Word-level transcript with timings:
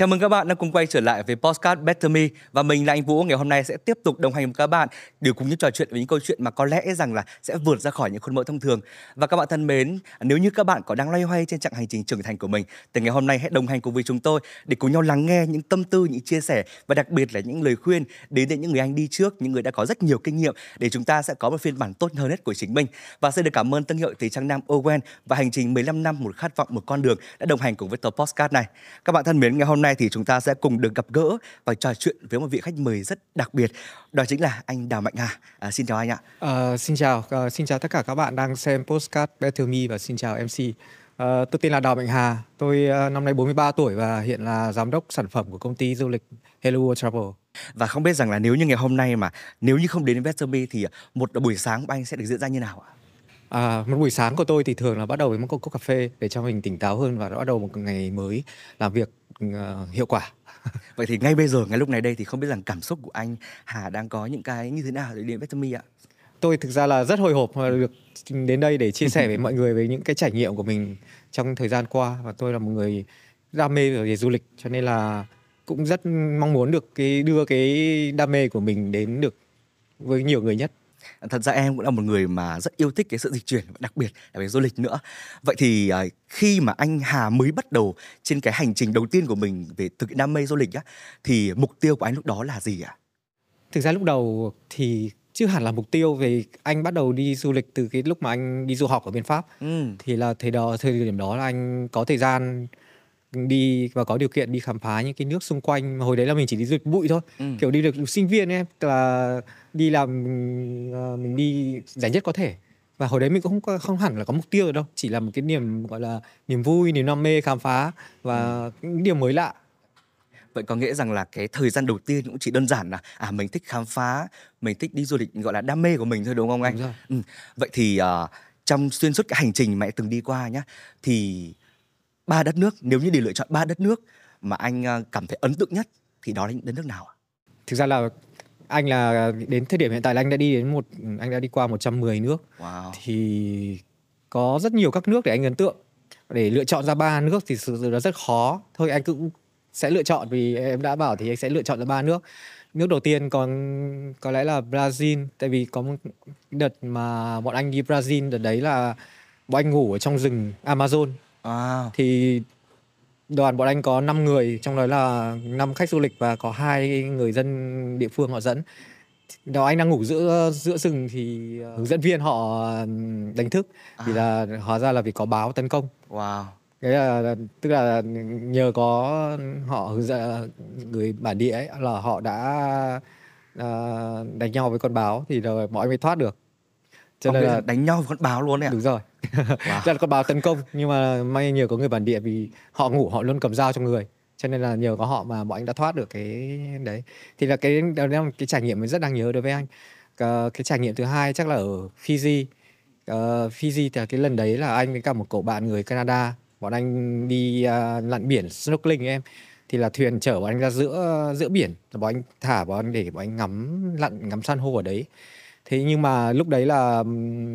Chào 0.00 0.06
mừng 0.06 0.20
các 0.20 0.28
bạn 0.28 0.48
đã 0.48 0.54
cùng 0.54 0.72
quay 0.72 0.86
trở 0.86 1.00
lại 1.00 1.22
với 1.22 1.36
Postcard 1.36 1.82
Better 1.82 2.10
Me 2.10 2.20
và 2.52 2.62
mình 2.62 2.86
là 2.86 2.92
anh 2.92 3.02
Vũ. 3.02 3.22
Ngày 3.22 3.38
hôm 3.38 3.48
nay 3.48 3.64
sẽ 3.64 3.76
tiếp 3.76 3.98
tục 4.04 4.18
đồng 4.18 4.34
hành 4.34 4.46
với 4.46 4.54
các 4.54 4.66
bạn 4.66 4.88
để 5.20 5.30
cùng 5.36 5.48
những 5.48 5.58
trò 5.58 5.70
chuyện 5.70 5.88
với 5.90 6.00
những 6.00 6.06
câu 6.06 6.20
chuyện 6.20 6.44
mà 6.44 6.50
có 6.50 6.64
lẽ 6.64 6.82
rằng 6.94 7.14
là 7.14 7.24
sẽ 7.42 7.56
vượt 7.56 7.80
ra 7.80 7.90
khỏi 7.90 8.10
những 8.10 8.20
khuôn 8.20 8.34
mẫu 8.34 8.44
thông 8.44 8.60
thường. 8.60 8.80
Và 9.14 9.26
các 9.26 9.36
bạn 9.36 9.48
thân 9.50 9.66
mến, 9.66 9.98
nếu 10.20 10.38
như 10.38 10.50
các 10.50 10.64
bạn 10.64 10.82
có 10.86 10.94
đang 10.94 11.10
loay 11.10 11.22
hoay 11.22 11.44
trên 11.44 11.60
chặng 11.60 11.72
hành 11.72 11.86
trình 11.86 12.04
trưởng 12.04 12.22
thành 12.22 12.38
của 12.38 12.48
mình, 12.48 12.64
thì 12.94 13.00
ngày 13.00 13.10
hôm 13.10 13.26
nay 13.26 13.38
hãy 13.38 13.50
đồng 13.50 13.66
hành 13.66 13.80
cùng 13.80 13.94
với 13.94 14.02
chúng 14.02 14.18
tôi 14.18 14.40
để 14.64 14.76
cùng 14.76 14.92
nhau 14.92 15.02
lắng 15.02 15.26
nghe 15.26 15.46
những 15.46 15.62
tâm 15.62 15.84
tư, 15.84 16.04
những 16.10 16.20
chia 16.20 16.40
sẻ 16.40 16.64
và 16.86 16.94
đặc 16.94 17.10
biệt 17.10 17.34
là 17.34 17.40
những 17.40 17.62
lời 17.62 17.76
khuyên 17.76 18.04
đến 18.30 18.48
từ 18.48 18.56
những 18.56 18.70
người 18.70 18.80
anh 18.80 18.94
đi 18.94 19.08
trước, 19.10 19.42
những 19.42 19.52
người 19.52 19.62
đã 19.62 19.70
có 19.70 19.86
rất 19.86 20.02
nhiều 20.02 20.18
kinh 20.18 20.36
nghiệm 20.36 20.54
để 20.78 20.90
chúng 20.90 21.04
ta 21.04 21.22
sẽ 21.22 21.34
có 21.34 21.50
một 21.50 21.60
phiên 21.60 21.78
bản 21.78 21.94
tốt 21.94 22.12
hơn 22.16 22.30
hết 22.30 22.44
của 22.44 22.54
chính 22.54 22.74
mình. 22.74 22.86
Và 23.20 23.30
xin 23.30 23.44
được 23.44 23.50
cảm 23.52 23.74
ơn 23.74 23.84
thương 23.84 23.98
hiệu 23.98 24.14
Thời 24.18 24.30
trang 24.30 24.48
nam 24.48 24.60
Owen 24.66 24.98
và 25.26 25.36
hành 25.36 25.50
trình 25.50 25.74
15 25.74 26.02
năm 26.02 26.16
một 26.20 26.36
khát 26.36 26.56
vọng 26.56 26.68
một 26.70 26.82
con 26.86 27.02
đường 27.02 27.18
đã 27.38 27.46
đồng 27.46 27.60
hành 27.60 27.74
cùng 27.74 27.88
với 27.88 27.98
tờ 27.98 28.10
Postcard 28.10 28.52
này. 28.52 28.64
Các 29.04 29.12
bạn 29.12 29.24
thân 29.24 29.40
mến, 29.40 29.58
ngày 29.58 29.66
hôm 29.66 29.82
nay 29.82 29.89
thì 29.94 30.08
chúng 30.08 30.24
ta 30.24 30.40
sẽ 30.40 30.54
cùng 30.54 30.80
được 30.80 30.94
gặp 30.94 31.06
gỡ 31.08 31.36
và 31.64 31.74
trò 31.74 31.94
chuyện 31.94 32.16
với 32.30 32.40
một 32.40 32.46
vị 32.46 32.60
khách 32.60 32.74
mời 32.74 33.02
rất 33.02 33.18
đặc 33.34 33.54
biệt. 33.54 33.72
Đó 34.12 34.24
chính 34.24 34.40
là 34.40 34.62
anh 34.66 34.88
Đào 34.88 35.00
Mạnh 35.00 35.14
Hà. 35.16 35.38
À, 35.58 35.70
xin 35.70 35.86
chào 35.86 35.98
anh 35.98 36.08
ạ. 36.08 36.18
À, 36.40 36.76
xin 36.76 36.96
chào, 36.96 37.24
à, 37.30 37.50
xin 37.50 37.66
chào 37.66 37.78
tất 37.78 37.90
cả 37.90 38.02
các 38.02 38.14
bạn 38.14 38.36
đang 38.36 38.56
xem 38.56 38.84
Postcard 38.84 39.32
Better 39.40 39.68
Me 39.68 39.78
và 39.88 39.98
xin 39.98 40.16
chào 40.16 40.38
MC. 40.38 40.60
À, 40.60 41.26
ờ, 41.26 41.44
tôi 41.44 41.58
tên 41.62 41.72
là 41.72 41.80
Đào 41.80 41.94
Mạnh 41.94 42.06
Hà, 42.06 42.38
tôi 42.58 42.88
năm 43.10 43.24
nay 43.24 43.34
43 43.34 43.72
tuổi 43.72 43.94
và 43.94 44.20
hiện 44.20 44.44
là 44.44 44.72
giám 44.72 44.90
đốc 44.90 45.04
sản 45.08 45.28
phẩm 45.28 45.50
của 45.50 45.58
công 45.58 45.74
ty 45.74 45.94
du 45.94 46.08
lịch 46.08 46.22
Hello 46.60 46.78
World 46.78 46.94
Travel. 46.94 47.22
Và 47.74 47.86
không 47.86 48.02
biết 48.02 48.16
rằng 48.16 48.30
là 48.30 48.38
nếu 48.38 48.54
như 48.54 48.66
ngày 48.66 48.76
hôm 48.76 48.96
nay 48.96 49.16
mà 49.16 49.30
nếu 49.60 49.78
như 49.78 49.86
không 49.86 50.04
đến 50.04 50.16
Investor 50.16 50.48
Me 50.48 50.58
thì 50.70 50.86
một 51.14 51.32
buổi 51.32 51.56
sáng 51.56 51.86
của 51.86 51.92
anh 51.92 52.04
sẽ 52.04 52.16
được 52.16 52.24
diễn 52.24 52.38
ra 52.38 52.48
như 52.48 52.60
nào 52.60 52.82
ạ? 52.86 52.90
À, 53.48 53.84
một 53.86 53.96
buổi 53.96 54.10
sáng 54.10 54.36
của 54.36 54.44
tôi 54.44 54.64
thì 54.64 54.74
thường 54.74 54.98
là 54.98 55.06
bắt 55.06 55.18
đầu 55.18 55.28
với 55.28 55.38
một 55.38 55.46
cốc 55.46 55.72
cà 55.72 55.78
phê 55.78 56.10
để 56.20 56.28
cho 56.28 56.42
mình 56.42 56.62
tỉnh 56.62 56.78
táo 56.78 56.96
hơn 56.96 57.18
và 57.18 57.28
bắt 57.28 57.46
đầu 57.46 57.58
một 57.58 57.76
ngày 57.76 58.10
mới 58.10 58.44
làm 58.78 58.92
việc 58.92 59.10
hiệu 59.92 60.06
quả. 60.06 60.32
Vậy 60.96 61.06
thì 61.06 61.18
ngay 61.18 61.34
bây 61.34 61.48
giờ, 61.48 61.64
ngay 61.68 61.78
lúc 61.78 61.88
này 61.88 62.00
đây 62.00 62.14
thì 62.14 62.24
không 62.24 62.40
biết 62.40 62.48
rằng 62.48 62.62
cảm 62.62 62.80
xúc 62.80 62.98
của 63.02 63.10
anh 63.10 63.36
Hà 63.64 63.90
đang 63.90 64.08
có 64.08 64.26
những 64.26 64.42
cái 64.42 64.70
như 64.70 64.82
thế 64.82 64.90
nào 64.90 65.14
để 65.14 65.22
đến 65.22 65.40
Me 65.60 65.72
ạ? 65.72 65.82
Tôi 66.40 66.56
thực 66.56 66.70
ra 66.70 66.86
là 66.86 67.04
rất 67.04 67.18
hồi 67.18 67.32
hộp 67.32 67.56
được 67.56 67.90
đến 68.30 68.60
đây 68.60 68.78
để 68.78 68.92
chia 68.92 69.08
sẻ 69.08 69.26
với 69.26 69.38
mọi 69.38 69.52
người 69.52 69.74
về 69.74 69.88
những 69.88 70.02
cái 70.02 70.14
trải 70.14 70.30
nghiệm 70.32 70.56
của 70.56 70.62
mình 70.62 70.96
trong 71.30 71.54
thời 71.54 71.68
gian 71.68 71.86
qua 71.86 72.18
và 72.24 72.32
tôi 72.32 72.52
là 72.52 72.58
một 72.58 72.70
người 72.70 73.04
đam 73.52 73.74
mê 73.74 73.90
về 73.90 74.16
du 74.16 74.28
lịch 74.28 74.42
cho 74.56 74.70
nên 74.70 74.84
là 74.84 75.26
cũng 75.66 75.86
rất 75.86 76.06
mong 76.40 76.52
muốn 76.52 76.70
được 76.70 76.94
cái 76.94 77.22
đưa 77.22 77.44
cái 77.44 78.12
đam 78.12 78.32
mê 78.32 78.48
của 78.48 78.60
mình 78.60 78.92
đến 78.92 79.20
được 79.20 79.36
với 79.98 80.24
nhiều 80.24 80.42
người 80.42 80.56
nhất 80.56 80.72
thật 81.30 81.42
ra 81.42 81.52
em 81.52 81.76
cũng 81.76 81.84
là 81.84 81.90
một 81.90 82.02
người 82.02 82.28
mà 82.28 82.60
rất 82.60 82.76
yêu 82.76 82.90
thích 82.90 83.06
cái 83.10 83.18
sự 83.18 83.30
dịch 83.32 83.46
chuyển 83.46 83.64
đặc 83.78 83.96
biệt 83.96 84.12
là 84.32 84.40
về 84.40 84.48
du 84.48 84.60
lịch 84.60 84.78
nữa 84.78 84.98
vậy 85.42 85.56
thì 85.58 85.88
à, 85.88 86.04
khi 86.28 86.60
mà 86.60 86.74
anh 86.76 87.00
Hà 87.00 87.30
mới 87.30 87.52
bắt 87.52 87.72
đầu 87.72 87.94
trên 88.22 88.40
cái 88.40 88.54
hành 88.54 88.74
trình 88.74 88.92
đầu 88.92 89.06
tiên 89.06 89.26
của 89.26 89.34
mình 89.34 89.66
về 89.76 89.88
thực 89.98 90.10
hiện 90.10 90.18
đam 90.18 90.32
mê 90.32 90.46
du 90.46 90.56
lịch 90.56 90.72
á 90.72 90.82
thì 91.24 91.54
mục 91.54 91.70
tiêu 91.80 91.96
của 91.96 92.04
anh 92.04 92.14
lúc 92.14 92.26
đó 92.26 92.44
là 92.44 92.60
gì 92.60 92.80
ạ? 92.80 92.96
Thực 93.72 93.80
ra 93.80 93.92
lúc 93.92 94.02
đầu 94.02 94.54
thì 94.70 95.10
chưa 95.32 95.46
hẳn 95.46 95.62
là 95.62 95.72
mục 95.72 95.90
tiêu 95.90 96.14
về 96.14 96.44
anh 96.62 96.82
bắt 96.82 96.94
đầu 96.94 97.12
đi 97.12 97.34
du 97.34 97.52
lịch 97.52 97.74
từ 97.74 97.88
cái 97.88 98.02
lúc 98.02 98.22
mà 98.22 98.30
anh 98.30 98.66
đi 98.66 98.76
du 98.76 98.86
học 98.86 99.04
ở 99.04 99.10
bên 99.10 99.24
Pháp 99.24 99.46
ừ. 99.60 99.84
thì 99.98 100.16
là 100.16 100.34
thời 100.34 100.50
đó 100.50 100.76
thời 100.80 100.92
điểm 100.92 101.16
đó 101.16 101.36
là 101.36 101.44
anh 101.44 101.88
có 101.88 102.04
thời 102.04 102.18
gian 102.18 102.66
đi 103.32 103.88
và 103.88 104.04
có 104.04 104.18
điều 104.18 104.28
kiện 104.28 104.52
đi 104.52 104.60
khám 104.60 104.78
phá 104.78 105.00
những 105.00 105.14
cái 105.14 105.24
nước 105.24 105.42
xung 105.42 105.60
quanh 105.60 105.98
mà 105.98 106.04
hồi 106.04 106.16
đấy 106.16 106.26
là 106.26 106.34
mình 106.34 106.46
chỉ 106.46 106.56
đi 106.56 106.64
du 106.64 106.72
lịch 106.72 106.86
bụi 106.86 107.08
thôi 107.08 107.20
ừ. 107.38 107.44
kiểu 107.60 107.70
đi 107.70 107.82
được 107.82 108.08
sinh 108.08 108.28
viên 108.28 108.48
em 108.48 108.66
là 108.80 109.40
đi 109.72 109.90
làm 109.90 110.08
ờ, 110.92 111.16
mình 111.16 111.36
đi 111.36 111.80
giải 111.86 112.10
nhất 112.10 112.24
có 112.24 112.32
thể 112.32 112.54
và 112.98 113.06
hồi 113.06 113.20
đấy 113.20 113.30
mình 113.30 113.42
cũng 113.42 113.60
không 113.60 113.78
không 113.78 113.96
hẳn 113.96 114.18
là 114.18 114.24
có 114.24 114.32
mục 114.32 114.50
tiêu 114.50 114.64
rồi 114.64 114.72
đâu 114.72 114.84
chỉ 114.94 115.08
là 115.08 115.20
một 115.20 115.30
cái 115.34 115.42
niềm 115.42 115.86
gọi 115.86 116.00
là 116.00 116.20
niềm 116.48 116.62
vui 116.62 116.92
niềm 116.92 117.06
đam 117.06 117.22
mê 117.22 117.40
khám 117.40 117.58
phá 117.58 117.92
và 118.22 118.64
ừ. 118.64 118.70
những 118.82 119.02
điều 119.02 119.14
mới 119.14 119.32
lạ 119.32 119.54
vậy 120.54 120.64
có 120.64 120.76
nghĩa 120.76 120.94
rằng 120.94 121.12
là 121.12 121.24
cái 121.24 121.48
thời 121.48 121.70
gian 121.70 121.86
đầu 121.86 121.98
tiên 121.98 122.24
cũng 122.24 122.38
chỉ 122.38 122.50
đơn 122.50 122.68
giản 122.68 122.90
là 122.90 122.98
à 123.16 123.30
mình 123.30 123.48
thích 123.48 123.62
khám 123.66 123.86
phá 123.86 124.28
mình 124.60 124.78
thích 124.78 124.94
đi 124.94 125.04
du 125.04 125.16
lịch 125.16 125.34
gọi 125.34 125.52
là 125.52 125.60
đam 125.60 125.82
mê 125.82 125.96
của 125.96 126.04
mình 126.04 126.24
thôi 126.24 126.34
đúng 126.34 126.48
không 126.48 126.62
anh 126.62 126.74
đúng 126.74 126.82
rồi. 126.82 126.94
Ừ. 127.08 127.16
vậy 127.56 127.68
thì 127.72 128.00
uh, 128.00 128.30
trong 128.64 128.90
xuyên 128.90 129.12
suốt 129.12 129.26
cái 129.28 129.36
hành 129.42 129.52
trình 129.52 129.78
mà 129.78 129.86
anh 129.86 129.92
từng 129.96 130.10
đi 130.10 130.20
qua 130.20 130.48
nhá 130.48 130.62
thì 131.02 131.54
ba 132.30 132.42
đất 132.42 132.56
nước 132.56 132.74
nếu 132.80 132.98
như 133.00 133.10
để 133.10 133.20
lựa 133.20 133.32
chọn 133.32 133.46
ba 133.50 133.64
đất 133.64 133.80
nước 133.80 134.02
mà 134.40 134.56
anh 134.56 134.84
ờ, 134.84 135.02
cảm 135.12 135.26
thấy 135.26 135.38
ấn 135.40 135.54
tượng 135.54 135.68
nhất 135.72 135.88
thì 136.22 136.32
đó 136.32 136.46
là 136.46 136.52
những 136.52 136.64
đất 136.64 136.74
nước 136.76 136.86
nào 136.86 137.04
ạ? 137.04 137.14
Thực 137.66 137.76
ra 137.76 137.86
là 137.86 138.08
anh 138.68 138.88
là 138.88 139.32
đến 139.48 139.64
thời 139.66 139.78
điểm 139.78 139.92
hiện 139.92 140.02
tại 140.02 140.14
là 140.14 140.20
anh 140.20 140.30
đã 140.30 140.36
đi 140.36 140.54
đến 140.54 140.72
một 140.72 140.86
anh 141.20 141.30
đã 141.30 141.40
đi 141.40 141.48
qua 141.48 141.66
110 141.66 142.20
nước. 142.20 142.44
Wow. 142.58 142.92
Thì 143.02 143.78
có 144.30 144.58
rất 144.62 144.72
nhiều 144.72 144.90
các 144.90 145.08
nước 145.08 145.24
để 145.24 145.32
anh 145.32 145.44
ấn 145.44 145.54
tượng. 145.54 145.76
Để 146.28 146.50
lựa 146.50 146.64
chọn 146.64 146.84
ra 146.84 146.94
ba 146.94 147.20
nước 147.20 147.44
thì 147.46 147.56
sự 147.56 147.90
là 147.90 148.00
rất 148.00 148.14
khó. 148.14 148.62
Thôi 148.74 148.90
anh 148.90 149.02
cũng 149.02 149.30
sẽ 149.72 149.90
lựa 149.90 150.02
chọn 150.02 150.28
vì 150.28 150.56
em 150.56 150.82
đã 150.82 150.96
bảo 150.96 151.16
thì 151.16 151.28
anh 151.28 151.36
sẽ 151.36 151.48
lựa 151.48 151.62
chọn 151.62 151.78
ra 151.78 151.84
ba 151.84 152.02
nước. 152.02 152.22
Nước 152.74 152.88
đầu 152.88 153.00
tiên 153.00 153.30
còn 153.30 154.14
có 154.20 154.30
lẽ 154.30 154.44
là 154.44 154.60
Brazil 154.60 155.26
tại 155.38 155.48
vì 155.48 155.64
có 155.64 155.82
một 155.82 155.96
đợt 156.50 156.84
mà 156.84 157.40
bọn 157.40 157.54
anh 157.54 157.70
đi 157.70 157.82
Brazil 157.82 158.30
đợt 158.30 158.38
đấy 158.38 158.60
là 158.60 158.94
bọn 159.48 159.64
anh 159.64 159.70
ngủ 159.70 159.92
ở 159.92 159.98
trong 159.98 160.18
rừng 160.18 160.52
Amazon 160.64 161.08
À. 161.42 161.90
Thì 161.94 162.42
đoàn 163.28 163.56
bọn 163.56 163.68
anh 163.68 163.82
có 163.82 164.00
5 164.00 164.24
người, 164.24 164.58
trong 164.62 164.76
đó 164.76 164.86
là 164.86 165.36
5 165.44 165.74
khách 165.74 165.88
du 165.88 166.00
lịch 166.00 166.12
và 166.18 166.36
có 166.36 166.50
hai 166.50 167.02
người 167.02 167.32
dân 167.32 167.98
địa 167.98 168.08
phương 168.08 168.30
họ 168.30 168.40
dẫn. 168.40 168.62
Đó 169.44 169.64
anh 169.64 169.78
đang 169.78 169.88
ngủ 169.88 170.04
giữa 170.04 170.50
giữa 170.54 170.76
rừng 170.76 171.08
thì 171.12 171.56
uh, 171.60 171.76
hướng 171.76 171.86
dẫn 171.86 172.00
viên 172.00 172.20
họ 172.20 172.70
đánh 173.34 173.50
thức 173.50 173.66
à. 173.96 174.04
thì 174.06 174.12
là 174.12 174.46
hóa 174.62 174.78
ra 174.78 174.92
là 174.92 175.00
vì 175.00 175.12
có 175.12 175.24
báo 175.26 175.52
tấn 175.52 175.68
công. 175.68 175.88
Wow. 176.08 176.44
Cái 176.80 176.90
là 176.90 177.34
tức 177.60 177.70
là 177.70 178.00
nhờ 178.40 178.72
có 178.74 179.38
họ 179.66 179.86
hướng 179.86 180.02
dẫn 180.02 180.50
người 180.90 181.12
bản 181.12 181.38
địa 181.38 181.50
ấy 181.50 181.68
là 181.80 181.90
họ 181.90 182.20
đã 182.20 183.00
uh, 183.58 183.62
đánh 184.34 184.52
nhau 184.52 184.70
với 184.70 184.78
con 184.78 184.94
báo 184.94 185.24
thì 185.28 185.40
rồi 185.40 185.68
mọi 185.68 185.88
người 185.88 185.98
thoát 185.98 186.18
được 186.18 186.36
cho 187.20 187.32
nên 187.32 187.42
là 187.42 187.60
đánh 187.60 187.84
nhau 187.84 187.96
với 187.96 188.06
con 188.08 188.18
báo 188.20 188.42
luôn 188.42 188.60
đấy 188.60 188.68
ạ 188.68 188.72
đúng 188.72 188.80
rồi 188.80 189.00
wow. 189.32 189.56
Dạ, 189.66 189.92
là 189.92 189.94
con 189.94 190.10
báo 190.10 190.22
tấn 190.22 190.40
công 190.40 190.58
nhưng 190.72 190.88
mà 190.88 191.22
may 191.22 191.52
nhờ 191.52 191.66
có 191.66 191.76
người 191.76 191.88
bản 191.88 192.04
địa 192.04 192.20
vì 192.20 192.48
họ 192.72 192.88
ngủ 192.88 193.08
họ 193.08 193.22
luôn 193.22 193.40
cầm 193.40 193.54
dao 193.54 193.72
trong 193.72 193.84
người. 193.84 194.06
Cho 194.36 194.48
nên 194.48 194.60
là 194.60 194.74
nhờ 194.74 194.96
có 194.98 195.06
họ 195.06 195.24
mà 195.24 195.44
bọn 195.44 195.58
anh 195.58 195.64
đã 195.64 195.72
thoát 195.72 195.94
được 195.94 196.10
cái 196.10 196.58
đấy. 196.84 197.02
Thì 197.38 197.46
là 197.46 197.56
cái 197.56 197.82
đó 197.82 198.06
là 198.06 198.24
cái 198.38 198.46
trải 198.46 198.62
nghiệm 198.62 198.80
mình 198.80 198.88
rất 198.88 199.00
đáng 199.00 199.14
nhớ 199.14 199.32
đối 199.32 199.42
với 199.42 199.52
anh. 199.52 199.66
Cái, 200.16 200.50
cái 200.54 200.64
trải 200.64 200.78
nghiệm 200.78 200.94
thứ 200.94 201.04
hai 201.04 201.32
chắc 201.32 201.48
là 201.48 201.54
ở 201.54 201.88
Fiji. 202.04 202.44
Uh, 203.10 203.52
Fiji 203.52 203.90
thì 203.92 204.06
cái 204.08 204.20
lần 204.20 204.36
đấy 204.36 204.58
là 204.58 204.74
anh 204.74 204.92
với 204.92 205.02
cả 205.02 205.12
một 205.12 205.26
cậu 205.28 205.42
bạn 205.42 205.68
người 205.68 205.82
Canada 205.82 206.34
bọn 206.60 206.72
anh 206.72 207.28
đi 207.28 207.66
uh, 207.66 208.04
lặn 208.04 208.28
biển 208.28 208.48
snorkeling 208.48 209.06
em. 209.06 209.22
Thì 209.68 209.78
là 209.78 209.88
thuyền 209.88 210.20
chở 210.20 210.40
bọn 210.40 210.50
anh 210.50 210.58
ra 210.58 210.70
giữa 210.70 211.32
giữa 211.36 211.48
biển 211.48 211.74
bọn 211.92 212.14
anh 212.14 212.22
thả 212.40 212.64
bọn 212.64 212.86
anh 212.86 212.92
để 212.92 213.10
bọn 213.10 213.22
anh 213.22 213.36
ngắm 213.36 213.80
lặn 213.96 214.28
ngắm 214.28 214.42
san 214.42 214.58
hô 214.58 214.76
ở 214.76 214.82
đấy 214.82 215.04
thế 215.70 215.82
nhưng 215.82 216.02
mà 216.02 216.32
lúc 216.32 216.48
đấy 216.48 216.66
là 216.66 217.02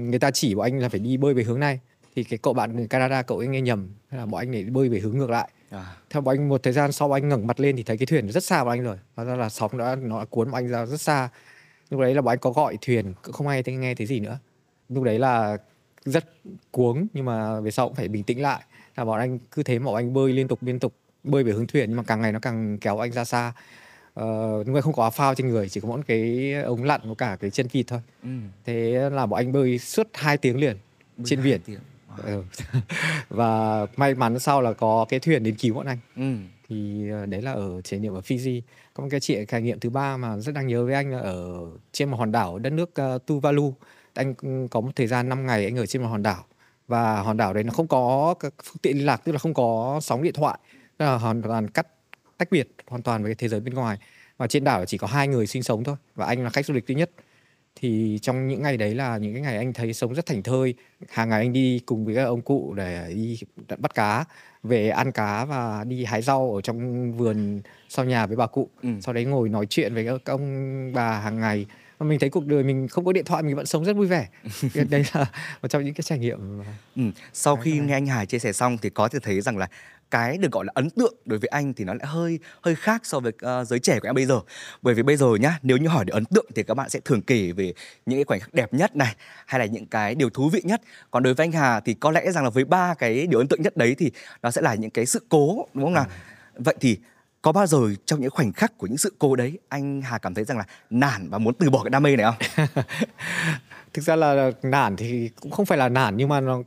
người 0.09 0.19
ta 0.19 0.31
chỉ 0.31 0.55
bọn 0.55 0.65
anh 0.65 0.79
là 0.79 0.89
phải 0.89 0.99
đi 0.99 1.17
bơi 1.17 1.33
về 1.33 1.43
hướng 1.43 1.59
này. 1.59 1.79
Thì 2.15 2.23
cái 2.23 2.39
cậu 2.41 2.53
bạn 2.53 2.75
người 2.75 2.87
Canada 2.87 3.21
cậu 3.21 3.37
ấy 3.37 3.47
nghe 3.47 3.61
nhầm 3.61 3.89
thế 4.11 4.17
là 4.17 4.25
bọn 4.25 4.41
anh 4.41 4.51
để 4.51 4.63
bơi 4.63 4.89
về 4.89 4.99
hướng 4.99 5.17
ngược 5.17 5.29
lại. 5.29 5.49
À. 5.69 5.95
theo 6.09 6.21
bọn 6.21 6.37
anh 6.37 6.49
một 6.49 6.63
thời 6.63 6.73
gian 6.73 6.91
sau 6.91 7.07
bọn 7.07 7.21
anh 7.21 7.29
ngẩng 7.29 7.47
mặt 7.47 7.59
lên 7.59 7.75
thì 7.75 7.83
thấy 7.83 7.97
cái 7.97 8.05
thuyền 8.05 8.31
rất 8.31 8.43
xa 8.43 8.63
bọn 8.63 8.73
anh 8.73 8.83
rồi. 8.83 8.97
Hóa 9.15 9.25
ra 9.25 9.35
là 9.35 9.49
sóng 9.49 9.77
đã 9.77 9.95
nó 9.95 10.19
đã 10.19 10.25
cuốn 10.25 10.51
bọn 10.51 10.63
anh 10.63 10.67
ra 10.67 10.85
rất 10.85 11.01
xa. 11.01 11.29
Lúc 11.89 12.01
đấy 12.01 12.15
là 12.15 12.21
bọn 12.21 12.31
anh 12.31 12.39
có 12.39 12.51
gọi 12.51 12.77
thuyền 12.81 13.13
cũng 13.23 13.33
không 13.33 13.47
ai 13.47 13.63
thấy 13.63 13.75
nghe 13.75 13.95
thấy 13.95 14.07
gì 14.07 14.19
nữa. 14.19 14.39
Lúc 14.89 15.03
đấy 15.03 15.19
là 15.19 15.57
rất 16.05 16.25
cuống 16.71 17.07
nhưng 17.13 17.25
mà 17.25 17.59
về 17.59 17.71
sau 17.71 17.87
cũng 17.87 17.95
phải 17.95 18.07
bình 18.07 18.23
tĩnh 18.23 18.41
lại. 18.41 18.63
Là 18.95 19.05
bọn 19.05 19.19
anh 19.19 19.39
cứ 19.51 19.63
thế 19.63 19.79
mà 19.79 19.85
bọn 19.85 19.95
anh 19.95 20.13
bơi 20.13 20.33
liên 20.33 20.47
tục 20.47 20.59
liên 20.63 20.79
tục 20.79 20.93
bơi 21.23 21.43
về 21.43 21.51
hướng 21.51 21.67
thuyền. 21.67 21.89
Nhưng 21.89 21.97
mà 21.97 22.03
càng 22.03 22.21
ngày 22.21 22.31
nó 22.31 22.39
càng 22.39 22.77
kéo 22.77 22.97
anh 22.97 23.11
ra 23.11 23.23
xa 23.23 23.53
uh, 24.19 24.65
nhưng 24.65 24.73
mà 24.73 24.81
không 24.81 24.93
có 24.93 25.03
áo 25.03 25.11
phao 25.11 25.35
trên 25.35 25.49
người 25.49 25.69
chỉ 25.69 25.79
có 25.79 25.87
mỗi 25.87 26.01
cái 26.07 26.53
ống 26.53 26.83
lặn 26.83 27.01
có 27.07 27.13
cả 27.13 27.37
cái 27.39 27.49
chân 27.49 27.67
vịt 27.71 27.87
thôi 27.87 27.99
ừ. 28.23 28.29
thế 28.65 29.09
là 29.09 29.25
bọn 29.25 29.37
anh 29.37 29.51
bơi 29.51 29.79
suốt 29.79 30.07
2 30.13 30.37
tiếng 30.37 30.59
liền 30.59 30.77
bơi 31.17 31.25
trên 31.25 31.43
biển 31.43 31.61
tiếng. 31.65 31.79
Wow. 32.17 32.23
Ừ. 32.25 32.43
và 33.29 33.85
may 33.95 34.15
mắn 34.15 34.39
sau 34.39 34.61
là 34.61 34.73
có 34.73 35.05
cái 35.09 35.19
thuyền 35.19 35.43
đến 35.43 35.55
cứu 35.55 35.75
bọn 35.75 35.85
anh 35.85 35.97
ừ. 36.15 36.35
thì 36.69 37.09
uh, 37.23 37.29
đấy 37.29 37.41
là 37.41 37.51
ở 37.51 37.81
trải 37.81 37.99
nghiệm 37.99 38.13
ở 38.13 38.19
Fiji 38.19 38.61
có 38.93 39.03
một 39.03 39.09
cái 39.11 39.19
chuyện 39.19 39.45
trải 39.45 39.61
nghiệm 39.61 39.79
thứ 39.79 39.89
ba 39.89 40.17
mà 40.17 40.37
rất 40.37 40.55
đáng 40.55 40.67
nhớ 40.67 40.85
với 40.85 40.93
anh 40.93 41.11
là 41.11 41.19
ở 41.19 41.59
trên 41.91 42.11
một 42.11 42.17
hòn 42.17 42.31
đảo 42.31 42.59
đất 42.59 42.73
nước 42.73 42.91
uh, 43.15 43.25
Tuvalu 43.25 43.73
anh 44.13 44.35
có 44.67 44.81
một 44.81 44.91
thời 44.95 45.07
gian 45.07 45.29
5 45.29 45.45
ngày 45.45 45.65
anh 45.65 45.77
ở 45.77 45.85
trên 45.85 46.01
một 46.01 46.07
hòn 46.07 46.23
đảo 46.23 46.45
và 46.87 47.21
hòn 47.21 47.37
đảo 47.37 47.53
đấy 47.53 47.63
nó 47.63 47.71
không 47.71 47.87
có 47.87 48.35
các 48.39 48.53
phương 48.63 48.77
tiện 48.81 48.97
liên 48.97 49.05
lạc 49.05 49.21
tức 49.25 49.31
là 49.31 49.37
không 49.37 49.53
có 49.53 49.99
sóng 50.01 50.23
điện 50.23 50.33
thoại 50.33 50.59
tức 50.97 51.05
là 51.05 51.15
hoàn 51.15 51.41
toàn 51.41 51.67
cắt 51.67 51.87
tách 52.37 52.51
biệt 52.51 52.67
hoàn 52.87 53.01
toàn 53.01 53.23
với 53.23 53.35
thế 53.35 53.47
giới 53.47 53.59
bên 53.59 53.73
ngoài. 53.73 53.97
Và 54.37 54.47
trên 54.47 54.63
đảo 54.63 54.85
chỉ 54.85 54.97
có 54.97 55.07
hai 55.07 55.27
người 55.27 55.47
sinh 55.47 55.63
sống 55.63 55.83
thôi 55.83 55.95
và 56.15 56.25
anh 56.25 56.43
là 56.43 56.49
khách 56.49 56.65
du 56.65 56.73
lịch 56.73 56.87
duy 56.87 56.95
nhất. 56.95 57.11
Thì 57.75 58.19
trong 58.21 58.47
những 58.47 58.61
ngày 58.61 58.77
đấy 58.77 58.95
là 58.95 59.17
những 59.17 59.33
cái 59.33 59.41
ngày 59.41 59.57
anh 59.57 59.73
thấy 59.73 59.93
sống 59.93 60.13
rất 60.13 60.25
thành 60.25 60.43
thơi. 60.43 60.73
Hàng 61.09 61.29
ngày 61.29 61.41
anh 61.41 61.53
đi 61.53 61.79
cùng 61.85 62.05
với 62.05 62.15
các 62.15 62.23
ông 62.23 62.41
cụ 62.41 62.73
để 62.77 63.13
đi 63.15 63.39
bắt 63.77 63.95
cá 63.95 64.25
về 64.63 64.89
ăn 64.89 65.11
cá 65.11 65.45
và 65.45 65.83
đi 65.83 66.05
hái 66.05 66.21
rau 66.21 66.55
ở 66.55 66.61
trong 66.61 67.11
vườn 67.13 67.61
sau 67.89 68.05
nhà 68.05 68.25
với 68.25 68.37
bà 68.37 68.47
cụ. 68.47 68.69
Ừ. 68.83 68.89
sau 69.01 69.13
đấy 69.13 69.25
ngồi 69.25 69.49
nói 69.49 69.65
chuyện 69.65 69.93
với 69.93 70.05
các 70.05 70.21
ông 70.25 70.93
bà 70.93 71.19
hàng 71.19 71.39
ngày. 71.39 71.65
Và 71.97 72.05
mình 72.05 72.19
thấy 72.19 72.29
cuộc 72.29 72.45
đời 72.45 72.63
mình 72.63 72.87
không 72.87 73.05
có 73.05 73.11
điện 73.11 73.25
thoại 73.25 73.43
mình 73.43 73.55
vẫn 73.55 73.65
sống 73.65 73.85
rất 73.85 73.95
vui 73.95 74.07
vẻ. 74.07 74.27
Đấy 74.89 75.03
là 75.13 75.25
một 75.61 75.67
trong 75.67 75.85
những 75.85 75.93
cái 75.93 76.03
trải 76.03 76.19
nghiệm 76.19 76.61
ừ. 76.95 77.01
sau 77.33 77.55
khi 77.55 77.79
nghe 77.79 77.93
anh 77.93 78.05
Hải 78.05 78.25
chia 78.25 78.39
sẻ 78.39 78.53
xong 78.53 78.77
thì 78.77 78.89
có 78.89 79.07
thể 79.07 79.19
thấy 79.19 79.41
rằng 79.41 79.57
là 79.57 79.67
cái 80.11 80.37
được 80.37 80.51
gọi 80.51 80.65
là 80.65 80.71
ấn 80.75 80.89
tượng 80.89 81.15
đối 81.25 81.39
với 81.39 81.47
anh 81.47 81.73
thì 81.73 81.85
nó 81.85 81.93
lại 81.93 82.07
hơi 82.07 82.39
hơi 82.61 82.75
khác 82.75 83.05
so 83.05 83.19
với 83.19 83.31
uh, 83.61 83.67
giới 83.67 83.79
trẻ 83.79 83.99
của 83.99 84.07
em 84.07 84.15
bây 84.15 84.25
giờ 84.25 84.39
bởi 84.81 84.93
vì 84.93 85.03
bây 85.03 85.17
giờ 85.17 85.27
nhá 85.39 85.59
nếu 85.63 85.77
như 85.77 85.87
hỏi 85.87 86.05
để 86.05 86.11
ấn 86.11 86.25
tượng 86.25 86.45
thì 86.55 86.63
các 86.63 86.73
bạn 86.73 86.89
sẽ 86.89 86.99
thường 87.05 87.21
kể 87.21 87.51
về 87.51 87.73
những 88.05 88.17
cái 88.17 88.23
khoảnh 88.23 88.39
khắc 88.39 88.53
đẹp 88.53 88.73
nhất 88.73 88.95
này 88.95 89.15
hay 89.45 89.59
là 89.59 89.65
những 89.65 89.85
cái 89.85 90.15
điều 90.15 90.29
thú 90.29 90.49
vị 90.49 90.61
nhất 90.63 90.81
còn 91.11 91.23
đối 91.23 91.33
với 91.33 91.43
anh 91.43 91.51
Hà 91.51 91.79
thì 91.79 91.93
có 91.93 92.11
lẽ 92.11 92.31
rằng 92.31 92.43
là 92.43 92.49
với 92.49 92.65
ba 92.65 92.93
cái 92.93 93.27
điều 93.27 93.39
ấn 93.39 93.47
tượng 93.47 93.61
nhất 93.61 93.77
đấy 93.77 93.95
thì 93.97 94.11
nó 94.41 94.51
sẽ 94.51 94.61
là 94.61 94.75
những 94.75 94.91
cái 94.91 95.05
sự 95.05 95.25
cố 95.29 95.67
đúng 95.73 95.83
không 95.83 95.93
nào 95.93 96.05
ừ. 96.53 96.61
vậy 96.65 96.75
thì 96.79 96.99
có 97.41 97.51
bao 97.51 97.67
giờ 97.67 97.79
trong 98.05 98.21
những 98.21 98.31
khoảnh 98.31 98.53
khắc 98.53 98.77
của 98.77 98.87
những 98.87 98.97
sự 98.97 99.13
cố 99.19 99.35
đấy 99.35 99.59
anh 99.69 100.01
Hà 100.01 100.17
cảm 100.17 100.33
thấy 100.33 100.43
rằng 100.43 100.57
là 100.57 100.63
nản 100.89 101.29
và 101.29 101.37
muốn 101.37 101.53
từ 101.53 101.69
bỏ 101.69 101.83
cái 101.83 101.89
đam 101.89 102.03
mê 102.03 102.15
này 102.15 102.25
không? 102.25 102.67
thực 103.95 104.05
ra 104.05 104.15
là 104.15 104.51
nản 104.63 104.95
thì 104.95 105.29
cũng 105.39 105.51
không 105.51 105.65
phải 105.65 105.77
là 105.77 105.89
nản 105.89 106.17
nhưng 106.17 106.29
mà 106.29 106.41
nó 106.41 106.63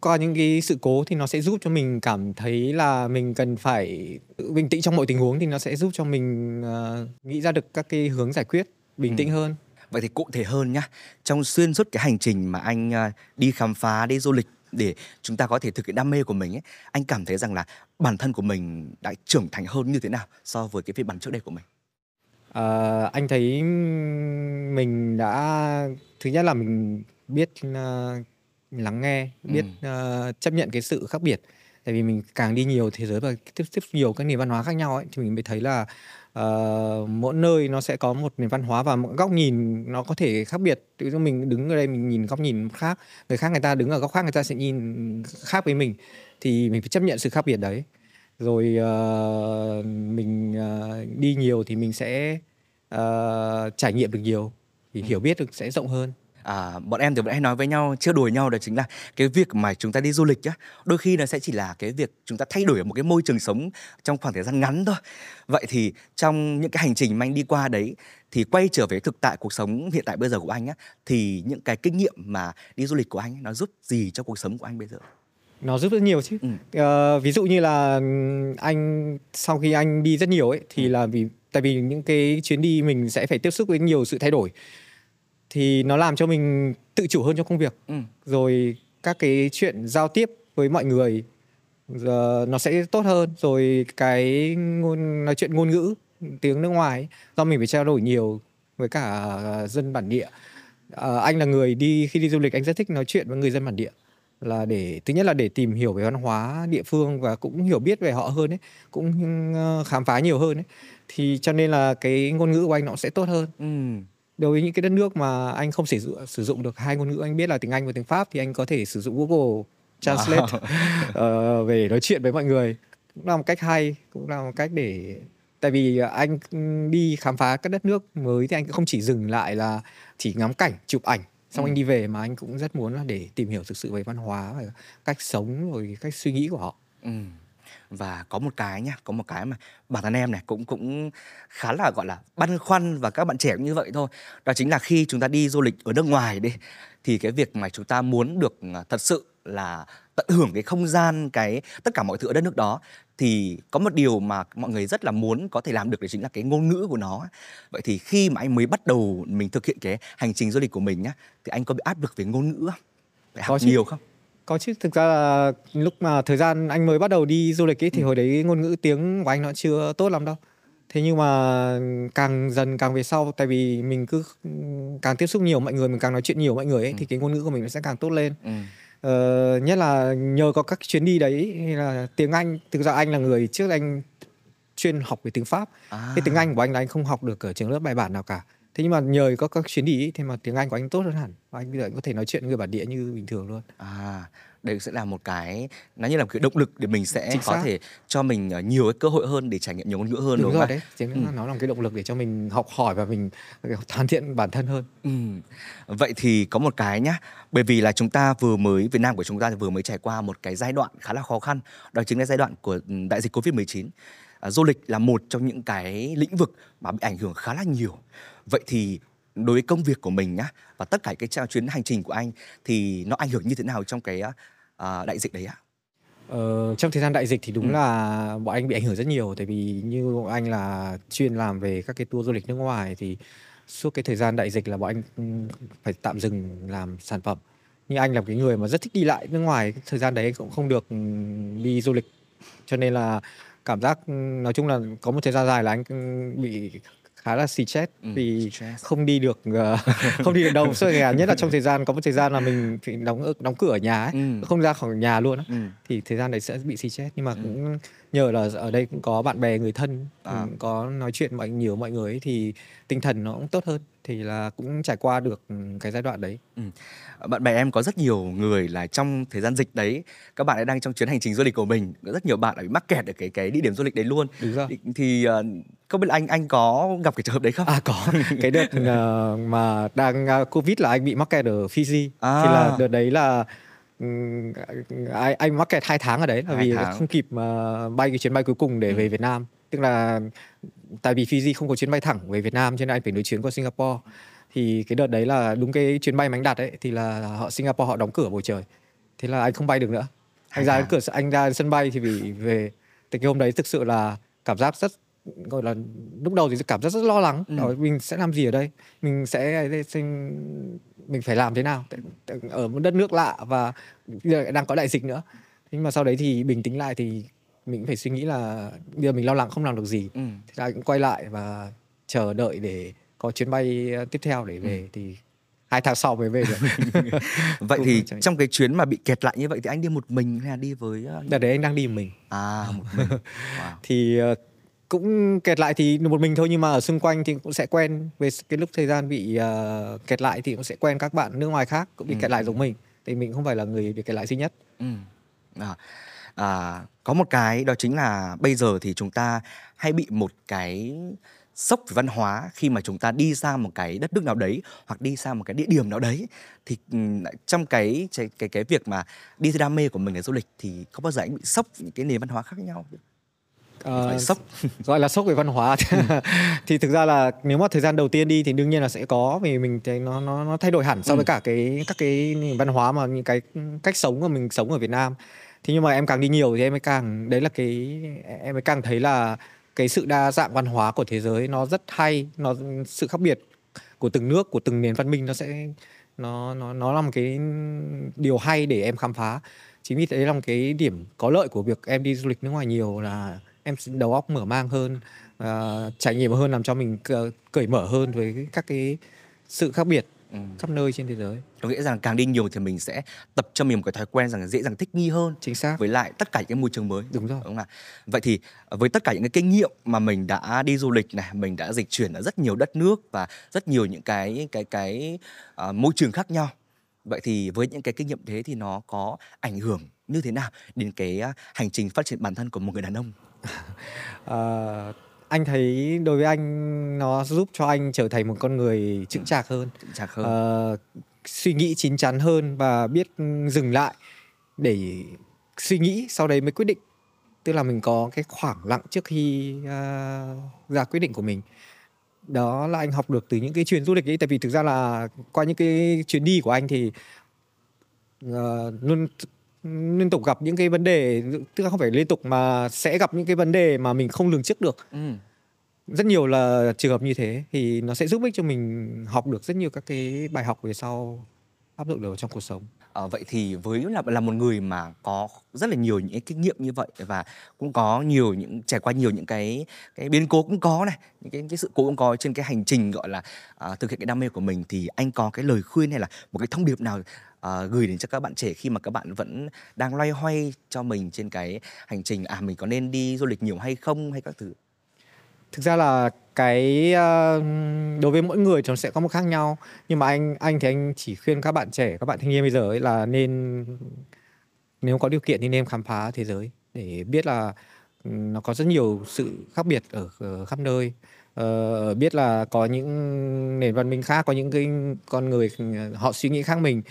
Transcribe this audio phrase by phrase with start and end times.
[0.00, 3.34] qua những cái sự cố thì nó sẽ giúp cho mình cảm thấy là mình
[3.34, 4.18] cần phải
[4.50, 7.52] bình tĩnh trong mọi tình huống thì nó sẽ giúp cho mình uh, nghĩ ra
[7.52, 8.66] được các cái hướng giải quyết
[8.96, 9.16] bình ừ.
[9.16, 9.54] tĩnh hơn
[9.90, 10.88] vậy thì cụ thể hơn nhá
[11.24, 14.46] trong xuyên suốt cái hành trình mà anh uh, đi khám phá đi du lịch
[14.72, 16.62] để chúng ta có thể thực hiện đam mê của mình ấy
[16.92, 17.64] anh cảm thấy rằng là
[17.98, 21.06] bản thân của mình đã trưởng thành hơn như thế nào so với cái phiên
[21.06, 21.64] bản trước đây của mình
[22.52, 23.62] à, anh thấy
[24.72, 25.88] mình đã
[26.20, 28.26] thứ nhất là mình biết uh,
[28.70, 31.40] lắng nghe biết uh, chấp nhận cái sự khác biệt.
[31.84, 34.48] Tại vì mình càng đi nhiều thế giới và tiếp tiếp nhiều các nền văn
[34.48, 35.86] hóa khác nhau ấy thì mình mới thấy là
[36.38, 40.02] uh, mỗi nơi nó sẽ có một nền văn hóa và một góc nhìn nó
[40.02, 40.84] có thể khác biệt.
[40.98, 42.98] Ví dụ mình đứng ở đây mình nhìn góc nhìn khác
[43.28, 45.94] người khác người ta đứng ở góc khác người ta sẽ nhìn khác với mình.
[46.40, 47.84] Thì mình phải chấp nhận sự khác biệt đấy
[48.40, 52.38] rồi uh, mình uh, đi nhiều thì mình sẽ
[52.94, 54.52] uh, trải nghiệm được nhiều.
[54.94, 55.06] Thì ừ.
[55.06, 56.12] hiểu biết được sẽ rộng hơn.
[56.42, 58.84] À, bọn em thì vẫn hay nói với nhau chưa đùa nhau đó chính là
[59.16, 60.52] cái việc mà chúng ta đi du lịch á
[60.84, 63.22] đôi khi nó sẽ chỉ là cái việc chúng ta thay đổi một cái môi
[63.22, 63.70] trường sống
[64.02, 64.94] trong khoảng thời gian ngắn thôi.
[65.46, 67.96] Vậy thì trong những cái hành trình mà anh đi qua đấy
[68.30, 70.74] thì quay trở về thực tại cuộc sống hiện tại bây giờ của anh á
[71.06, 74.10] thì những cái kinh nghiệm mà đi du lịch của anh ấy, nó giúp gì
[74.10, 74.98] cho cuộc sống của anh bây giờ
[75.60, 76.48] nó giúp rất nhiều chứ ừ.
[77.16, 78.00] uh, ví dụ như là
[78.56, 80.90] anh sau khi anh đi rất nhiều ấy thì ừ.
[80.90, 84.04] là vì tại vì những cái chuyến đi mình sẽ phải tiếp xúc với nhiều
[84.04, 84.50] sự thay đổi
[85.50, 87.94] thì nó làm cho mình tự chủ hơn trong công việc ừ.
[88.24, 91.24] rồi các cái chuyện giao tiếp với mọi người
[91.88, 95.94] giờ nó sẽ tốt hơn rồi cái ngôn nói chuyện ngôn ngữ
[96.40, 98.40] tiếng nước ngoài do mình phải trao đổi nhiều
[98.76, 99.36] với cả
[99.68, 100.26] dân bản địa
[100.92, 103.38] à, anh là người đi khi đi du lịch anh rất thích nói chuyện với
[103.38, 103.90] người dân bản địa
[104.40, 107.62] là để thứ nhất là để tìm hiểu về văn hóa địa phương và cũng
[107.62, 108.58] hiểu biết về họ hơn ấy
[108.90, 109.12] cũng
[109.54, 110.64] ờ, khám phá nhiều hơn ấy.
[111.08, 113.46] Thì cho nên là cái ngôn ngữ của anh nó sẽ tốt hơn.
[113.58, 114.04] Ừ.
[114.38, 116.96] Đối với những cái đất nước mà anh không sử dụng sử dụng được hai
[116.96, 119.00] ngôn ngữ anh biết là tiếng Anh và tiếng Pháp thì anh có thể sử
[119.00, 119.62] dụng Google
[120.00, 121.62] Translate wow.
[121.62, 122.76] uh, về nói chuyện với mọi người.
[123.14, 125.20] Cũng là một cách hay cũng là một cách để
[125.60, 126.38] tại vì anh
[126.90, 129.80] đi khám phá các đất nước mới thì anh cũng không chỉ dừng lại là
[130.18, 131.20] chỉ ngắm cảnh chụp ảnh
[131.50, 131.68] xong ừ.
[131.68, 134.02] anh đi về mà anh cũng rất muốn là để tìm hiểu thực sự về
[134.02, 134.62] văn hóa và
[135.04, 136.76] cách sống rồi cách suy nghĩ của họ.
[137.02, 137.10] Ừ.
[137.90, 139.56] Và có một cái nhá có một cái mà
[139.88, 141.10] bản thân em này cũng cũng
[141.48, 144.08] khá là gọi là băn khoăn và các bạn trẻ cũng như vậy thôi.
[144.44, 146.52] Đó chính là khi chúng ta đi du lịch ở nước ngoài đi
[147.04, 149.84] thì cái việc mà chúng ta muốn được à, thật sự là
[150.16, 152.80] tận hưởng cái không gian cái tất cả mọi thứ ở đất nước đó
[153.18, 156.08] thì có một điều mà mọi người rất là muốn có thể làm được đấy
[156.08, 157.26] chính là cái ngôn ngữ của nó.
[157.70, 160.60] Vậy thì khi mà anh mới bắt đầu mình thực hiện cái hành trình du
[160.60, 161.12] lịch của mình nhá
[161.44, 162.80] thì anh có bị áp lực về ngôn ngữ không?
[163.34, 163.98] Phải học nhiều không?
[164.46, 164.72] Có chứ.
[164.80, 167.90] Thực ra là lúc mà thời gian anh mới bắt đầu đi du lịch ấy
[167.90, 168.06] thì ừ.
[168.06, 170.36] hồi đấy ngôn ngữ tiếng của anh nó chưa tốt lắm đâu.
[170.88, 171.80] Thế nhưng mà
[172.14, 174.24] càng dần càng về sau tại vì mình cứ
[175.02, 176.96] càng tiếp xúc nhiều mọi người mình càng nói chuyện nhiều mọi người ấy ừ.
[176.98, 178.34] thì cái ngôn ngữ của mình nó sẽ càng tốt lên.
[178.44, 178.50] Ừ.
[179.00, 182.92] ờ, nhất là nhờ có các chuyến đi đấy hay là tiếng anh thực ra
[182.92, 184.02] anh là người trước anh
[184.76, 185.68] chuyên học về tiếng pháp.
[185.88, 186.12] À.
[186.16, 188.12] cái tiếng anh của anh là anh không học được ở trường lớp bài bản
[188.12, 188.44] nào cả.
[188.74, 190.88] Thế nhưng mà nhờ có các chuyến đi ấy, thì mà tiếng Anh của anh
[190.88, 191.34] tốt hơn hẳn.
[191.50, 193.26] Và anh bây giờ anh có thể nói chuyện với người bản địa như bình
[193.26, 193.62] thường luôn.
[193.76, 194.24] À
[194.62, 197.36] đây sẽ là một cái nó như là một cái động lực để mình sẽ
[197.44, 200.10] có thể cho mình ờ, nhiều cái cơ hội hơn để trải nghiệm nhiều ngôn
[200.10, 201.20] ngữ hơn đúng, đúng rồi đấy chính ừ.
[201.34, 203.30] nó là một cái động lực để cho mình học hỏi và mình
[203.90, 204.84] hoàn thiện bản thân hơn.
[205.02, 205.10] Ừ.
[205.86, 207.18] vậy thì có một cái nhá
[207.52, 209.98] bởi vì là chúng ta vừa mới Việt Nam của chúng ta vừa mới trải
[209.98, 211.60] qua một cái giai đoạn khá là khó khăn
[211.92, 213.90] đó chính là giai đoạn của ừ, đại dịch Covid 19
[214.40, 217.54] à, du lịch là một trong những cái lĩnh vực mà bị ảnh hưởng khá
[217.54, 217.98] là nhiều.
[218.46, 219.00] Vậy thì
[219.34, 222.12] đối với công việc của mình nhá và tất cả cái chuyến hành trình của
[222.12, 222.32] anh
[222.64, 225.54] thì nó ảnh hưởng như thế nào trong cái uh, đại dịch đấy ạ?
[226.30, 227.72] Ờ, trong thời gian đại dịch thì đúng ừ.
[227.72, 231.34] là bọn anh bị ảnh hưởng rất nhiều tại vì như bọn anh là chuyên
[231.34, 233.16] làm về các cái tour du lịch nước ngoài thì
[233.66, 237.20] suốt cái thời gian đại dịch là bọn anh ừ, phải tạm dừng làm sản
[237.20, 237.38] phẩm
[237.88, 240.32] nhưng anh là cái người mà rất thích đi lại nước ngoài thời gian đấy
[240.32, 240.96] cũng không được ừ,
[241.62, 242.06] đi du lịch
[242.66, 243.20] cho nên là
[243.64, 244.08] cảm giác
[244.42, 245.84] nói chung là có một thời gian dài là anh
[246.42, 246.80] bị
[247.22, 248.84] khá là xì chết ừ, vì stress.
[248.84, 249.80] không đi được uh,
[250.24, 252.40] không đi được đâu so nhất là trong thời gian có một thời gian là
[252.40, 254.46] mình phải đóng đóng cửa ở nhà ấy ừ.
[254.46, 255.54] không ra khỏi nhà luôn á ừ.
[255.88, 257.38] thì thời gian đấy sẽ bị xì chết nhưng mà ừ.
[257.42, 257.78] cũng
[258.12, 260.46] nhờ là ở đây cũng có bạn bè người thân à.
[260.58, 262.54] có nói chuyện mọi nhiều mọi người ấy, thì
[262.88, 265.40] tinh thần nó cũng tốt hơn thì là cũng trải qua được
[265.80, 266.38] cái giai đoạn đấy.
[266.56, 266.62] Ừ.
[267.28, 270.02] Bạn bè em có rất nhiều người là trong thời gian dịch đấy
[270.36, 272.36] các bạn ấy đang trong chuyến hành trình du lịch của mình có rất nhiều
[272.36, 274.26] bạn bị mắc kẹt ở cái cái địa điểm du lịch đấy luôn.
[274.42, 274.66] Đúng rồi.
[274.94, 275.46] Thì uh,
[275.88, 277.66] không biết là anh anh có gặp cái trường hợp đấy không?
[277.66, 278.06] À có.
[278.42, 282.08] cái đợt uh, mà đang covid là anh bị mắc kẹt ở Fiji.
[282.20, 282.42] À.
[282.42, 283.44] Thì là đợt đấy là
[285.12, 286.98] anh, anh mắc kẹt hai tháng ở đấy là vì tháng.
[286.98, 288.94] không kịp mà bay cái chuyến bay cuối cùng để ừ.
[288.94, 289.46] về Việt Nam.
[289.70, 290.20] Tức là
[291.02, 293.12] tại vì Fiji không có chuyến bay thẳng về Việt Nam cho nên anh phải
[293.12, 293.98] nối chuyến qua Singapore.
[294.54, 297.20] Thì cái đợt đấy là đúng cái chuyến bay mà anh đặt ấy thì là
[297.20, 298.62] họ Singapore họ đóng cửa bầu trời.
[299.18, 300.06] Thế là anh không bay được nữa.
[300.48, 302.70] Anh ra cửa anh ra sân bay thì vì về.
[303.10, 304.92] Thì cái hôm đấy thực sự là cảm giác rất
[305.50, 305.74] gọi là
[306.22, 307.44] lúc đầu thì cảm giác rất lo lắng.
[307.48, 307.76] Ừ.
[307.78, 308.70] mình sẽ làm gì ở đây?
[309.02, 309.68] Mình sẽ
[311.10, 311.84] mình phải làm thế nào
[312.50, 313.72] ở một đất nước lạ và
[314.52, 315.22] đang có đại dịch nữa
[315.70, 317.24] nhưng mà sau đấy thì bình tĩnh lại thì
[317.66, 320.20] mình phải suy nghĩ là bây giờ mình lo lắng không làm được gì ừ.
[320.46, 321.72] thì là cũng quay lại và
[322.06, 324.88] chờ đợi để có chuyến bay tiếp theo để về ừ.
[324.92, 325.16] thì
[325.66, 326.88] hai tháng sau mới về được
[327.60, 330.10] vậy thì trong cái chuyến mà bị kẹt lại như vậy thì anh đi một
[330.10, 333.06] mình hay là đi với đợt đấy anh đang đi một mình à một mình
[333.58, 333.72] wow.
[333.82, 334.38] thì uh,
[334.90, 337.66] cũng kẹt lại thì một mình thôi nhưng mà ở xung quanh thì cũng sẽ
[337.66, 341.14] quen về cái lúc thời gian bị uh, kẹt lại thì cũng sẽ quen các
[341.14, 342.18] bạn nước ngoài khác cũng bị ừ.
[342.22, 342.74] kẹt lại giống mình
[343.06, 344.86] thì mình không phải là người bị kẹt lại duy nhất ừ.
[345.58, 345.74] à,
[346.34, 349.40] à, có một cái đó chính là bây giờ thì chúng ta
[349.76, 350.98] hay bị một cái
[351.54, 354.34] sốc về văn hóa khi mà chúng ta đi sang một cái đất nước nào
[354.34, 356.26] đấy hoặc đi sang một cái địa điểm nào đấy
[356.66, 356.98] thì ừ,
[357.46, 359.04] trong cái cái cái, cái việc mà
[359.38, 361.42] đi theo đam mê của mình là du lịch thì có bao giờ anh bị
[361.44, 362.86] sốc những cái nền văn hóa khác nhau
[363.88, 364.38] uh, sốc
[364.84, 365.98] gọi là sốc về văn hóa ừ.
[366.66, 368.88] thì thực ra là nếu mà thời gian đầu tiên đi thì đương nhiên là
[368.88, 371.26] sẽ có vì mình thấy nó nó nó thay đổi hẳn so với ừ.
[371.26, 373.40] cả cái các cái văn hóa mà những cái
[373.82, 375.14] cách sống mà mình sống ở Việt Nam
[375.64, 378.00] thế nhưng mà em càng đi nhiều thì em mới càng đấy là cái
[378.42, 379.36] em mới càng thấy là
[379.76, 382.54] cái sự đa dạng văn hóa của thế giới nó rất hay nó
[382.86, 383.40] sự khác biệt
[383.98, 385.66] của từng nước của từng nền văn minh nó sẽ
[386.18, 387.38] nó nó nó là một cái
[388.16, 389.40] điều hay để em khám phá
[389.82, 392.44] chính vì thế là một cái điểm có lợi của việc em đi du lịch
[392.44, 395.00] nước ngoài nhiều là em đầu óc mở mang hơn
[395.42, 396.98] uh, trải nghiệm hơn làm cho mình
[397.52, 398.98] cởi mở hơn với các cái
[399.48, 400.38] sự khác biệt ừ.
[400.58, 401.36] khắp nơi trên thế giới.
[401.60, 403.02] Có nghĩa rằng càng đi nhiều thì mình sẽ
[403.34, 405.76] tập cho mình một cái thói quen rằng dễ dàng thích nghi hơn chính xác.
[405.78, 407.04] với lại tất cả những cái môi trường mới.
[407.12, 407.40] Đúng rồi.
[407.44, 407.66] Đúng không ạ?
[408.06, 408.38] Vậy thì
[408.70, 411.56] với tất cả những cái kinh nghiệm mà mình đã đi du lịch này mình
[411.56, 415.18] đã dịch chuyển ở rất nhiều đất nước và rất nhiều những cái cái cái
[415.68, 416.48] uh, môi trường khác nhau
[417.04, 420.30] vậy thì với những cái kinh nghiệm thế thì nó có ảnh hưởng như thế
[420.30, 423.12] nào đến cái uh, hành trình phát triển bản thân của một người đàn ông
[424.24, 424.96] uh,
[425.28, 429.24] anh thấy đối với anh nó giúp cho anh trở thành một con người chững
[429.24, 430.72] chạc hơn, chững chạc hơn.
[430.72, 430.80] Uh,
[431.24, 433.08] suy nghĩ chín chắn hơn và biết
[433.48, 433.94] dừng lại
[434.56, 435.04] để
[435.58, 436.78] suy nghĩ sau đấy mới quyết định.
[437.44, 439.68] Tức là mình có cái khoảng lặng trước khi uh,
[440.68, 441.42] ra quyết định của mình.
[442.26, 444.18] Đó là anh học được từ những cái chuyến du lịch ấy.
[444.18, 446.92] Tại vì thực ra là qua những cái chuyến đi của anh thì
[448.26, 448.32] uh,
[448.82, 449.06] luôn
[449.64, 451.22] liên tục gặp những cái vấn đề
[451.54, 454.08] tức là không phải liên tục mà sẽ gặp những cái vấn đề mà mình
[454.08, 455.12] không lường trước được ừ.
[455.86, 459.26] rất nhiều là trường hợp như thế thì nó sẽ giúp ích cho mình học
[459.26, 461.26] được rất nhiều các cái bài học về sau
[461.76, 464.92] áp dụng được trong cuộc sống à, vậy thì với là là một người mà
[465.02, 467.24] có rất là nhiều những cái kinh nghiệm như vậy và
[467.58, 470.98] cũng có nhiều những trải qua nhiều những cái cái biến cố cũng có này
[471.20, 473.22] những cái cái sự cố cũng có trên cái hành trình gọi là
[473.58, 476.00] à, thực hiện cái đam mê của mình thì anh có cái lời khuyên hay
[476.00, 477.00] là một cái thông điệp nào
[477.40, 480.52] à, gửi đến cho các bạn trẻ khi mà các bạn vẫn đang loay hoay
[480.68, 483.76] cho mình trên cái hành trình à mình có nên đi du lịch nhiều hay
[483.76, 484.52] không hay các thứ?
[485.52, 487.42] Thực ra là cái uh,
[488.02, 489.58] đối với mỗi người nó sẽ có một khác nhau.
[489.88, 492.42] Nhưng mà anh anh thì anh chỉ khuyên các bạn trẻ các bạn thanh niên
[492.42, 493.64] bây giờ ấy là nên
[494.82, 497.54] nếu có điều kiện thì nên khám phá thế giới để biết là
[498.04, 500.92] ừ, nó có rất nhiều sự khác biệt ở, ở khắp nơi.
[501.40, 504.68] Uh, biết là có những nền văn minh khác có những cái
[505.06, 505.50] con người
[505.94, 506.82] họ suy nghĩ khác mình.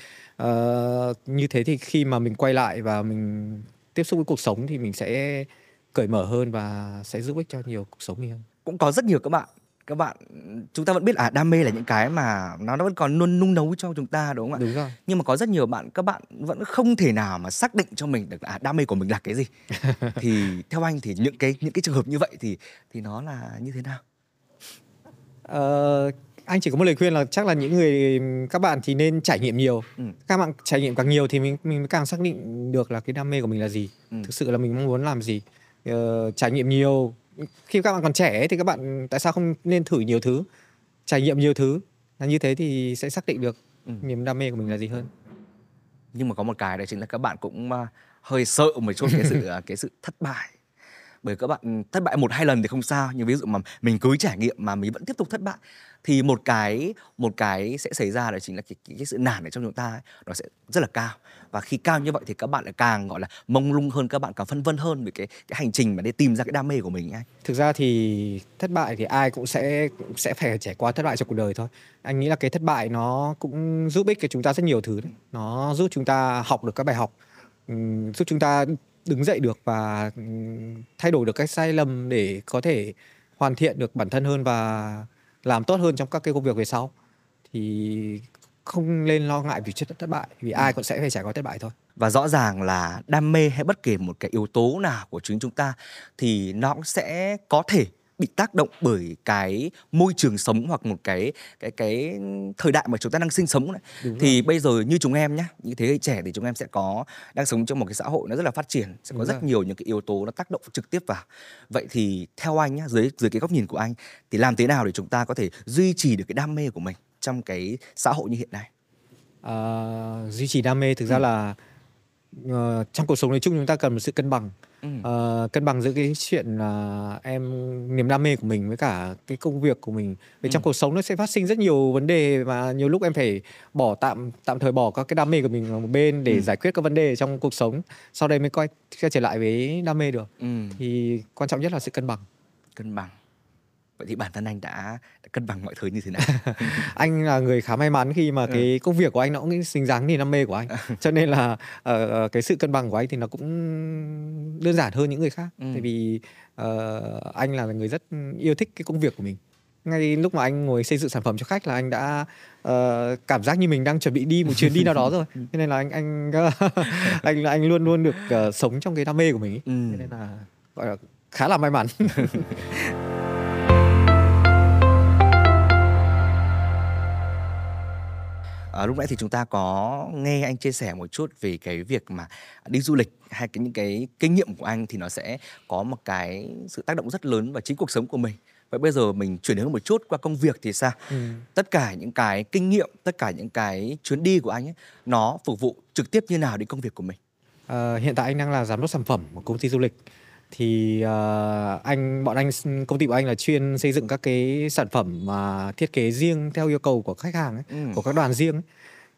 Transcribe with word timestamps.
Uh, 0.43 1.17
như 1.25 1.47
thế 1.47 1.63
thì 1.63 1.77
khi 1.77 2.05
mà 2.05 2.19
mình 2.19 2.35
quay 2.35 2.53
lại 2.53 2.81
và 2.81 3.01
mình 3.01 3.61
tiếp 3.93 4.03
xúc 4.03 4.17
với 4.17 4.25
cuộc 4.25 4.39
sống 4.39 4.67
thì 4.67 4.77
mình 4.77 4.93
sẽ 4.93 5.43
cởi 5.93 6.07
mở 6.07 6.25
hơn 6.25 6.51
và 6.51 6.99
sẽ 7.03 7.21
giúp 7.21 7.37
ích 7.37 7.49
cho 7.49 7.61
nhiều 7.65 7.87
cuộc 7.89 8.01
sống 8.01 8.29
hơn. 8.29 8.41
Cũng 8.63 8.77
có 8.77 8.91
rất 8.91 9.05
nhiều 9.05 9.19
các 9.19 9.29
bạn 9.29 9.49
các 9.89 9.95
bạn 9.95 10.17
chúng 10.73 10.85
ta 10.85 10.93
vẫn 10.93 11.05
biết 11.05 11.15
à 11.15 11.29
đam 11.29 11.49
mê 11.49 11.63
là 11.63 11.71
những 11.71 11.83
cái 11.83 12.09
mà 12.09 12.51
nó 12.59 12.75
nó 12.75 12.83
vẫn 12.83 12.93
còn 12.93 13.17
luôn 13.17 13.39
nung 13.39 13.53
nấu 13.53 13.75
cho 13.77 13.93
chúng 13.95 14.07
ta 14.07 14.33
đúng 14.33 14.51
không 14.51 14.61
ạ? 14.61 14.65
Đúng 14.65 14.73
rồi. 14.73 14.91
Nhưng 15.07 15.17
mà 15.17 15.23
có 15.23 15.37
rất 15.37 15.49
nhiều 15.49 15.65
bạn 15.65 15.89
các 15.89 16.01
bạn 16.01 16.21
vẫn 16.29 16.63
không 16.63 16.95
thể 16.95 17.11
nào 17.11 17.39
mà 17.39 17.49
xác 17.49 17.75
định 17.75 17.87
cho 17.95 18.05
mình 18.05 18.29
được 18.29 18.41
à 18.41 18.59
đam 18.61 18.75
mê 18.75 18.85
của 18.85 18.95
mình 18.95 19.11
là 19.11 19.19
cái 19.19 19.35
gì. 19.35 19.45
Thì 20.15 20.63
theo 20.69 20.83
anh 20.83 20.99
thì 20.99 21.15
những 21.17 21.37
cái 21.37 21.55
những 21.59 21.73
cái 21.73 21.81
trường 21.81 21.95
hợp 21.95 22.07
như 22.07 22.17
vậy 22.17 22.29
thì 22.39 22.57
thì 22.93 23.01
nó 23.01 23.21
là 23.21 23.51
như 23.59 23.71
thế 23.71 23.81
nào? 23.81 23.99
Uh, 25.51 26.13
anh 26.45 26.61
chỉ 26.61 26.71
có 26.71 26.77
một 26.77 26.83
lời 26.83 26.95
khuyên 26.95 27.13
là 27.13 27.25
chắc 27.25 27.45
là 27.45 27.53
những 27.53 27.73
người 27.73 28.19
các 28.49 28.59
bạn 28.59 28.79
thì 28.83 28.95
nên 28.95 29.21
trải 29.21 29.39
nghiệm 29.39 29.57
nhiều. 29.57 29.83
Ừ. 29.97 30.03
các 30.27 30.37
bạn 30.37 30.53
trải 30.63 30.81
nghiệm 30.81 30.95
càng 30.95 31.09
nhiều 31.09 31.27
thì 31.27 31.39
mình 31.39 31.57
mình 31.63 31.87
càng 31.87 32.05
xác 32.05 32.19
định 32.19 32.71
được 32.71 32.91
là 32.91 32.99
cái 32.99 33.13
đam 33.13 33.29
mê 33.29 33.41
của 33.41 33.47
mình 33.47 33.61
là 33.61 33.67
gì. 33.67 33.89
Ừ. 34.11 34.17
thực 34.23 34.33
sự 34.33 34.51
là 34.51 34.57
mình 34.57 34.75
mong 34.75 34.85
muốn 34.85 35.03
làm 35.03 35.21
gì 35.21 35.41
uh, 35.91 36.35
trải 36.35 36.51
nghiệm 36.51 36.69
nhiều. 36.69 37.15
Khi 37.65 37.81
các 37.81 37.93
bạn 37.93 38.03
còn 38.03 38.13
trẻ 38.13 38.37
ấy, 38.37 38.47
thì 38.47 38.57
các 38.57 38.63
bạn 38.63 39.07
tại 39.09 39.19
sao 39.19 39.33
không 39.33 39.53
nên 39.63 39.83
thử 39.83 39.99
nhiều 39.99 40.19
thứ? 40.19 40.43
Trải 41.05 41.21
nghiệm 41.21 41.39
nhiều 41.39 41.53
thứ. 41.53 41.79
Là 42.19 42.25
như 42.25 42.39
thế 42.39 42.55
thì 42.55 42.95
sẽ 42.95 43.09
xác 43.09 43.25
định 43.25 43.41
được 43.41 43.57
ừ. 43.85 43.93
niềm 44.01 44.25
đam 44.25 44.39
mê 44.39 44.51
của 44.51 44.57
mình 44.57 44.69
là 44.69 44.77
gì 44.77 44.87
hơn. 44.87 45.05
Nhưng 46.13 46.27
mà 46.27 46.35
có 46.35 46.43
một 46.43 46.57
cái 46.57 46.77
đó 46.77 46.85
chính 46.85 46.99
là 46.99 47.05
các 47.05 47.17
bạn 47.17 47.37
cũng 47.41 47.69
uh, 47.71 47.87
hơi 48.21 48.45
sợ 48.45 48.67
một 48.81 48.93
chút 48.93 49.07
cái 49.11 49.23
sự 49.23 49.49
uh, 49.57 49.65
cái 49.65 49.77
sự 49.77 49.91
thất 50.01 50.15
bại 50.19 50.49
bởi 51.23 51.35
các 51.35 51.47
bạn 51.47 51.83
thất 51.91 52.03
bại 52.03 52.17
một 52.17 52.31
hai 52.31 52.45
lần 52.45 52.61
thì 52.61 52.67
không 52.67 52.81
sao 52.81 53.11
nhưng 53.13 53.27
ví 53.27 53.35
dụ 53.35 53.45
mà 53.45 53.59
mình 53.81 53.99
cứ 53.99 54.17
trải 54.17 54.37
nghiệm 54.37 54.55
mà 54.59 54.75
mình 54.75 54.91
vẫn 54.91 55.05
tiếp 55.05 55.17
tục 55.17 55.29
thất 55.29 55.41
bại 55.41 55.57
thì 56.03 56.23
một 56.23 56.41
cái 56.45 56.93
một 57.17 57.33
cái 57.37 57.77
sẽ 57.77 57.89
xảy 57.93 58.11
ra 58.11 58.31
là 58.31 58.39
chính 58.39 58.55
là 58.55 58.61
cái, 58.61 58.75
cái, 58.87 58.95
cái 58.97 59.05
sự 59.05 59.17
nản 59.17 59.43
ở 59.43 59.49
trong 59.49 59.63
chúng 59.63 59.73
ta 59.73 59.89
ấy, 59.89 60.01
nó 60.25 60.33
sẽ 60.33 60.45
rất 60.69 60.81
là 60.81 60.87
cao. 60.93 61.11
Và 61.51 61.61
khi 61.61 61.77
cao 61.77 61.99
như 61.99 62.11
vậy 62.11 62.21
thì 62.25 62.33
các 62.33 62.47
bạn 62.47 62.63
lại 62.63 62.73
càng 62.77 63.07
gọi 63.07 63.19
là 63.19 63.27
mông 63.47 63.73
lung 63.73 63.89
hơn 63.89 64.07
các 64.07 64.19
bạn 64.19 64.33
càng 64.33 64.47
phân 64.47 64.63
vân 64.63 64.77
hơn 64.77 65.05
về 65.05 65.11
cái 65.11 65.27
cái 65.27 65.55
hành 65.59 65.71
trình 65.71 65.95
mà 65.95 66.01
để 66.01 66.11
tìm 66.11 66.35
ra 66.35 66.43
cái 66.43 66.51
đam 66.51 66.67
mê 66.67 66.81
của 66.81 66.89
mình 66.89 67.11
ấy. 67.11 67.23
thực 67.43 67.53
ra 67.53 67.73
thì 67.73 68.41
thất 68.59 68.71
bại 68.71 68.95
thì 68.95 69.03
ai 69.03 69.31
cũng 69.31 69.45
sẽ 69.45 69.87
sẽ 70.15 70.33
phải 70.33 70.57
trải 70.57 70.75
qua 70.75 70.91
thất 70.91 71.03
bại 71.03 71.17
trong 71.17 71.27
cuộc 71.27 71.35
đời 71.35 71.53
thôi. 71.53 71.67
Anh 72.01 72.19
nghĩ 72.19 72.27
là 72.27 72.35
cái 72.35 72.49
thất 72.49 72.61
bại 72.61 72.89
nó 72.89 73.35
cũng 73.39 73.87
giúp 73.89 74.07
ích 74.07 74.17
cho 74.21 74.27
chúng 74.27 74.43
ta 74.43 74.53
rất 74.53 74.63
nhiều 74.63 74.81
thứ 74.81 75.01
đấy. 75.01 75.11
Nó 75.31 75.73
giúp 75.73 75.87
chúng 75.91 76.05
ta 76.05 76.43
học 76.45 76.63
được 76.63 76.75
các 76.75 76.83
bài 76.83 76.95
học 76.95 77.13
giúp 78.13 78.23
chúng 78.27 78.39
ta 78.39 78.65
đứng 79.09 79.23
dậy 79.23 79.39
được 79.39 79.59
và 79.63 80.11
thay 80.97 81.11
đổi 81.11 81.25
được 81.25 81.33
cái 81.33 81.47
sai 81.47 81.73
lầm 81.73 82.09
để 82.09 82.41
có 82.45 82.61
thể 82.61 82.93
hoàn 83.37 83.55
thiện 83.55 83.79
được 83.79 83.95
bản 83.95 84.09
thân 84.09 84.25
hơn 84.25 84.43
và 84.43 85.05
làm 85.43 85.63
tốt 85.63 85.79
hơn 85.79 85.95
trong 85.95 86.09
các 86.09 86.23
cái 86.23 86.33
công 86.33 86.43
việc 86.43 86.55
về 86.55 86.65
sau. 86.65 86.91
Thì 87.53 88.21
không 88.65 89.05
nên 89.05 89.27
lo 89.27 89.41
ngại 89.41 89.61
vì 89.61 89.73
chuyện 89.73 89.89
thất 89.99 90.09
bại, 90.09 90.27
vì 90.41 90.51
ai 90.51 90.73
cũng 90.73 90.83
sẽ 90.83 90.99
phải 90.99 91.09
trải 91.09 91.23
qua 91.23 91.33
thất 91.33 91.41
bại 91.41 91.59
thôi. 91.59 91.71
Và 91.95 92.09
rõ 92.09 92.27
ràng 92.27 92.61
là 92.61 93.01
đam 93.07 93.31
mê 93.31 93.49
hay 93.49 93.63
bất 93.63 93.83
kể 93.83 93.97
một 93.97 94.17
cái 94.19 94.31
yếu 94.31 94.47
tố 94.47 94.79
nào 94.79 95.05
của 95.09 95.19
chính 95.19 95.39
chúng 95.39 95.51
ta 95.51 95.73
thì 96.17 96.53
nó 96.53 96.73
cũng 96.73 96.83
sẽ 96.83 97.37
có 97.49 97.63
thể 97.67 97.85
bị 98.19 98.27
tác 98.35 98.53
động 98.53 98.69
bởi 98.81 99.17
cái 99.25 99.71
môi 99.91 100.13
trường 100.17 100.37
sống 100.37 100.67
hoặc 100.67 100.85
một 100.85 100.95
cái 101.03 101.33
cái 101.59 101.71
cái 101.71 102.19
thời 102.57 102.71
đại 102.71 102.85
mà 102.89 102.97
chúng 102.97 103.11
ta 103.11 103.19
đang 103.19 103.29
sinh 103.29 103.47
sống 103.47 103.71
này. 103.71 103.81
thì 104.19 104.41
bây 104.41 104.59
giờ 104.59 104.81
như 104.81 104.97
chúng 104.97 105.13
em 105.13 105.35
nhé 105.35 105.45
những 105.63 105.75
thế 105.75 105.87
hệ 105.87 105.97
trẻ 105.97 106.21
thì 106.25 106.31
chúng 106.31 106.45
em 106.45 106.55
sẽ 106.55 106.65
có 106.71 107.05
đang 107.33 107.45
sống 107.45 107.65
trong 107.65 107.79
một 107.79 107.85
cái 107.85 107.93
xã 107.93 108.05
hội 108.05 108.29
nó 108.29 108.35
rất 108.35 108.43
là 108.43 108.51
phát 108.51 108.69
triển 108.69 108.95
sẽ 109.03 109.13
có 109.13 109.17
Đúng 109.17 109.25
rất 109.27 109.33
rồi. 109.33 109.43
nhiều 109.43 109.63
những 109.63 109.75
cái 109.75 109.85
yếu 109.85 110.01
tố 110.01 110.25
nó 110.25 110.31
tác 110.31 110.51
động 110.51 110.61
trực 110.73 110.89
tiếp 110.89 111.03
vào 111.07 111.23
vậy 111.69 111.87
thì 111.89 112.27
theo 112.37 112.57
anh 112.57 112.75
nhé 112.75 112.83
dưới 112.87 113.11
dưới 113.17 113.29
cái 113.29 113.39
góc 113.39 113.51
nhìn 113.51 113.67
của 113.67 113.77
anh 113.77 113.93
thì 114.31 114.37
làm 114.37 114.55
thế 114.55 114.67
nào 114.67 114.85
để 114.85 114.91
chúng 114.91 115.07
ta 115.07 115.25
có 115.25 115.33
thể 115.33 115.49
duy 115.65 115.93
trì 115.93 116.15
được 116.15 116.25
cái 116.27 116.33
đam 116.33 116.55
mê 116.55 116.69
của 116.69 116.79
mình 116.79 116.95
trong 117.19 117.41
cái 117.41 117.77
xã 117.95 118.11
hội 118.11 118.29
như 118.29 118.37
hiện 118.37 118.49
nay 118.51 118.69
à, 119.41 119.55
duy 120.29 120.47
trì 120.47 120.61
đam 120.61 120.79
mê 120.79 120.93
thực 120.93 121.05
ra 121.05 121.15
ừ. 121.15 121.21
là 121.21 121.55
uh, 122.45 122.87
trong 122.93 123.07
cuộc 123.07 123.15
sống 123.15 123.29
nói 123.29 123.39
chung 123.39 123.55
chúng 123.57 123.65
ta 123.65 123.75
cần 123.75 123.93
một 123.93 123.99
sự 123.99 124.11
cân 124.11 124.29
bằng 124.29 124.49
uh, 124.87 125.51
cân 125.51 125.65
bằng 125.65 125.81
giữa 125.81 125.91
cái 125.91 126.13
chuyện 126.17 126.57
là 126.57 127.19
em 127.23 127.95
niềm 127.95 128.07
đam 128.07 128.23
mê 128.23 128.35
của 128.35 128.47
mình 128.47 128.67
với 128.67 128.77
cả 128.77 129.15
cái 129.27 129.37
công 129.37 129.61
việc 129.61 129.81
của 129.81 129.91
mình 129.91 130.15
vì 130.41 130.49
trong 130.49 130.61
cuộc 130.61 130.73
sống 130.73 130.95
nó 130.95 131.01
sẽ 131.01 131.15
phát 131.15 131.29
sinh 131.29 131.47
rất 131.47 131.57
nhiều 131.57 131.91
vấn 131.91 132.07
đề 132.07 132.43
và 132.43 132.71
nhiều 132.71 132.89
lúc 132.89 133.03
em 133.03 133.13
phải 133.13 133.41
bỏ 133.73 133.95
tạm 133.95 134.31
tạm 134.45 134.59
thời 134.59 134.71
bỏ 134.71 134.91
các 134.91 135.07
cái 135.07 135.15
đam 135.15 135.31
mê 135.31 135.41
của 135.41 135.47
mình 135.47 135.71
vào 135.71 135.79
một 135.79 135.87
bên 135.87 136.23
để 136.23 136.33
ừ. 136.33 136.41
giải 136.41 136.57
quyết 136.57 136.71
các 136.73 136.83
vấn 136.83 136.93
đề 136.93 137.15
trong 137.15 137.39
cuộc 137.39 137.53
sống. 137.53 137.81
Sau 138.13 138.29
đây 138.29 138.39
mới 138.39 138.49
quay 138.49 138.67
trở 139.11 139.19
lại 139.19 139.39
với 139.39 139.81
đam 139.81 139.97
mê 139.97 140.11
được. 140.11 140.27
Ừ. 140.39 140.47
thì 140.79 141.21
quan 141.33 141.47
trọng 141.47 141.59
nhất 141.59 141.71
là 141.71 141.79
sự 141.79 141.91
cân 141.91 142.07
bằng. 142.07 142.19
Cân 142.75 142.95
bằng 142.95 143.09
vậy 143.99 144.07
thì 144.07 144.15
bản 144.15 144.31
thân 144.33 144.45
anh 144.45 144.61
đã, 144.61 144.97
đã 145.23 145.29
cân 145.31 145.45
bằng 145.45 145.65
mọi 145.65 145.73
thứ 145.79 145.87
như 145.87 146.01
thế 146.01 146.11
nào? 146.11 146.21
Anh 146.95 147.23
là 147.23 147.39
người 147.39 147.61
khá 147.61 147.75
may 147.75 147.89
mắn 147.89 148.13
khi 148.13 148.31
mà 148.31 148.45
ừ. 148.45 148.49
cái 148.53 148.79
công 148.83 148.95
việc 148.95 149.13
của 149.13 149.19
anh 149.19 149.33
nó 149.33 149.39
cũng 149.39 149.63
xứng 149.63 149.87
đáng 149.87 150.07
như 150.07 150.17
đam 150.17 150.31
mê 150.31 150.45
của 150.45 150.55
anh. 150.55 150.67
Cho 150.99 151.11
nên 151.11 151.29
là 151.29 151.57
uh, 151.89 152.31
cái 152.31 152.41
sự 152.41 152.55
cân 152.55 152.71
bằng 152.71 152.89
của 152.89 152.97
anh 152.97 153.07
thì 153.07 153.17
nó 153.17 153.27
cũng 153.27 153.41
đơn 154.63 154.73
giản 154.73 154.93
hơn 154.93 155.09
những 155.09 155.19
người 155.19 155.29
khác. 155.29 155.47
Ừ. 155.57 155.65
tại 155.73 155.81
vì 155.81 156.19
uh, 156.61 157.33
anh 157.33 157.55
là 157.55 157.65
người 157.65 157.87
rất 157.87 158.03
yêu 158.39 158.55
thích 158.55 158.69
cái 158.75 158.83
công 158.83 158.99
việc 158.99 159.17
của 159.17 159.23
mình. 159.23 159.35
Ngay 159.85 160.15
lúc 160.15 160.33
mà 160.35 160.43
anh 160.43 160.65
ngồi 160.65 160.83
xây 160.83 160.97
dựng 160.97 161.09
sản 161.09 161.23
phẩm 161.23 161.37
cho 161.37 161.43
khách 161.43 161.67
là 161.67 161.73
anh 161.73 161.89
đã 161.89 162.25
uh, 162.67 163.19
cảm 163.27 163.43
giác 163.43 163.57
như 163.57 163.67
mình 163.67 163.83
đang 163.83 163.99
chuẩn 163.99 164.13
bị 164.13 164.25
đi 164.25 164.43
một 164.43 164.53
chuyến 164.55 164.73
đi 164.73 164.83
nào 164.83 164.93
đó 164.93 165.09
rồi. 165.09 165.25
Cho 165.35 165.57
nên 165.57 165.69
là 165.69 165.75
anh 165.75 165.89
anh 165.89 166.31
anh 167.23 167.43
anh 167.43 167.65
luôn 167.65 167.85
luôn 167.85 168.03
được 168.03 168.15
uh, 168.47 168.55
sống 168.55 168.79
trong 168.79 168.95
cái 168.95 169.05
đam 169.05 169.17
mê 169.17 169.31
của 169.31 169.39
mình 169.39 169.59
ừ. 169.65 169.71
cho 169.91 169.97
nên 169.97 170.09
là 170.11 170.29
gọi 170.75 170.87
là 170.87 170.95
khá 171.31 171.47
là 171.47 171.57
may 171.57 171.71
mắn 171.71 171.87
À, 178.79 178.85
lúc 178.85 178.97
nãy 178.97 179.07
thì 179.07 179.15
chúng 179.15 179.29
ta 179.29 179.45
có 179.45 180.07
nghe 180.13 180.43
anh 180.43 180.57
chia 180.57 180.71
sẻ 180.71 180.93
một 180.93 181.11
chút 181.11 181.31
về 181.41 181.57
cái 181.57 181.83
việc 181.83 182.11
mà 182.11 182.27
đi 182.67 182.81
du 182.81 182.95
lịch 182.95 183.19
hay 183.29 183.47
cái 183.47 183.63
những 183.63 183.73
cái 183.73 184.07
kinh 184.19 184.35
nghiệm 184.35 184.55
của 184.55 184.65
anh 184.65 184.87
thì 184.87 184.97
nó 184.97 185.09
sẽ 185.09 185.37
có 185.67 185.83
một 185.83 186.05
cái 186.05 186.49
sự 186.67 186.81
tác 186.81 186.97
động 186.97 187.09
rất 187.09 187.25
lớn 187.25 187.53
vào 187.53 187.61
chính 187.61 187.77
cuộc 187.77 187.91
sống 187.91 188.07
của 188.07 188.17
mình. 188.17 188.33
Vậy 188.69 188.79
bây 188.79 188.91
giờ 188.91 189.11
mình 189.11 189.37
chuyển 189.37 189.57
hướng 189.57 189.71
một 189.71 189.85
chút 189.85 190.03
qua 190.07 190.17
công 190.17 190.35
việc 190.35 190.59
thì 190.61 190.73
sao? 190.73 190.91
Ừ. 191.09 191.15
Tất 191.53 191.71
cả 191.71 191.93
những 191.93 192.11
cái 192.11 192.43
kinh 192.43 192.69
nghiệm, 192.69 192.89
tất 193.03 193.17
cả 193.17 193.31
những 193.31 193.49
cái 193.49 193.97
chuyến 194.03 194.23
đi 194.23 194.39
của 194.39 194.49
anh 194.49 194.67
ấy 194.67 194.73
nó 195.05 195.37
phục 195.45 195.59
vụ 195.59 195.75
trực 195.93 196.11
tiếp 196.11 196.25
như 196.29 196.37
nào 196.37 196.57
đến 196.57 196.67
công 196.67 196.81
việc 196.81 196.95
của 196.95 197.03
mình? 197.03 197.17
À, 197.67 197.95
hiện 197.95 198.15
tại 198.15 198.25
anh 198.25 198.37
đang 198.37 198.51
là 198.51 198.65
giám 198.65 198.81
đốc 198.81 198.89
sản 198.89 199.03
phẩm 199.03 199.23
của 199.33 199.41
công 199.41 199.57
ty 199.57 199.69
du 199.69 199.79
lịch 199.79 199.93
thì 200.51 201.03
uh, 201.03 201.83
anh 201.83 202.23
bọn 202.23 202.35
anh 202.35 202.49
công 202.87 202.99
ty 202.99 203.05
của 203.05 203.13
anh 203.13 203.25
là 203.25 203.35
chuyên 203.35 203.77
xây 203.77 203.91
dựng 203.91 204.07
các 204.07 204.19
cái 204.23 204.69
sản 204.69 204.89
phẩm 204.89 205.25
mà 205.25 205.71
thiết 205.71 205.93
kế 205.93 206.11
riêng 206.11 206.51
theo 206.53 206.67
yêu 206.67 206.79
cầu 206.79 207.01
của 207.01 207.13
khách 207.13 207.35
hàng 207.35 207.55
ấy, 207.55 207.63
ừ. 207.69 207.91
của 207.95 208.01
các 208.01 208.15
đoàn 208.15 208.33
riêng 208.33 208.55
ấy. 208.55 208.61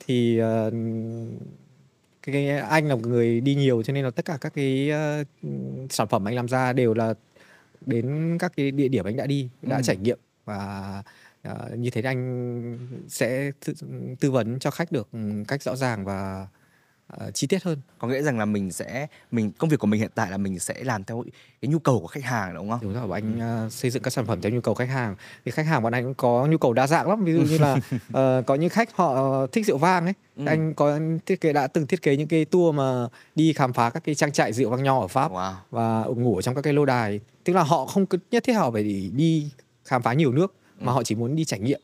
thì 0.06 0.41
uh, 0.41 0.74
cái, 2.22 2.50
anh 2.50 2.88
là 2.88 2.96
một 2.96 3.08
người 3.08 3.41
đi 3.41 3.56
nhiều 3.56 3.84
cho 3.84 3.94
nên 3.94 4.06
là 4.06 4.12
tất 4.12 4.26
cả 4.26 4.38
các 4.41 4.54
cái 4.56 4.91
uh, 5.22 5.28
sản 5.89 6.08
phẩm 6.08 6.28
anh 6.28 6.36
làm 6.36 6.48
ra 6.48 6.74
đều 6.74 6.94
là 6.94 7.13
đến 7.86 8.38
các 8.39 8.54
cái 8.58 8.72
địa 8.72 8.88
điểm 8.88 9.06
anh 9.06 9.17
đã 9.17 9.26
đi 9.26 9.50
đã 9.62 9.76
ừ. 9.76 9.82
trải 9.84 9.98
nghiệm 9.98 10.20
và 10.46 11.04
uh, 11.52 11.78
như 11.78 11.89
thế 11.89 12.02
anh 12.02 12.78
sẽ 13.08 13.52
tư, 13.65 13.74
tư 14.20 14.32
vấn 14.32 14.60
cho 14.60 14.72
khách 14.72 14.91
được 14.91 15.10
cách 15.48 15.63
rõ 15.63 15.76
ràng 15.76 16.06
và 16.06 16.48
uh, 17.15 17.34
chi 17.34 17.47
tiết 17.47 17.63
hơn. 17.63 17.80
Có 18.00 18.08
nghĩa 18.08 18.21
rằng 18.21 18.39
là 18.39 18.45
mình 18.45 18.71
sẽ 18.71 19.08
mình 19.32 19.52
công 19.52 19.69
việc 19.69 19.80
của 19.80 19.88
mình 19.88 20.00
hiện 20.00 20.12
tại 20.15 20.32
là 20.32 20.38
mình 20.38 20.60
sẽ 20.60 20.84
làm 20.84 21.04
theo 21.04 21.24
cái 21.62 21.69
nhu 21.69 21.80
cầu 21.80 22.00
của 22.00 22.08
khách 22.08 22.24
hàng 22.24 22.56
đúng 22.56 22.69
không? 22.69 22.80
Đúng 22.82 22.93
rồi 22.93 23.21
anh 23.21 23.65
uh, 23.65 23.71
xây 23.71 23.91
dựng 23.91 24.04
các 24.04 24.13
sản 24.13 24.26
phẩm 24.26 24.41
theo 24.41 24.52
nhu 24.52 24.62
cầu 24.62 24.74
khách 24.74 24.89
hàng. 24.89 25.15
Thì 25.45 25.52
khách 25.52 25.65
hàng 25.65 25.84
bọn 25.84 25.93
anh 25.93 26.04
cũng 26.04 26.13
có 26.13 26.47
nhu 26.50 26.58
cầu 26.58 26.74
đa 26.74 26.88
dạng 26.88 27.10
lắm. 27.10 27.24
Ví 27.24 27.34
dụ 27.34 27.41
như 27.41 27.58
là 27.58 27.74
uh, 27.74 28.45
có 28.45 28.56
những 28.56 28.69
khách 28.69 28.95
họ 28.95 29.47
thích 29.47 29.65
rượu 29.65 29.78
vang 29.78 30.06
ấy. 30.06 30.13
Ừ. 30.36 30.45
anh 30.45 30.74
có 30.74 31.00
thiết 31.26 31.41
kế 31.41 31.54
đã 31.54 31.67
từng 31.67 31.88
thiết 31.88 32.02
kế 32.02 32.17
những 32.17 32.28
cái 32.28 32.45
tour 32.45 32.76
mà 32.76 33.08
đi 33.36 33.54
khám 33.54 33.74
phá 33.74 33.89
các 33.89 34.04
cái 34.04 34.15
trang 34.15 34.32
trại 34.32 34.54
rượu 34.54 34.69
vang 34.69 34.84
nho 34.84 35.00
ở 35.00 35.08
pháp 35.08 35.32
wow. 35.32 35.54
và 35.71 36.04
ngủ 36.04 36.36
ở 36.36 36.41
trong 36.41 36.56
các 36.56 36.62
cái 36.62 36.74
lô 36.74 36.86
đài. 36.86 37.19
Tức 37.43 37.54
là 37.54 37.63
họ 37.63 37.86
không 37.86 38.06
nhất 38.32 38.43
thiết 38.43 38.54
họ 38.54 38.71
phải 38.71 38.84
đi 39.13 39.52
khám 39.86 40.02
phá 40.02 40.13
nhiều 40.13 40.32
nước 40.32 40.56
mà 40.80 40.91
ừ. 40.91 40.95
họ 40.95 41.04
chỉ 41.04 41.15
muốn 41.15 41.36
đi 41.36 41.45
trải 41.45 41.60
nghiệm 41.60 41.82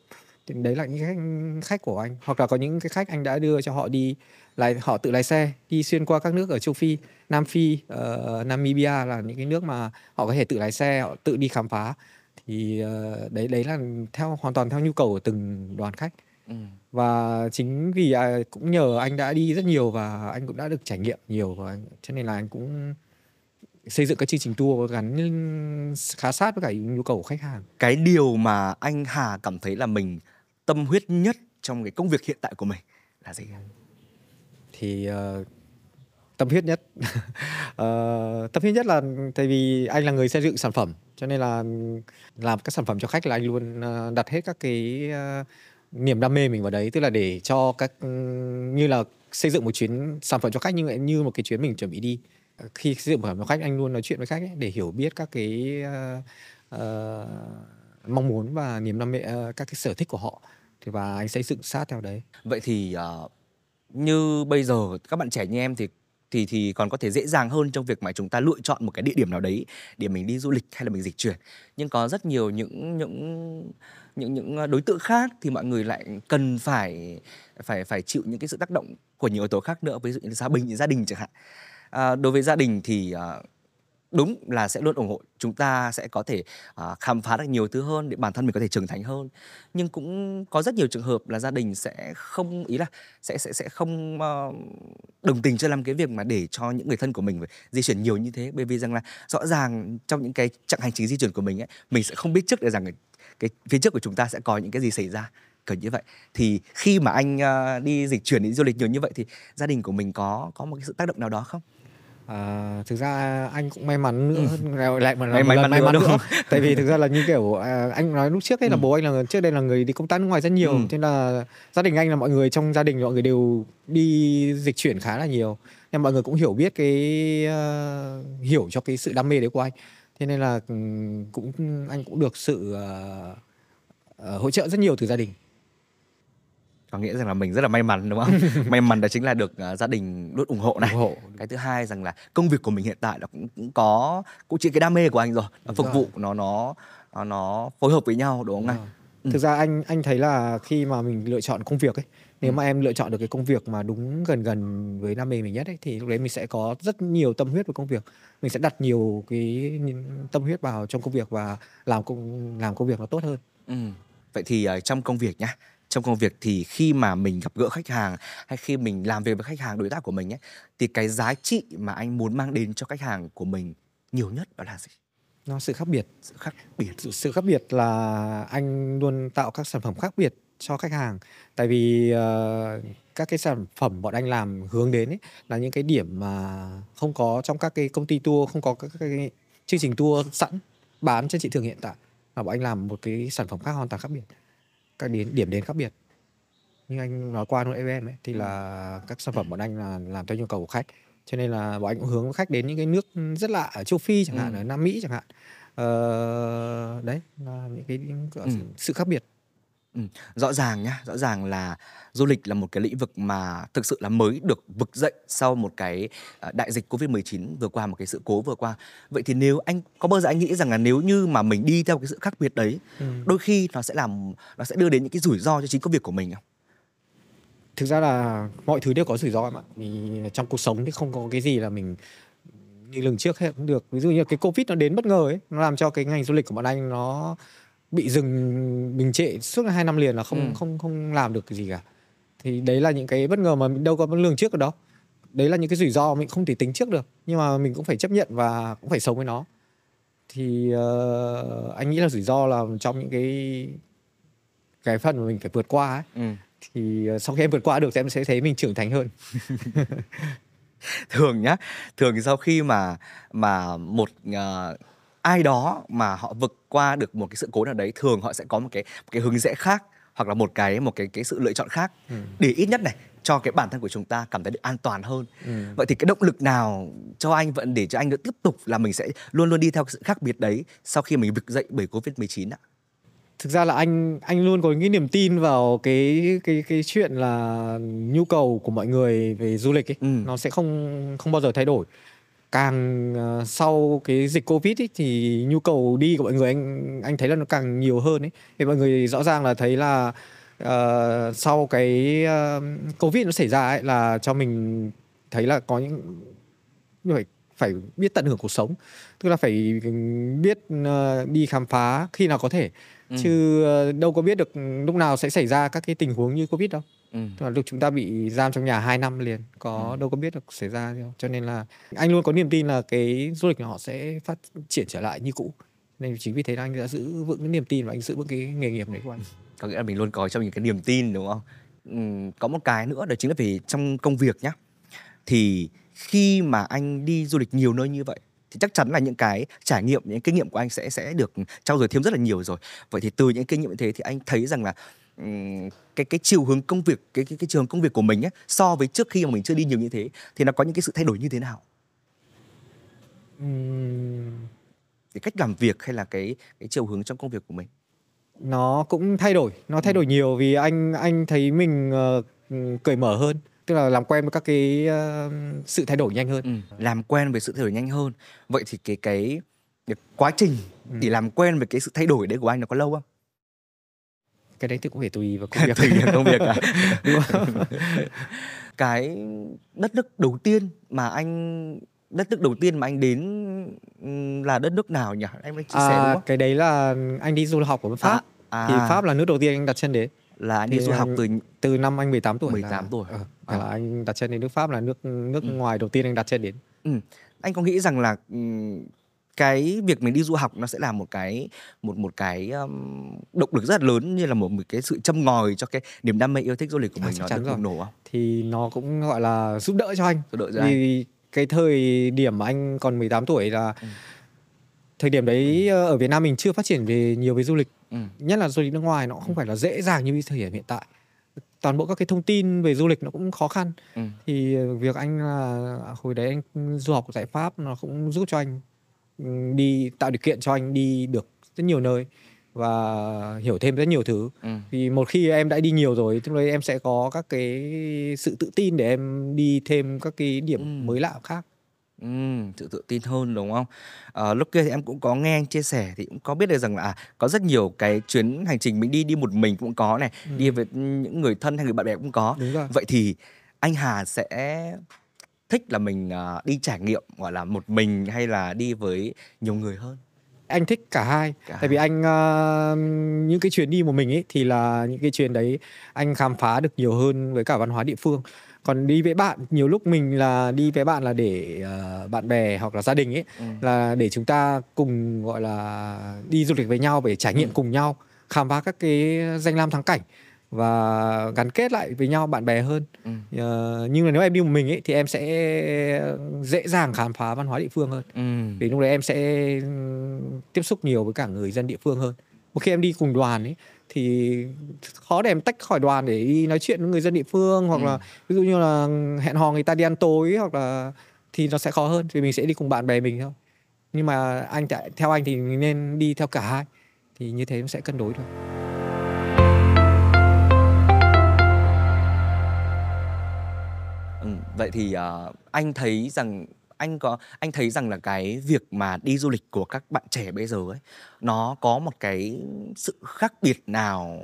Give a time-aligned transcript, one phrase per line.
[0.47, 3.23] thì đấy là những khách, khách của anh hoặc là có những cái khách anh
[3.23, 4.15] đã đưa cho họ đi
[4.57, 6.97] lái họ tự lái xe đi xuyên qua các nước ở châu Phi,
[7.29, 11.01] Nam Phi, uh, Namibia là những cái nước mà họ có thể tự lái xe,
[11.01, 11.93] họ tự đi khám phá.
[12.47, 13.77] Thì uh, đấy đấy là
[14.13, 16.13] theo hoàn toàn theo nhu cầu của từng đoàn khách.
[16.47, 16.53] Ừ.
[16.91, 20.67] Và chính vì à, cũng nhờ anh đã đi rất nhiều và anh cũng đã
[20.67, 22.93] được trải nghiệm nhiều và anh, cho nên là anh cũng
[23.87, 25.15] xây dựng các chương trình tour gắn
[26.17, 27.63] khá sát với cả nhu cầu của khách hàng.
[27.79, 30.19] Cái điều mà anh Hà cảm thấy là mình
[30.67, 32.79] tâm huyết nhất trong cái công việc hiện tại của mình
[33.25, 33.45] là gì?
[34.79, 35.47] thì uh,
[36.37, 36.81] tâm huyết nhất.
[36.99, 39.01] Uh, tâm huyết nhất là
[39.35, 41.63] tại vì anh là người xây dựng sản phẩm cho nên là
[42.37, 45.09] làm các sản phẩm cho khách là anh luôn uh, đặt hết các cái
[45.41, 45.47] uh,
[45.91, 46.91] niềm đam mê mình vào đấy.
[46.91, 48.07] Tức là để cho các ừ,
[48.73, 51.61] như là xây dựng một chuyến sản phẩm cho khách như như một cái chuyến
[51.61, 52.19] mình chuẩn bị đi.
[52.75, 54.67] Khi xây dựng sản phẩm cho khách anh luôn nói chuyện với khách ấy, để
[54.67, 56.23] hiểu biết các cái uh,
[56.75, 57.27] uh,
[58.07, 60.41] mong muốn và niềm đam mê uh, các cái sở thích của họ
[60.81, 62.21] thì và anh xây dựng sát theo đấy.
[62.43, 63.31] Vậy thì uh,
[63.89, 65.87] như bây giờ các bạn trẻ như em thì
[66.31, 68.85] thì thì còn có thể dễ dàng hơn trong việc mà chúng ta lựa chọn
[68.85, 69.65] một cái địa điểm nào đấy
[69.97, 71.35] để mình đi du lịch hay là mình dịch chuyển.
[71.77, 73.71] Nhưng có rất nhiều những những
[74.15, 77.19] những những đối tượng khác thì mọi người lại cần phải
[77.63, 79.99] phải phải chịu những cái sự tác động của nhiều yếu tố khác nữa.
[80.03, 81.29] Ví dụ như gia đình gia đình chẳng hạn.
[81.89, 83.45] À, đối với gia đình thì uh,
[84.17, 86.43] đúng là sẽ luôn ủng hộ chúng ta sẽ có thể
[86.81, 89.03] uh, khám phá được nhiều thứ hơn để bản thân mình có thể trưởng thành
[89.03, 89.29] hơn.
[89.73, 92.85] Nhưng cũng có rất nhiều trường hợp là gia đình sẽ không ý là
[93.21, 94.55] sẽ sẽ sẽ không uh,
[95.23, 97.49] đồng tình cho làm cái việc mà để cho những người thân của mình phải
[97.71, 98.51] di chuyển nhiều như thế.
[98.53, 101.41] Bởi vì rằng là rõ ràng trong những cái chặng hành trình di chuyển của
[101.41, 102.93] mình ấy mình sẽ không biết trước được rằng cái,
[103.39, 105.31] cái phía trước của chúng ta sẽ có những cái gì xảy ra
[105.65, 106.03] kiểu như vậy.
[106.33, 109.25] Thì khi mà anh uh, đi dịch chuyển đi du lịch nhiều như vậy thì
[109.55, 111.61] gia đình của mình có có một cái sự tác động nào đó không?
[112.27, 114.99] À, thực ra anh cũng may mắn nữa ừ.
[114.99, 116.17] lại mà may, may, mắn, may mắn nữa, nữa.
[116.49, 118.79] tại vì thực ra là như kiểu à, anh nói lúc trước ấy là ừ.
[118.79, 120.77] bố anh là trước đây là người đi công tác nước ngoài rất nhiều ừ.
[120.89, 124.53] thế là gia đình anh là mọi người trong gia đình mọi người đều đi
[124.53, 125.57] dịch chuyển khá là nhiều
[125.91, 129.49] nên mọi người cũng hiểu biết cái uh, hiểu cho cái sự đam mê đấy
[129.49, 129.71] của anh
[130.19, 130.75] thế nên là ừ,
[131.31, 131.51] cũng
[131.89, 133.37] anh cũng được sự uh,
[134.35, 135.29] uh, hỗ trợ rất nhiều từ gia đình
[136.91, 139.23] có nghĩa rằng là mình rất là may mắn đúng không may mắn đó chính
[139.23, 141.15] là được uh, gia đình luôn ủng hộ này ủng hộ.
[141.37, 144.23] cái thứ hai rằng là công việc của mình hiện tại là cũng, cũng có
[144.47, 146.73] cũng chỉ cái đam mê của anh rồi nó phục vụ nó nó
[147.15, 148.87] nó nó phối hợp với nhau đúng không anh
[149.23, 149.31] ừ.
[149.31, 152.05] thực ra anh anh thấy là khi mà mình lựa chọn công việc ấy
[152.41, 152.55] nếu ừ.
[152.55, 155.41] mà em lựa chọn được cái công việc mà đúng gần gần với đam mê
[155.41, 157.87] mình nhất ấy thì lúc đấy mình sẽ có rất nhiều tâm huyết vào công
[157.87, 158.03] việc
[158.41, 159.79] mình sẽ đặt nhiều cái
[160.31, 163.37] tâm huyết vào trong công việc và làm công làm công việc nó tốt hơn
[163.67, 163.73] ừ.
[164.33, 165.55] vậy thì uh, trong công việc nhá
[165.89, 169.23] trong công việc thì khi mà mình gặp gỡ khách hàng hay khi mình làm
[169.23, 170.39] việc với khách hàng đối tác của mình ấy
[170.79, 173.73] thì cái giá trị mà anh muốn mang đến cho khách hàng của mình
[174.11, 174.91] nhiều nhất đó là gì?
[175.45, 179.67] Nó sự khác biệt sự khác biệt sự khác biệt là anh luôn tạo các
[179.67, 181.19] sản phẩm khác biệt cho khách hàng.
[181.55, 182.83] Tại vì uh,
[183.15, 186.69] các cái sản phẩm bọn anh làm hướng đến ấy là những cái điểm mà
[186.95, 189.31] không có trong các cái công ty tour không có các cái
[189.65, 190.59] chương trình tour sẵn
[191.01, 191.95] bán trên thị trường hiện tại.
[192.35, 194.23] Mà bọn anh làm một cái sản phẩm khác hoàn toàn khác biệt
[194.99, 195.93] các điểm điểm đến khác biệt.
[196.87, 199.99] Như anh nói qua lúc event ấy thì là các sản phẩm bọn anh là
[199.99, 200.85] làm theo nhu cầu của khách.
[201.25, 203.07] Cho nên là bọn anh cũng hướng khách đến những cái nước
[203.37, 204.59] rất lạ ở châu phi chẳng hạn ừ.
[204.59, 205.23] ở nam mỹ chẳng hạn.
[205.75, 207.99] Ờ, đấy là những cái
[208.33, 208.51] ừ.
[208.77, 209.23] sự khác biệt
[209.95, 210.01] Ừ,
[210.35, 211.77] rõ ràng nhá, rõ ràng là
[212.13, 215.13] du lịch là một cái lĩnh vực mà thực sự là mới được vực dậy
[215.27, 218.75] sau một cái à, đại dịch Covid-19 vừa qua, một cái sự cố vừa qua.
[219.09, 221.65] Vậy thì nếu anh có bao giờ anh nghĩ rằng là nếu như mà mình
[221.65, 223.05] đi theo cái sự khác biệt đấy, ừ.
[223.25, 225.81] đôi khi nó sẽ làm nó sẽ đưa đến những cái rủi ro cho chính
[225.81, 226.43] công việc của mình không?
[227.75, 229.61] Thực ra là mọi thứ đều có rủi ro em ạ.
[229.75, 231.95] Vì trong cuộc sống thì không có cái gì là mình
[232.89, 233.85] như lần trước hết cũng được.
[233.91, 236.23] Ví dụ như cái Covid nó đến bất ngờ ấy, nó làm cho cái ngành
[236.23, 237.35] du lịch của bọn anh nó
[237.91, 240.53] bị dừng bình trệ suốt hai năm liền là không ừ.
[240.55, 241.81] không không làm được cái gì cả.
[242.43, 244.71] Thì đấy là những cái bất ngờ mà mình đâu có lường trước được đâu
[245.33, 247.73] đấy là những cái rủi ro mình không thể tính trước được nhưng mà mình
[247.73, 249.45] cũng phải chấp nhận và cũng phải sống với nó.
[250.29, 253.67] Thì uh, anh nghĩ là rủi ro là trong những cái
[254.83, 256.03] cái phần mà mình phải vượt qua ấy.
[256.15, 256.35] Ừ.
[256.73, 258.91] thì uh, sau khi em vượt qua được thì em sẽ thấy mình trưởng thành
[258.91, 259.09] hơn.
[261.09, 261.57] Thường nhá
[261.97, 262.97] thường sau khi mà
[263.31, 264.35] mà một uh,
[265.27, 268.33] ai đó mà họ vượt qua được một cái sự cố nào đấy thường họ
[268.33, 271.07] sẽ có một cái một cái hướng rẽ khác hoặc là một cái một cái
[271.07, 272.15] cái sự lựa chọn khác ừ.
[272.39, 274.77] để ít nhất này cho cái bản thân của chúng ta cảm thấy được an
[274.77, 275.51] toàn hơn ừ.
[275.77, 278.57] vậy thì cái động lực nào cho anh vẫn để cho anh được tiếp tục
[278.65, 281.49] là mình sẽ luôn luôn đi theo sự khác biệt đấy sau khi mình vực
[281.49, 282.57] dậy bởi covid 19 ạ
[283.39, 287.11] thực ra là anh anh luôn có cái niềm tin vào cái cái cái chuyện
[287.11, 290.07] là nhu cầu của mọi người về du lịch ấy ừ.
[290.25, 291.85] nó sẽ không không bao giờ thay đổi
[292.51, 297.01] càng uh, sau cái dịch covid ấy, thì nhu cầu đi của mọi người anh
[297.03, 298.31] anh thấy là nó càng nhiều hơn ấy.
[298.59, 300.13] Thì mọi người rõ ràng là thấy là
[300.63, 302.63] uh, sau cái uh,
[302.99, 304.91] covid nó xảy ra ấy là cho mình
[305.31, 306.21] thấy là có những
[307.13, 307.25] phải
[307.57, 308.75] phải biết tận hưởng cuộc sống.
[309.19, 309.79] Tức là phải
[310.41, 312.69] biết uh, đi khám phá khi nào có thể.
[313.09, 313.15] Ừ.
[313.23, 314.51] chứ uh, đâu có biết được
[314.85, 317.19] lúc nào sẽ xảy ra các cái tình huống như covid đâu Ừ.
[317.37, 319.95] Tức là lúc chúng ta bị giam trong nhà 2 năm liền có ừ.
[319.99, 321.13] đâu có biết được xảy ra đâu.
[321.17, 321.65] Cho nên là
[321.95, 324.39] anh luôn có niềm tin là cái du lịch họ sẽ phát
[324.69, 325.53] triển trở lại như cũ.
[325.99, 328.15] Nên chính vì thế là anh đã giữ vững cái niềm tin và anh giữ
[328.15, 329.19] vững cái nghề nghiệp đấy của anh.
[329.59, 331.41] Có nghĩa là mình luôn có trong những cái niềm tin đúng không?
[331.85, 334.51] Ừ, có một cái nữa đó chính là về trong công việc nhá
[335.25, 338.19] thì khi mà anh đi du lịch nhiều nơi như vậy
[338.51, 341.13] thì chắc chắn là những cái trải nghiệm những kinh nghiệm của anh sẽ sẽ
[341.13, 341.31] được
[341.63, 342.57] trau dồi thêm rất là nhiều rồi.
[342.91, 344.73] Vậy thì từ những kinh nghiệm như thế thì anh thấy rằng là
[345.95, 348.31] cái cái chiều hướng công việc cái cái cái trường công việc của mình ấy
[348.47, 350.73] so với trước khi mà mình chưa đi nhiều như thế thì nó có những
[350.73, 351.61] cái sự thay đổi như thế nào
[353.43, 354.31] uhm.
[355.13, 357.67] cái cách làm việc hay là cái cái chiều hướng trong công việc của mình
[358.39, 362.95] nó cũng thay đổi nó thay đổi nhiều vì anh anh thấy mình uh, cởi
[362.95, 365.31] mở hơn tức là làm quen với các cái uh,
[365.65, 366.75] sự thay đổi nhanh hơn ừ.
[366.77, 368.13] làm quen với sự thay đổi nhanh hơn
[368.49, 369.41] vậy thì cái cái,
[369.87, 370.55] cái quá trình
[370.91, 370.97] ừ.
[371.01, 373.03] để làm quen với cái sự thay đổi đấy của anh nó có lâu không
[374.59, 376.55] cái đấy thì cũng phải tùy vào công việc tùy vào công việc à
[378.77, 379.17] cái
[379.73, 383.19] đất nước đầu tiên mà anh đất nước đầu tiên mà anh đến
[384.45, 385.25] là đất nước nào nhỉ?
[385.43, 386.21] Em đã chia sẻ À, đúng không?
[386.25, 388.21] cái đấy là anh đi du học ở Pháp.
[388.49, 390.09] À, Thì à, Pháp là nước đầu tiên anh đặt chân đến.
[390.37, 391.27] là anh đi thì du học từ
[391.61, 393.05] Từ năm anh 18 tuổi 18 là, tuổi.
[393.11, 393.57] ờ, À.
[393.57, 395.49] là anh đặt chân đến nước Pháp là nước nước Ừ.
[395.49, 396.55] ngoài đầu tiên anh đặt chân đến.
[397.41, 398.15] anh có nghĩ rằng là
[399.37, 401.49] cái việc mình đi du học nó sẽ là một cái
[401.81, 402.71] một một cái um,
[403.33, 405.81] động lực rất là lớn như là một, một cái sự châm ngòi cho cái
[406.03, 407.77] niềm đam mê yêu thích du lịch của À, mình chắc nó được bùng nổ
[407.83, 407.93] không?
[408.11, 410.21] Thì nó cũng gọi là giúp đỡ cho anh.
[410.31, 410.69] Tôi đợi cho anh.
[410.69, 413.87] Vì cái thời điểm mà anh còn 18 tuổi là Ừ.
[414.99, 417.55] thời điểm đấy ờ, ở Việt Nam mình chưa phát triển về nhiều về du
[417.55, 417.97] lịch Ừ.
[418.19, 420.53] nhất là du lịch nước ngoài nó không phải là dễ dàng như thời điểm
[420.53, 420.85] hiện tại
[421.61, 424.01] toàn bộ các cái thông tin về du lịch nó cũng khó khăn Ừ.
[424.27, 428.25] thì ờ, việc anh là hồi đấy anh du học tại Pháp nó cũng giúp
[428.27, 428.59] cho anh ừ,
[429.55, 432.05] đi tạo điều kiện cho anh đi được rất nhiều nơi
[432.53, 434.49] và hiểu thêm rất nhiều thứ Ừ.
[434.71, 437.63] vì một khi em đã đi nhiều rồi tức là em sẽ có các cái
[438.17, 440.85] sự tự tin để em đi thêm các cái điểm Ừ.
[440.85, 441.45] mới lạ khác
[442.01, 443.65] Ừm, sự tự tin hơn đúng không?
[444.11, 446.45] Ờ, lúc kia thì em cũng có nghe anh chia sẻ thì cũng có biết
[446.45, 449.33] được rằng là à, có rất nhiều cái chuyến hành trình mình đi đi một
[449.33, 450.31] mình cũng có này, Ừ.
[450.37, 452.35] đi với những người thân hay người bạn bè cũng có.
[452.39, 453.15] đúng rồi Vậy thì
[453.59, 454.27] anh Hà sẽ
[455.49, 459.13] thích là mình à, đi trải nghiệm gọi là một mình hay là đi với
[459.41, 459.97] nhiều người hơn?
[460.47, 462.75] anh thích cả hai Cả tại vì anh ờ,
[463.27, 465.59] những cái chuyến đi một mình ấy thì là những cái chuyến đấy
[465.93, 468.21] anh khám phá được nhiều hơn với cả văn hóa địa phương
[468.63, 472.27] còn đi với bạn nhiều lúc mình là đi với bạn là để ờ, bạn
[472.27, 473.43] bè hoặc là gia đình ấy Ừ.
[473.61, 475.97] là để chúng ta cùng gọi là
[476.29, 477.53] đi du lịch với nhau để trải nghiệm Ừ.
[477.53, 477.95] cùng nhau
[478.29, 480.01] khám phá các cái danh lam thắng cảnh
[480.51, 483.11] và gắn kết lại với nhau bạn bè hơn Ừ.
[483.37, 485.21] Ờ, nhưng mà nếu em đi một mình ấy thì em sẽ
[486.41, 488.55] dễ dàng khám phá văn hóa địa phương hơn Ừ.
[488.59, 491.99] vì lúc đấy em sẽ ừm, tiếp xúc nhiều với cả người dân địa phương
[491.99, 492.13] hơn
[492.53, 493.55] một khi em đi cùng đoàn ấy
[493.89, 494.45] thì
[494.95, 497.67] khó để em tách khỏi đoàn để đi nói chuyện với người dân địa phương
[497.67, 497.85] hoặc Ừ.
[497.85, 498.87] là ví dụ như là
[499.21, 500.91] hẹn hò người ta đi ăn tối hoặc là
[501.33, 503.31] thì nó sẽ khó hơn vì mình sẽ đi cùng bạn bè mình thôi
[503.93, 506.65] nhưng mà anh theo anh thì mình nên đi theo cả hai
[507.19, 508.23] thì như thế nó sẽ cân đối được
[514.57, 516.45] vậy thì ờ, anh thấy rằng
[516.77, 520.03] anh có anh thấy rằng là cái việc mà đi du lịch của các bạn
[520.09, 520.79] trẻ bây giờ ấy
[521.21, 522.41] nó có một cái
[522.75, 524.21] sự khác biệt nào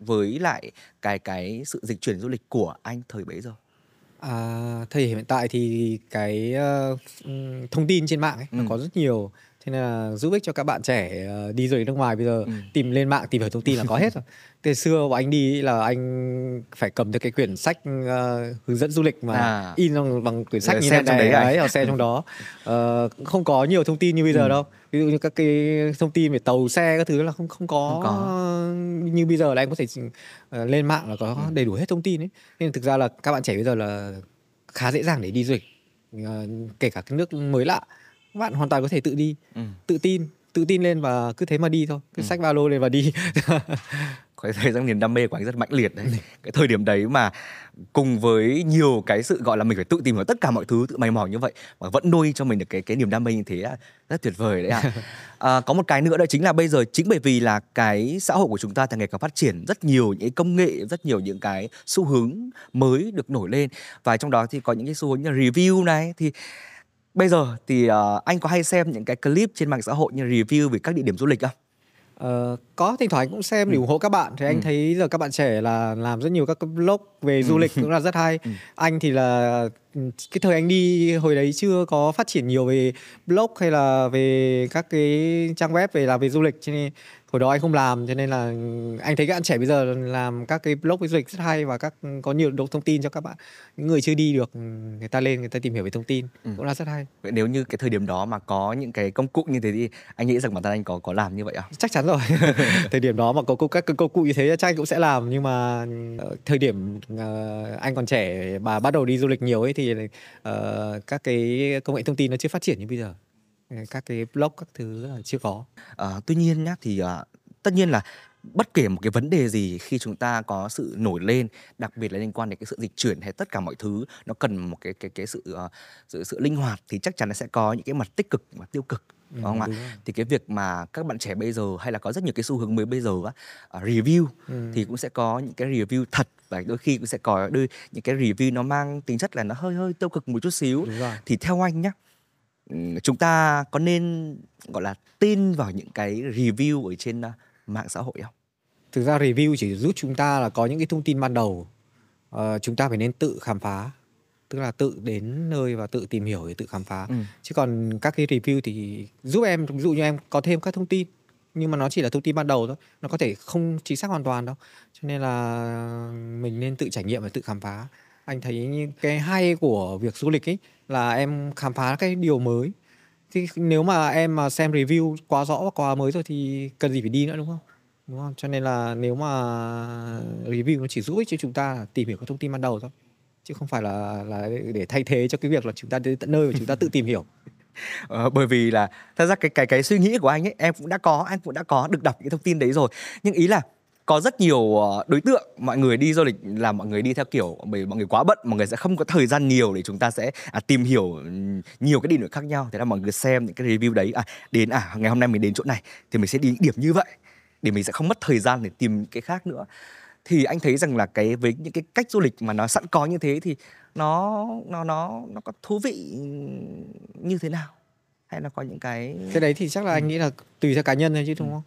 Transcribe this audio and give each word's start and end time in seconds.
với 0.00 0.38
lại 0.38 0.70
cái 1.02 1.18
cái 1.18 1.62
sự 1.66 1.80
dịch 1.82 2.00
chuyển 2.00 2.18
du 2.18 2.28
lịch 2.28 2.48
của 2.48 2.74
anh 2.82 3.02
thời 3.08 3.24
bấy 3.24 3.40
giờ? 3.40 3.50
À, 4.20 4.86
thời 4.90 5.06
hiện 5.06 5.24
tại 5.24 5.48
thì 5.48 5.98
cái 6.10 6.54
ừm, 7.24 7.68
thông 7.70 7.86
tin 7.86 8.06
trên 8.06 8.20
mạng 8.20 8.36
ấy, 8.36 8.46
nó 8.50 8.62
Ừ. 8.62 8.66
có 8.68 8.78
rất 8.78 8.96
nhiều 8.96 9.30
thế 9.64 9.72
nên 9.72 9.80
là 9.82 10.16
giúp 10.16 10.32
ích 10.32 10.42
cho 10.42 10.52
các 10.52 10.64
bạn 10.64 10.82
trẻ 10.82 11.26
ờ, 11.26 11.52
đi 11.52 11.68
du 11.68 11.76
lịch 11.76 11.86
nước 11.86 11.92
ngoài 11.96 12.16
bây 12.16 12.24
giờ 12.24 12.44
Ừ. 12.46 12.52
tìm 12.72 12.90
lên 12.90 13.08
mạng 13.08 13.26
tìm 13.30 13.40
hiểu 13.42 13.50
thông 13.50 13.62
tin 13.62 13.78
là 13.78 13.84
có 13.88 13.96
hết 13.96 14.12
rồi. 14.14 14.24
Từ 14.64 14.74
xưa 14.74 15.08
bọn 15.08 15.12
anh 15.12 15.30
đi 15.30 15.62
là 15.62 15.80
anh 15.84 16.62
phải 16.76 16.90
cầm 16.90 17.12
theo 17.12 17.20
cái 17.20 17.32
quyển 17.32 17.56
sách 17.56 17.78
ờ, 18.06 18.52
hướng 18.66 18.76
dẫn 18.76 18.90
du 18.90 19.02
lịch 19.02 19.24
mà 19.24 19.34
À. 19.34 19.72
in 19.76 19.94
bằng, 19.94 20.24
bằng 20.24 20.44
quyển 20.44 20.62
sách 20.62 20.72
Rồi 20.74 20.82
như 20.82 20.90
xem 20.90 21.04
thế 21.04 21.06
trong 21.08 21.16
này 21.18 21.26
đấy 21.30 21.34
à? 21.42 21.48
ấy, 21.48 21.58
hoặc 21.58 21.68
xem 21.70 21.86
trong 21.86 21.96
đó 21.96 22.22
Ờ, 22.64 23.08
cũng 23.16 23.24
không 23.26 23.44
có 23.44 23.64
nhiều 23.64 23.84
thông 23.84 23.96
tin 23.98 24.16
như 24.16 24.22
bây 24.24 24.32
giờ 24.32 24.42
Ừ. 24.42 24.48
đâu 24.48 24.64
ví 24.92 25.00
dụ 25.00 25.06
như 25.06 25.18
các 25.18 25.34
cái 25.34 25.70
thông 25.98 26.10
tin 26.10 26.32
về 26.32 26.38
tàu 26.38 26.68
xe 26.68 26.98
các 26.98 27.06
thứ 27.06 27.22
là 27.22 27.32
không 27.32 27.48
không 27.48 27.66
có, 27.66 27.88
Không 27.88 28.00
có. 28.02 28.34
như 29.12 29.26
bây 29.26 29.36
giờ 29.36 29.54
là 29.54 29.62
anh 29.62 29.68
có 29.70 29.74
thể 29.76 29.86
ờ, 30.50 30.64
lên 30.64 30.86
mạng 30.86 31.10
là 31.10 31.16
có 31.16 31.26
Ừ. 31.26 31.54
đầy 31.54 31.64
đủ 31.64 31.72
hết 31.72 31.88
thông 31.88 32.02
tin 32.02 32.22
ấy 32.22 32.28
nên 32.58 32.72
thực 32.72 32.84
ra 32.84 32.96
là 32.96 33.08
các 33.08 33.32
bạn 33.32 33.42
trẻ 33.42 33.54
bây 33.54 33.64
giờ 33.64 33.74
là 33.74 34.12
khá 34.74 34.92
dễ 34.92 35.02
dàng 35.02 35.20
để 35.20 35.30
đi 35.30 35.44
du 35.44 35.52
lịch 35.52 35.64
Ờ, 36.26 36.46
kể 36.80 36.90
cả 36.90 37.00
cái 37.00 37.18
nước 37.18 37.32
mới 37.32 37.64
lạ 37.64 37.80
các 38.34 38.40
bạn 38.40 38.52
hoàn 38.54 38.68
toàn 38.68 38.82
có 38.82 38.88
thể 38.88 39.00
tự 39.00 39.14
đi 39.14 39.36
Ừ. 39.54 39.62
tự 39.86 39.98
tin 39.98 40.26
tự 40.52 40.64
tin 40.64 40.82
lên 40.82 41.00
và 41.00 41.32
cứ 41.32 41.46
thế 41.46 41.58
mà 41.58 41.68
đi 41.68 41.86
thôi 41.86 41.98
cứ 42.14 42.22
Ừ. 42.22 42.26
xách 42.26 42.40
ba 42.40 42.52
lô 42.52 42.68
lên 42.68 42.80
và 42.80 42.88
đi 42.88 43.12
Có 44.36 44.48
thể 44.48 44.52
thấy 44.62 44.72
rằng 44.72 44.86
niềm 44.86 44.98
đam 44.98 45.14
mê 45.14 45.26
của 45.26 45.36
anh 45.36 45.44
rất 45.44 45.56
mãnh 45.56 45.72
liệt 45.72 45.94
đấy. 45.94 46.06
Cái 46.42 46.52
thời 46.52 46.66
điểm 46.66 46.84
đấy 46.84 47.06
mà 47.06 47.30
cùng 47.92 48.18
với 48.20 48.62
nhiều 48.66 49.02
cái 49.06 49.22
sự 49.22 49.42
gọi 49.42 49.56
là 49.56 49.64
mình 49.64 49.76
phải 49.78 49.84
tự 49.84 50.00
tìm 50.04 50.14
hiểu 50.14 50.24
tất 50.24 50.40
cả 50.40 50.50
mọi 50.50 50.64
thứ, 50.64 50.86
tự 50.88 50.96
mày 50.96 51.10
mò 51.10 51.26
như 51.26 51.38
vậy 51.38 51.52
mà 51.80 51.88
vẫn 51.90 52.10
nuôi 52.10 52.32
cho 52.34 52.44
mình 52.44 52.58
được 52.58 52.66
cái 52.70 52.82
cái 52.82 52.96
niềm 52.96 53.10
đam 53.10 53.24
mê 53.24 53.34
như 53.34 53.42
thế 53.46 53.64
rất 54.08 54.22
tuyệt 54.22 54.34
vời 54.36 54.62
đấy 54.62 54.70
ạ. 54.70 54.82
À, 55.38 55.60
có 55.60 55.74
một 55.74 55.86
cái 55.86 56.02
nữa 56.02 56.16
đó 56.16 56.26
chính 56.26 56.44
là 56.44 56.52
bây 56.52 56.68
giờ 56.68 56.84
chính 56.92 57.08
bởi 57.08 57.18
vì 57.18 57.40
là 57.40 57.60
cái 57.74 58.18
xã 58.20 58.34
hội 58.34 58.46
của 58.48 58.58
chúng 58.58 58.74
ta 58.74 58.86
càng 58.86 58.98
ngày 58.98 59.08
càng 59.08 59.18
phát 59.18 59.34
triển 59.34 59.64
rất 59.68 59.84
nhiều 59.84 60.08
những 60.08 60.20
cái 60.20 60.30
công 60.30 60.56
nghệ, 60.56 60.86
rất 60.90 61.06
nhiều 61.06 61.20
những 61.20 61.40
cái 61.40 61.68
xu 61.86 62.04
hướng 62.04 62.50
mới 62.72 63.10
được 63.14 63.30
nổi 63.30 63.50
lên 63.50 63.68
và 64.04 64.16
trong 64.16 64.30
đó 64.30 64.46
thì 64.46 64.60
có 64.60 64.72
những 64.72 64.86
cái 64.86 64.94
xu 64.94 65.08
hướng 65.08 65.22
như 65.22 65.30
là 65.30 65.36
review 65.36 65.84
này 65.84 66.14
thì 66.16 66.32
bây 67.14 67.28
giờ 67.28 67.56
thì 67.66 67.86
ờ, 67.86 68.20
anh 68.24 68.40
có 68.40 68.48
hay 68.48 68.64
xem 68.64 68.92
những 68.92 69.04
cái 69.04 69.16
clip 69.16 69.50
trên 69.54 69.70
mạng 69.70 69.82
xã 69.82 69.92
hội 69.92 70.12
như 70.12 70.24
review 70.24 70.68
về 70.68 70.78
các 70.78 70.94
địa 70.94 71.02
điểm 71.02 71.18
du 71.18 71.26
lịch 71.26 71.40
không? 71.40 71.50
Ờ, 72.24 72.56
có 72.76 72.96
thỉnh 73.00 73.08
thoảng 73.08 73.28
cũng 73.30 73.42
xem 73.42 73.70
để 73.70 73.76
ủng 73.76 73.86
hộ 73.86 73.98
các 73.98 74.08
bạn 74.08 74.32
thì 74.36 74.46
anh 74.46 74.56
Ừ. 74.56 74.60
thấy 74.62 74.94
giờ 74.98 75.08
các 75.08 75.18
bạn 75.18 75.30
trẻ 75.30 75.60
là 75.60 75.94
làm 75.94 76.20
rất 76.20 76.32
nhiều 76.32 76.46
các 76.46 76.60
cái 76.60 76.68
blog 76.68 77.00
về 77.22 77.42
du 77.42 77.54
Ừ. 77.54 77.58
lịch 77.58 77.72
cũng 77.74 77.90
là 77.90 78.00
rất 78.00 78.14
hay 78.14 78.38
Ừ. 78.44 78.50
anh 78.74 79.00
thì 79.00 79.10
là 79.10 79.60
ừ, 79.62 79.68
cái 80.30 80.38
thời 80.40 80.54
anh 80.54 80.68
đi 80.68 81.12
hồi 81.14 81.34
đấy 81.34 81.52
chưa 81.52 81.84
có 81.88 82.12
phát 82.12 82.26
triển 82.26 82.46
nhiều 82.48 82.66
về 82.66 82.92
blog 83.26 83.50
hay 83.60 83.70
là 83.70 84.08
về 84.08 84.68
các 84.70 84.86
cái 84.90 85.10
trang 85.56 85.72
web 85.72 85.88
về 85.92 86.06
làm 86.06 86.20
về 86.20 86.28
du 86.28 86.42
lịch 86.42 86.54
cho 86.60 86.72
nên 86.72 86.92
hồi 87.32 87.40
đó 87.40 87.50
anh 87.50 87.60
không 87.60 87.74
làm 87.74 88.06
cho 88.06 88.14
nên 88.14 88.30
là 88.30 88.44
anh 89.02 89.16
thấy 89.16 89.26
các 89.26 89.34
bạn 89.34 89.42
trẻ 89.42 89.58
bây 89.58 89.66
giờ 89.66 89.84
làm 89.94 90.46
các 90.46 90.62
cái 90.62 90.74
blog 90.74 91.00
về 91.00 91.08
du 91.08 91.16
lịch 91.16 91.30
rất 91.30 91.38
hay 91.40 91.64
và 91.64 91.78
các 91.78 91.94
có 92.22 92.32
nhiều 92.32 92.50
độ 92.50 92.66
thông 92.66 92.82
tin 92.82 93.02
cho 93.02 93.08
các 93.08 93.20
bạn 93.20 93.36
những 93.76 93.86
người 93.86 94.00
chưa 94.00 94.14
đi 94.14 94.32
được 94.34 94.50
người 94.98 95.08
ta 95.08 95.20
lên 95.20 95.40
người 95.40 95.48
ta 95.48 95.58
tìm 95.58 95.74
hiểu 95.74 95.84
về 95.84 95.90
thông 95.90 96.04
tin 96.04 96.26
Ừ. 96.44 96.50
cũng 96.56 96.66
là 96.66 96.74
rất 96.74 96.88
hay 96.88 97.06
Vậy 97.22 97.32
nếu 97.32 97.46
như 97.46 97.64
cái 97.64 97.78
thời 97.78 97.90
điểm 97.90 98.06
đó 98.06 98.24
mà 98.24 98.38
có 98.38 98.72
những 98.72 98.92
cái 98.92 99.10
công 99.10 99.28
cụ 99.28 99.44
như 99.48 99.60
thế 99.60 99.72
thì 99.72 99.88
anh 100.16 100.26
nghĩ 100.26 100.40
rằng 100.40 100.54
bản 100.54 100.62
thân 100.62 100.72
anh 100.72 100.84
có 100.84 100.98
có 100.98 101.12
làm 101.12 101.36
như 101.36 101.44
vậy 101.44 101.54
không? 101.56 101.70
chắc 101.78 101.92
chắn 101.92 102.06
rồi 102.06 102.18
thời 102.90 103.00
điểm 103.00 103.16
đó 103.16 103.32
mà 103.32 103.42
có 103.42 103.66
các 103.66 103.84
công 103.96 104.08
cụ 104.08 104.22
như 104.22 104.32
thế 104.32 104.56
chắc 104.58 104.68
anh 104.68 104.76
cũng 104.76 104.86
sẽ 104.86 104.98
làm 104.98 105.30
nhưng 105.30 105.42
mà 105.42 105.86
ờ, 106.18 106.36
thời 106.44 106.58
điểm 106.58 107.00
ờ, 107.18 107.64
anh 107.80 107.94
còn 107.94 108.06
trẻ 108.06 108.58
và 108.58 108.80
bắt 108.80 108.90
đầu 108.90 109.04
đi 109.04 109.18
du 109.18 109.26
lịch 109.28 109.42
nhiều 109.42 109.62
ấy 109.62 109.72
thì 109.72 109.83
ờ, 110.42 111.00
các 111.06 111.24
cái 111.24 111.70
công 111.84 111.96
nghệ 111.96 112.02
thông 112.02 112.16
tin 112.16 112.30
nó 112.30 112.36
chưa 112.36 112.48
phát 112.48 112.62
triển 112.62 112.78
như 112.78 112.86
bây 112.86 112.98
giờ. 112.98 113.14
Các 113.90 114.06
cái 114.06 114.26
blog 114.34 114.52
các 114.56 114.68
thứ 114.74 115.06
là 115.06 115.22
chưa 115.24 115.38
có. 115.38 115.64
Ờ, 115.96 116.20
tuy 116.26 116.34
nhiên 116.34 116.64
nhá 116.64 116.76
thì 116.80 117.02
uh, 117.02 117.08
tất 117.62 117.74
nhiên 117.74 117.90
là 117.90 118.02
bất 118.52 118.74
kể 118.74 118.88
một 118.88 118.98
cái 119.02 119.10
vấn 119.10 119.30
đề 119.30 119.48
gì 119.48 119.78
khi 119.78 119.98
chúng 119.98 120.16
ta 120.16 120.42
có 120.42 120.68
sự 120.68 120.94
nổi 120.98 121.20
lên 121.20 121.48
đặc 121.78 121.96
biệt 121.96 122.12
là 122.12 122.18
liên 122.18 122.32
quan 122.32 122.50
đến 122.50 122.58
cái 122.58 122.66
sự 122.66 122.76
dịch 122.80 122.92
chuyển 122.96 123.20
hay 123.20 123.32
tất 123.32 123.48
cả 123.50 123.60
mọi 123.60 123.74
thứ 123.74 124.04
nó 124.26 124.34
cần 124.34 124.56
một 124.56 124.76
cái 124.80 124.94
cái 124.94 125.10
cái 125.10 125.26
sự 125.26 125.42
ờ, 125.54 125.68
sự 126.08 126.24
sự 126.24 126.40
linh 126.40 126.56
hoạt 126.56 126.80
thì 126.88 126.98
chắc 126.98 127.16
chắn 127.16 127.28
là 127.28 127.34
sẽ 127.34 127.46
có 127.46 127.72
những 127.72 127.82
cái 127.84 127.94
mặt 127.94 128.08
tích 128.16 128.30
cực 128.30 128.44
và 128.52 128.66
tiêu 128.66 128.82
cực 128.82 129.04
Ừ, 129.30 129.36
đúng 129.36 129.44
không 129.44 129.60
ạ? 129.60 129.68
Thì 130.04 130.12
cái 130.12 130.24
việc 130.24 130.50
mà 130.50 130.86
các 130.92 131.06
bạn 131.06 131.18
trẻ 131.18 131.34
bây 131.34 131.52
giờ 131.52 131.62
hay 131.80 131.92
là 131.92 131.98
có 131.98 132.12
rất 132.12 132.24
nhiều 132.24 132.32
cái 132.34 132.42
xu 132.42 132.58
hướng 132.58 132.74
mới 132.76 132.86
bây 132.86 133.00
giờ 133.00 133.12
á 133.26 133.32
ờ, 133.68 133.80
review 133.80 134.26
Ừ. 134.48 134.70
thì 134.74 134.84
cũng 134.84 134.96
sẽ 134.96 135.08
có 135.08 135.38
những 135.38 135.52
cái 135.54 135.68
review 135.68 136.04
thật 136.12 136.28
và 136.48 136.60
đôi 136.60 136.78
khi 136.78 136.96
cũng 136.98 137.06
sẽ 137.06 137.18
có 137.18 137.48
đôi 137.52 137.68
những 137.92 138.02
cái 138.02 138.14
review 138.14 138.52
nó 138.52 138.62
mang 138.62 139.00
tính 139.02 139.18
chất 139.18 139.36
là 139.36 139.42
nó 139.44 139.54
hơi 139.58 139.74
hơi 139.74 139.92
tiêu 139.92 140.08
cực 140.08 140.28
một 140.28 140.42
chút 140.42 140.50
xíu 140.50 140.86
thì 141.26 141.36
theo 141.36 141.60
anh 141.64 141.80
nhá 141.80 141.92
ừm, 142.70 143.00
chúng 143.00 143.16
ta 143.16 143.64
có 143.70 143.78
nên 143.78 144.36
gọi 144.68 144.82
là 144.82 144.94
tin 145.18 145.52
vào 145.52 145.70
những 145.70 145.90
cái 145.94 146.14
review 146.14 146.86
ở 146.88 146.94
trên 146.94 147.20
à, 147.24 147.32
mạng 147.66 147.88
xã 147.88 148.00
hội 148.00 148.14
không? 148.22 148.34
thực 148.94 149.02
ra 149.02 149.18
review 149.18 149.56
chỉ 149.56 149.74
giúp 149.74 149.92
chúng 149.94 150.14
ta 150.14 150.40
là 150.40 150.48
có 150.48 150.66
những 150.66 150.78
cái 150.78 150.86
thông 150.86 151.02
tin 151.02 151.20
ban 151.20 151.34
đầu. 151.34 151.68
Ờ, 152.30 152.58
chúng 152.58 152.76
ta 152.76 152.88
phải 152.88 152.98
nên 152.98 153.12
tự 153.12 153.38
khám 153.40 153.60
phá. 153.60 153.90
Tức 154.48 154.58
là 154.58 154.72
tự 154.72 154.98
đến 155.02 155.50
nơi 155.50 155.74
và 155.76 155.86
tự 155.86 156.06
tìm 156.10 156.24
hiểu 156.24 156.48
để 156.48 156.54
tự 156.54 156.66
khám 156.66 156.84
phá. 156.84 157.06
Ừ. 157.08 157.14
chứ 157.42 157.54
còn 157.54 157.98
các 157.98 158.16
cái 158.16 158.26
review 158.26 158.60
thì 158.60 159.06
giúp 159.22 159.42
em 159.42 159.66
ví 159.66 159.78
dụ 159.78 159.92
như 159.92 160.02
em 160.02 160.18
có 160.30 160.40
thêm 160.40 160.60
các 160.60 160.74
thông 160.74 160.86
tin 160.86 161.06
nhưng 161.54 161.70
mà 161.70 161.76
nó 161.76 161.88
chỉ 161.90 162.02
là 162.02 162.08
thông 162.08 162.22
tin 162.22 162.34
ban 162.34 162.46
đầu 162.46 162.66
thôi. 162.66 162.76
Nó 163.02 163.08
có 163.08 163.18
thể 163.18 163.34
không 163.34 163.78
chính 163.84 163.96
xác 163.96 164.08
hoàn 164.08 164.24
toàn 164.24 164.44
đâu. 164.44 164.56
Cho 164.92 165.08
nên 165.08 165.20
là 165.20 165.66
mình 166.40 166.60
nên 166.60 166.76
tự 166.76 166.88
trải 166.88 167.04
nghiệm 167.04 167.22
và 167.22 167.28
tự 167.28 167.40
khám 167.40 167.60
phá. 167.60 167.86
Anh 168.24 168.40
thấy 168.40 168.88
cái 169.00 169.18
hay 169.18 169.54
của 169.54 169.98
việc 169.98 170.16
du 170.16 170.30
lịch 170.30 170.48
ấy 170.48 170.58
là 170.88 171.12
em 171.12 171.52
khám 171.56 171.72
phá 171.72 171.96
cái 171.96 172.14
điều 172.14 172.38
mới 172.38 172.72
thì 173.34 173.48
nếu 173.56 173.82
mà 173.82 174.08
em 174.08 174.36
mà 174.36 174.50
xem 174.50 174.72
review 174.72 175.16
quá 175.28 175.44
rõ 175.44 175.60
và 175.64 175.70
quá 175.70 175.94
mới 175.94 176.12
rồi 176.12 176.22
thì 176.22 176.70
cần 176.78 176.92
gì 176.92 177.00
phải 177.00 177.10
đi 177.10 177.26
nữa 177.26 177.36
đúng 177.36 177.46
không? 177.46 177.58
Đúng 178.06 178.18
không? 178.18 178.34
Cho 178.36 178.48
nên 178.48 178.64
là 178.64 178.94
nếu 178.94 179.14
mà 179.14 179.30
review 180.46 180.80
nó 180.80 180.86
chỉ 180.86 181.00
giúp 181.00 181.18
ích 181.18 181.28
cho 181.28 181.36
chúng 181.36 181.52
ta 181.52 181.86
tìm 181.94 182.08
hiểu 182.08 182.16
các 182.16 182.28
thông 182.28 182.38
tin 182.38 182.52
ban 182.52 182.60
đầu 182.60 182.80
thôi. 182.80 182.90
Chứ 183.44 183.54
không 183.54 183.68
phải 183.68 183.82
là 183.82 184.24
là 184.24 184.48
để 184.74 184.86
thay 184.86 185.04
thế 185.04 185.28
cho 185.28 185.38
cái 185.38 185.50
việc 185.50 185.66
là 185.66 185.72
chúng 185.72 185.90
ta 185.90 185.98
đến 185.98 186.16
tận 186.16 186.32
nơi 186.32 186.46
và 186.46 186.52
chúng 186.58 186.66
ta 186.66 186.74
tự 186.74 186.88
tìm 186.92 187.06
hiểu. 187.06 187.24
Ờ, 188.08 188.30
bởi 188.30 188.46
vì 188.46 188.70
là 188.70 188.90
thật 189.16 189.26
ra 189.26 189.34
cái 189.34 189.50
cái 189.50 189.66
cái 189.66 189.82
suy 189.82 189.98
nghĩ 189.98 190.18
của 190.18 190.28
anh 190.28 190.46
ấy 190.46 190.54
em 190.58 190.74
cũng 190.74 190.88
đã 190.88 190.98
có 190.98 191.24
anh 191.28 191.38
cũng 191.38 191.54
đã 191.54 191.62
có 191.62 191.88
được 191.90 192.02
đọc 192.02 192.16
những 192.20 192.30
thông 192.30 192.40
tin 192.40 192.58
đấy 192.58 192.72
rồi. 192.72 192.88
Nhưng 193.22 193.34
ý 193.34 193.46
là 193.46 193.60
có 194.06 194.20
rất 194.20 194.40
nhiều 194.40 194.76
ờ, 194.78 195.04
đối 195.06 195.20
tượng 195.20 195.48
mọi 195.58 195.78
người 195.78 195.96
đi 195.96 196.14
du 196.14 196.24
lịch 196.24 196.36
là 196.42 196.72
mọi 196.72 196.86
người 196.86 197.02
đi 197.02 197.14
theo 197.14 197.24
kiểu 197.24 197.58
bởi 197.66 197.86
mọi 197.86 197.96
người 197.96 198.06
quá 198.06 198.24
bận 198.24 198.38
mọi 198.44 198.56
người 198.56 198.66
sẽ 198.66 198.76
không 198.76 198.96
có 198.96 199.04
thời 199.04 199.26
gian 199.26 199.48
nhiều 199.48 199.74
để 199.74 199.82
chúng 199.82 199.98
ta 199.98 200.10
sẽ 200.10 200.30
à, 200.52 200.60
tìm 200.60 200.84
hiểu 200.84 201.20
nhiều 201.80 202.00
cái 202.00 202.08
địa 202.08 202.16
điểm 202.16 202.28
khác 202.28 202.44
nhau. 202.44 202.68
Thế 202.72 202.78
là 202.78 202.84
mọi 202.84 203.00
người 203.00 203.12
xem 203.12 203.46
những 203.46 203.54
cái 203.54 203.66
review 203.66 203.92
đấy 203.92 204.12
à 204.14 204.24
đến 204.52 204.68
à 204.68 204.94
ngày 204.96 205.08
hôm 205.08 205.20
nay 205.20 205.28
mình 205.28 205.42
đến 205.42 205.54
chỗ 205.54 205.64
này 205.66 205.82
thì 206.10 206.18
mình 206.18 206.26
sẽ 206.26 206.38
đi 206.38 206.56
điểm 206.60 206.74
như 206.76 206.92
vậy 206.92 207.06
để 207.62 207.70
mình 207.70 207.84
sẽ 207.84 207.92
không 207.92 208.08
mất 208.08 208.20
thời 208.20 208.38
gian 208.38 208.62
để 208.62 208.70
tìm 208.78 209.04
cái 209.06 209.20
khác 209.20 209.46
nữa. 209.46 209.64
Thì 210.24 210.44
anh 210.44 210.60
thấy 210.60 210.76
rằng 210.76 210.96
là 210.96 211.06
cái 211.06 211.36
với 211.36 211.54
những 211.58 211.72
cái 211.72 211.84
cách 211.94 212.10
du 212.10 212.20
lịch 212.20 212.42
mà 212.42 212.52
nó 212.52 212.66
sẵn 212.66 212.86
có 212.86 213.06
như 213.06 213.18
thế 213.18 213.40
thì 213.40 213.56
nó 213.94 214.46
nó 214.66 214.84
nó 214.84 215.22
nó 215.28 215.40
có 215.40 215.52
thú 215.62 215.78
vị 215.78 216.18
như 217.14 217.38
thế 217.38 217.48
nào? 217.48 217.68
Hay 218.26 218.40
là 218.40 218.48
có 218.48 218.62
những 218.62 218.78
cái 218.78 219.16
cái 219.32 219.40
đấy 219.40 219.54
thì 219.54 219.68
chắc 219.68 219.84
là 219.84 219.92
anh 219.92 220.08
nghĩ 220.08 220.18
là 220.18 220.30
tùy 220.60 220.74
theo 220.74 220.82
cá 220.82 220.94
nhân 220.94 221.14
thôi 221.14 221.24
chứ 221.26 221.34
đúng 221.38 221.50
không 221.50 221.62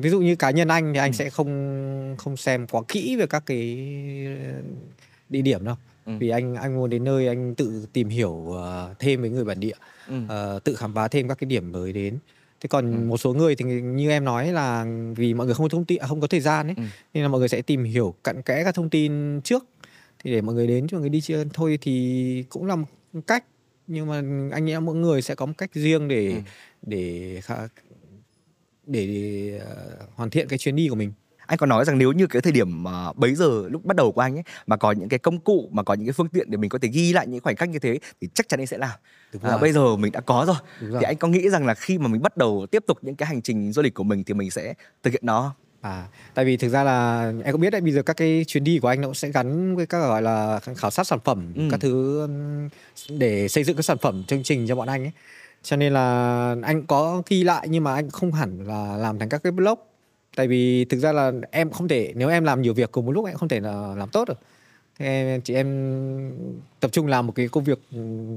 ví 0.00 0.10
dụ 0.10 0.20
như 0.20 0.36
cá 0.36 0.50
nhân 0.50 0.68
anh 0.68 0.92
thì 0.92 0.98
anh 1.00 1.10
ừ. 1.10 1.16
sẽ 1.16 1.30
không 1.30 2.14
không 2.18 2.36
xem 2.36 2.66
quá 2.66 2.82
kỹ 2.88 3.16
về 3.16 3.26
các 3.26 3.42
cái 3.46 3.66
địa 5.28 5.42
điểm 5.42 5.64
đâu 5.64 5.76
ừ. 6.06 6.12
vì 6.20 6.28
anh 6.28 6.54
anh 6.54 6.76
muốn 6.76 6.90
đến 6.90 7.04
nơi 7.04 7.28
anh 7.28 7.54
tự 7.54 7.86
tìm 7.92 8.08
hiểu 8.08 8.30
uh, 8.30 8.56
thêm 8.98 9.20
với 9.20 9.30
người 9.30 9.44
bản 9.44 9.60
địa 9.60 9.74
ừ. 10.08 10.14
uh, 10.24 10.64
tự 10.64 10.74
khám 10.74 10.94
phá 10.94 11.08
thêm 11.08 11.28
các 11.28 11.38
cái 11.38 11.46
điểm 11.46 11.72
mới 11.72 11.92
đến 11.92 12.18
thế 12.60 12.68
còn 12.68 12.92
ừ. 12.92 12.98
một 12.98 13.16
số 13.16 13.34
người 13.34 13.54
thì 13.54 13.64
như 13.82 14.10
em 14.10 14.24
nói 14.24 14.52
là 14.52 14.86
vì 15.16 15.34
mọi 15.34 15.46
người 15.46 15.54
không 15.54 15.64
có 15.64 15.68
thông 15.68 15.84
tin 15.84 15.98
không 16.08 16.20
có 16.20 16.26
thời 16.26 16.40
gian 16.40 16.66
ấy 16.66 16.74
ừ. 16.76 16.82
nên 17.14 17.22
là 17.22 17.28
mọi 17.28 17.38
người 17.38 17.48
sẽ 17.48 17.62
tìm 17.62 17.84
hiểu 17.84 18.14
cặn 18.24 18.42
kẽ 18.42 18.64
các 18.64 18.74
thông 18.74 18.90
tin 18.90 19.40
trước 19.40 19.64
thì 20.24 20.30
để 20.32 20.40
mọi 20.40 20.54
người 20.54 20.66
đến 20.66 20.86
cho 20.88 20.96
mọi 20.96 21.00
người 21.00 21.10
đi 21.10 21.20
chơi 21.20 21.44
thôi 21.54 21.78
thì 21.80 22.44
cũng 22.48 22.66
là 22.66 22.76
một 22.76 22.86
cách 23.26 23.44
nhưng 23.86 24.06
mà 24.06 24.22
anh 24.52 24.64
nghĩ 24.64 24.78
mỗi 24.78 24.94
người 24.94 25.22
sẽ 25.22 25.34
có 25.34 25.46
một 25.46 25.52
cách 25.58 25.70
riêng 25.74 26.08
để 26.08 26.26
ừ. 26.26 26.40
để 26.82 27.40
để 28.92 29.60
uh, 29.62 30.08
hoàn 30.14 30.30
thiện 30.30 30.48
cái 30.48 30.58
chuyến 30.58 30.76
đi 30.76 30.88
của 30.88 30.94
mình. 30.94 31.12
Anh 31.46 31.58
có 31.58 31.66
nói 31.66 31.84
rằng 31.84 31.98
nếu 31.98 32.12
như 32.12 32.26
cái 32.26 32.42
thời 32.42 32.52
điểm 32.52 32.82
mà 32.82 33.12
bấy 33.12 33.34
giờ 33.34 33.68
lúc 33.68 33.84
bắt 33.84 33.96
đầu 33.96 34.12
của 34.12 34.20
anh 34.20 34.36
ấy 34.36 34.42
mà 34.66 34.76
có 34.76 34.92
những 34.92 35.08
cái 35.08 35.18
công 35.18 35.38
cụ 35.38 35.68
mà 35.72 35.82
có 35.82 35.94
những 35.94 36.06
cái 36.06 36.12
phương 36.12 36.28
tiện 36.28 36.50
để 36.50 36.56
mình 36.56 36.70
có 36.70 36.78
thể 36.78 36.88
ghi 36.88 37.12
lại 37.12 37.26
những 37.26 37.40
khoảnh 37.40 37.56
khắc 37.56 37.68
như 37.68 37.78
thế 37.78 37.98
thì 38.20 38.28
chắc 38.34 38.48
chắn 38.48 38.60
anh 38.60 38.66
sẽ 38.66 38.78
làm. 38.78 38.98
Đúng 39.32 39.42
à, 39.42 39.58
bây 39.58 39.72
giờ 39.72 39.96
mình 39.96 40.12
đã 40.12 40.20
có 40.20 40.44
rồi. 40.46 40.56
rồi. 40.80 41.00
Thì 41.00 41.04
anh 41.04 41.16
có 41.16 41.28
nghĩ 41.28 41.50
rằng 41.50 41.66
là 41.66 41.74
khi 41.74 41.98
mà 41.98 42.08
mình 42.08 42.22
bắt 42.22 42.36
đầu 42.36 42.66
tiếp 42.70 42.84
tục 42.86 42.98
những 43.02 43.14
cái 43.14 43.26
hành 43.26 43.42
trình 43.42 43.72
du 43.72 43.82
lịch 43.82 43.94
của 43.94 44.04
mình 44.04 44.24
thì 44.24 44.34
mình 44.34 44.50
sẽ 44.50 44.74
thực 45.02 45.12
hiện 45.12 45.22
nó 45.24 45.54
À, 45.80 46.06
tại 46.34 46.44
vì 46.44 46.56
thực 46.56 46.68
ra 46.68 46.84
là 46.84 47.32
em 47.44 47.52
có 47.52 47.58
biết 47.58 47.70
đấy 47.70 47.80
bây 47.80 47.92
giờ 47.92 48.02
các 48.02 48.16
cái 48.16 48.44
chuyến 48.46 48.64
đi 48.64 48.78
của 48.78 48.88
anh 48.88 49.00
nó 49.00 49.06
cũng 49.06 49.14
sẽ 49.14 49.28
gắn 49.28 49.76
với 49.76 49.86
các 49.86 49.98
gọi 49.98 50.22
là 50.22 50.60
khảo 50.76 50.90
sát 50.90 51.06
sản 51.06 51.18
phẩm 51.24 51.52
ừ. 51.56 51.62
các 51.70 51.80
thứ 51.80 52.26
để 53.08 53.48
xây 53.48 53.64
dựng 53.64 53.76
các 53.76 53.82
sản 53.82 53.98
phẩm 53.98 54.24
chương 54.26 54.42
trình 54.42 54.66
cho 54.68 54.76
bọn 54.76 54.88
anh 54.88 55.02
ấy 55.02 55.12
cho 55.62 55.76
nên 55.76 55.92
là 55.92 56.56
anh 56.62 56.86
có 56.86 57.22
ghi 57.26 57.44
lại 57.44 57.68
nhưng 57.70 57.84
mà 57.84 57.94
anh 57.94 58.10
không 58.10 58.32
hẳn 58.32 58.66
là 58.66 58.96
làm 58.96 59.18
thành 59.18 59.28
các 59.28 59.42
cái 59.42 59.52
blog 59.52 59.78
tại 60.36 60.48
vì 60.48 60.84
thực 60.84 60.98
ra 60.98 61.12
là 61.12 61.32
em 61.50 61.70
không 61.70 61.88
thể 61.88 62.12
nếu 62.16 62.28
em 62.28 62.44
làm 62.44 62.62
nhiều 62.62 62.74
việc 62.74 62.92
cùng 62.92 63.06
một 63.06 63.12
lúc 63.12 63.26
em 63.26 63.36
không 63.36 63.48
thể 63.48 63.60
là 63.60 63.94
làm 63.96 64.08
tốt 64.08 64.28
được 64.28 64.38
thế 64.98 65.06
em 65.06 65.40
chị 65.40 65.54
em 65.54 66.32
tập 66.80 66.92
trung 66.92 67.06
làm 67.06 67.26
một 67.26 67.32
cái 67.32 67.48
công 67.48 67.64
việc 67.64 67.78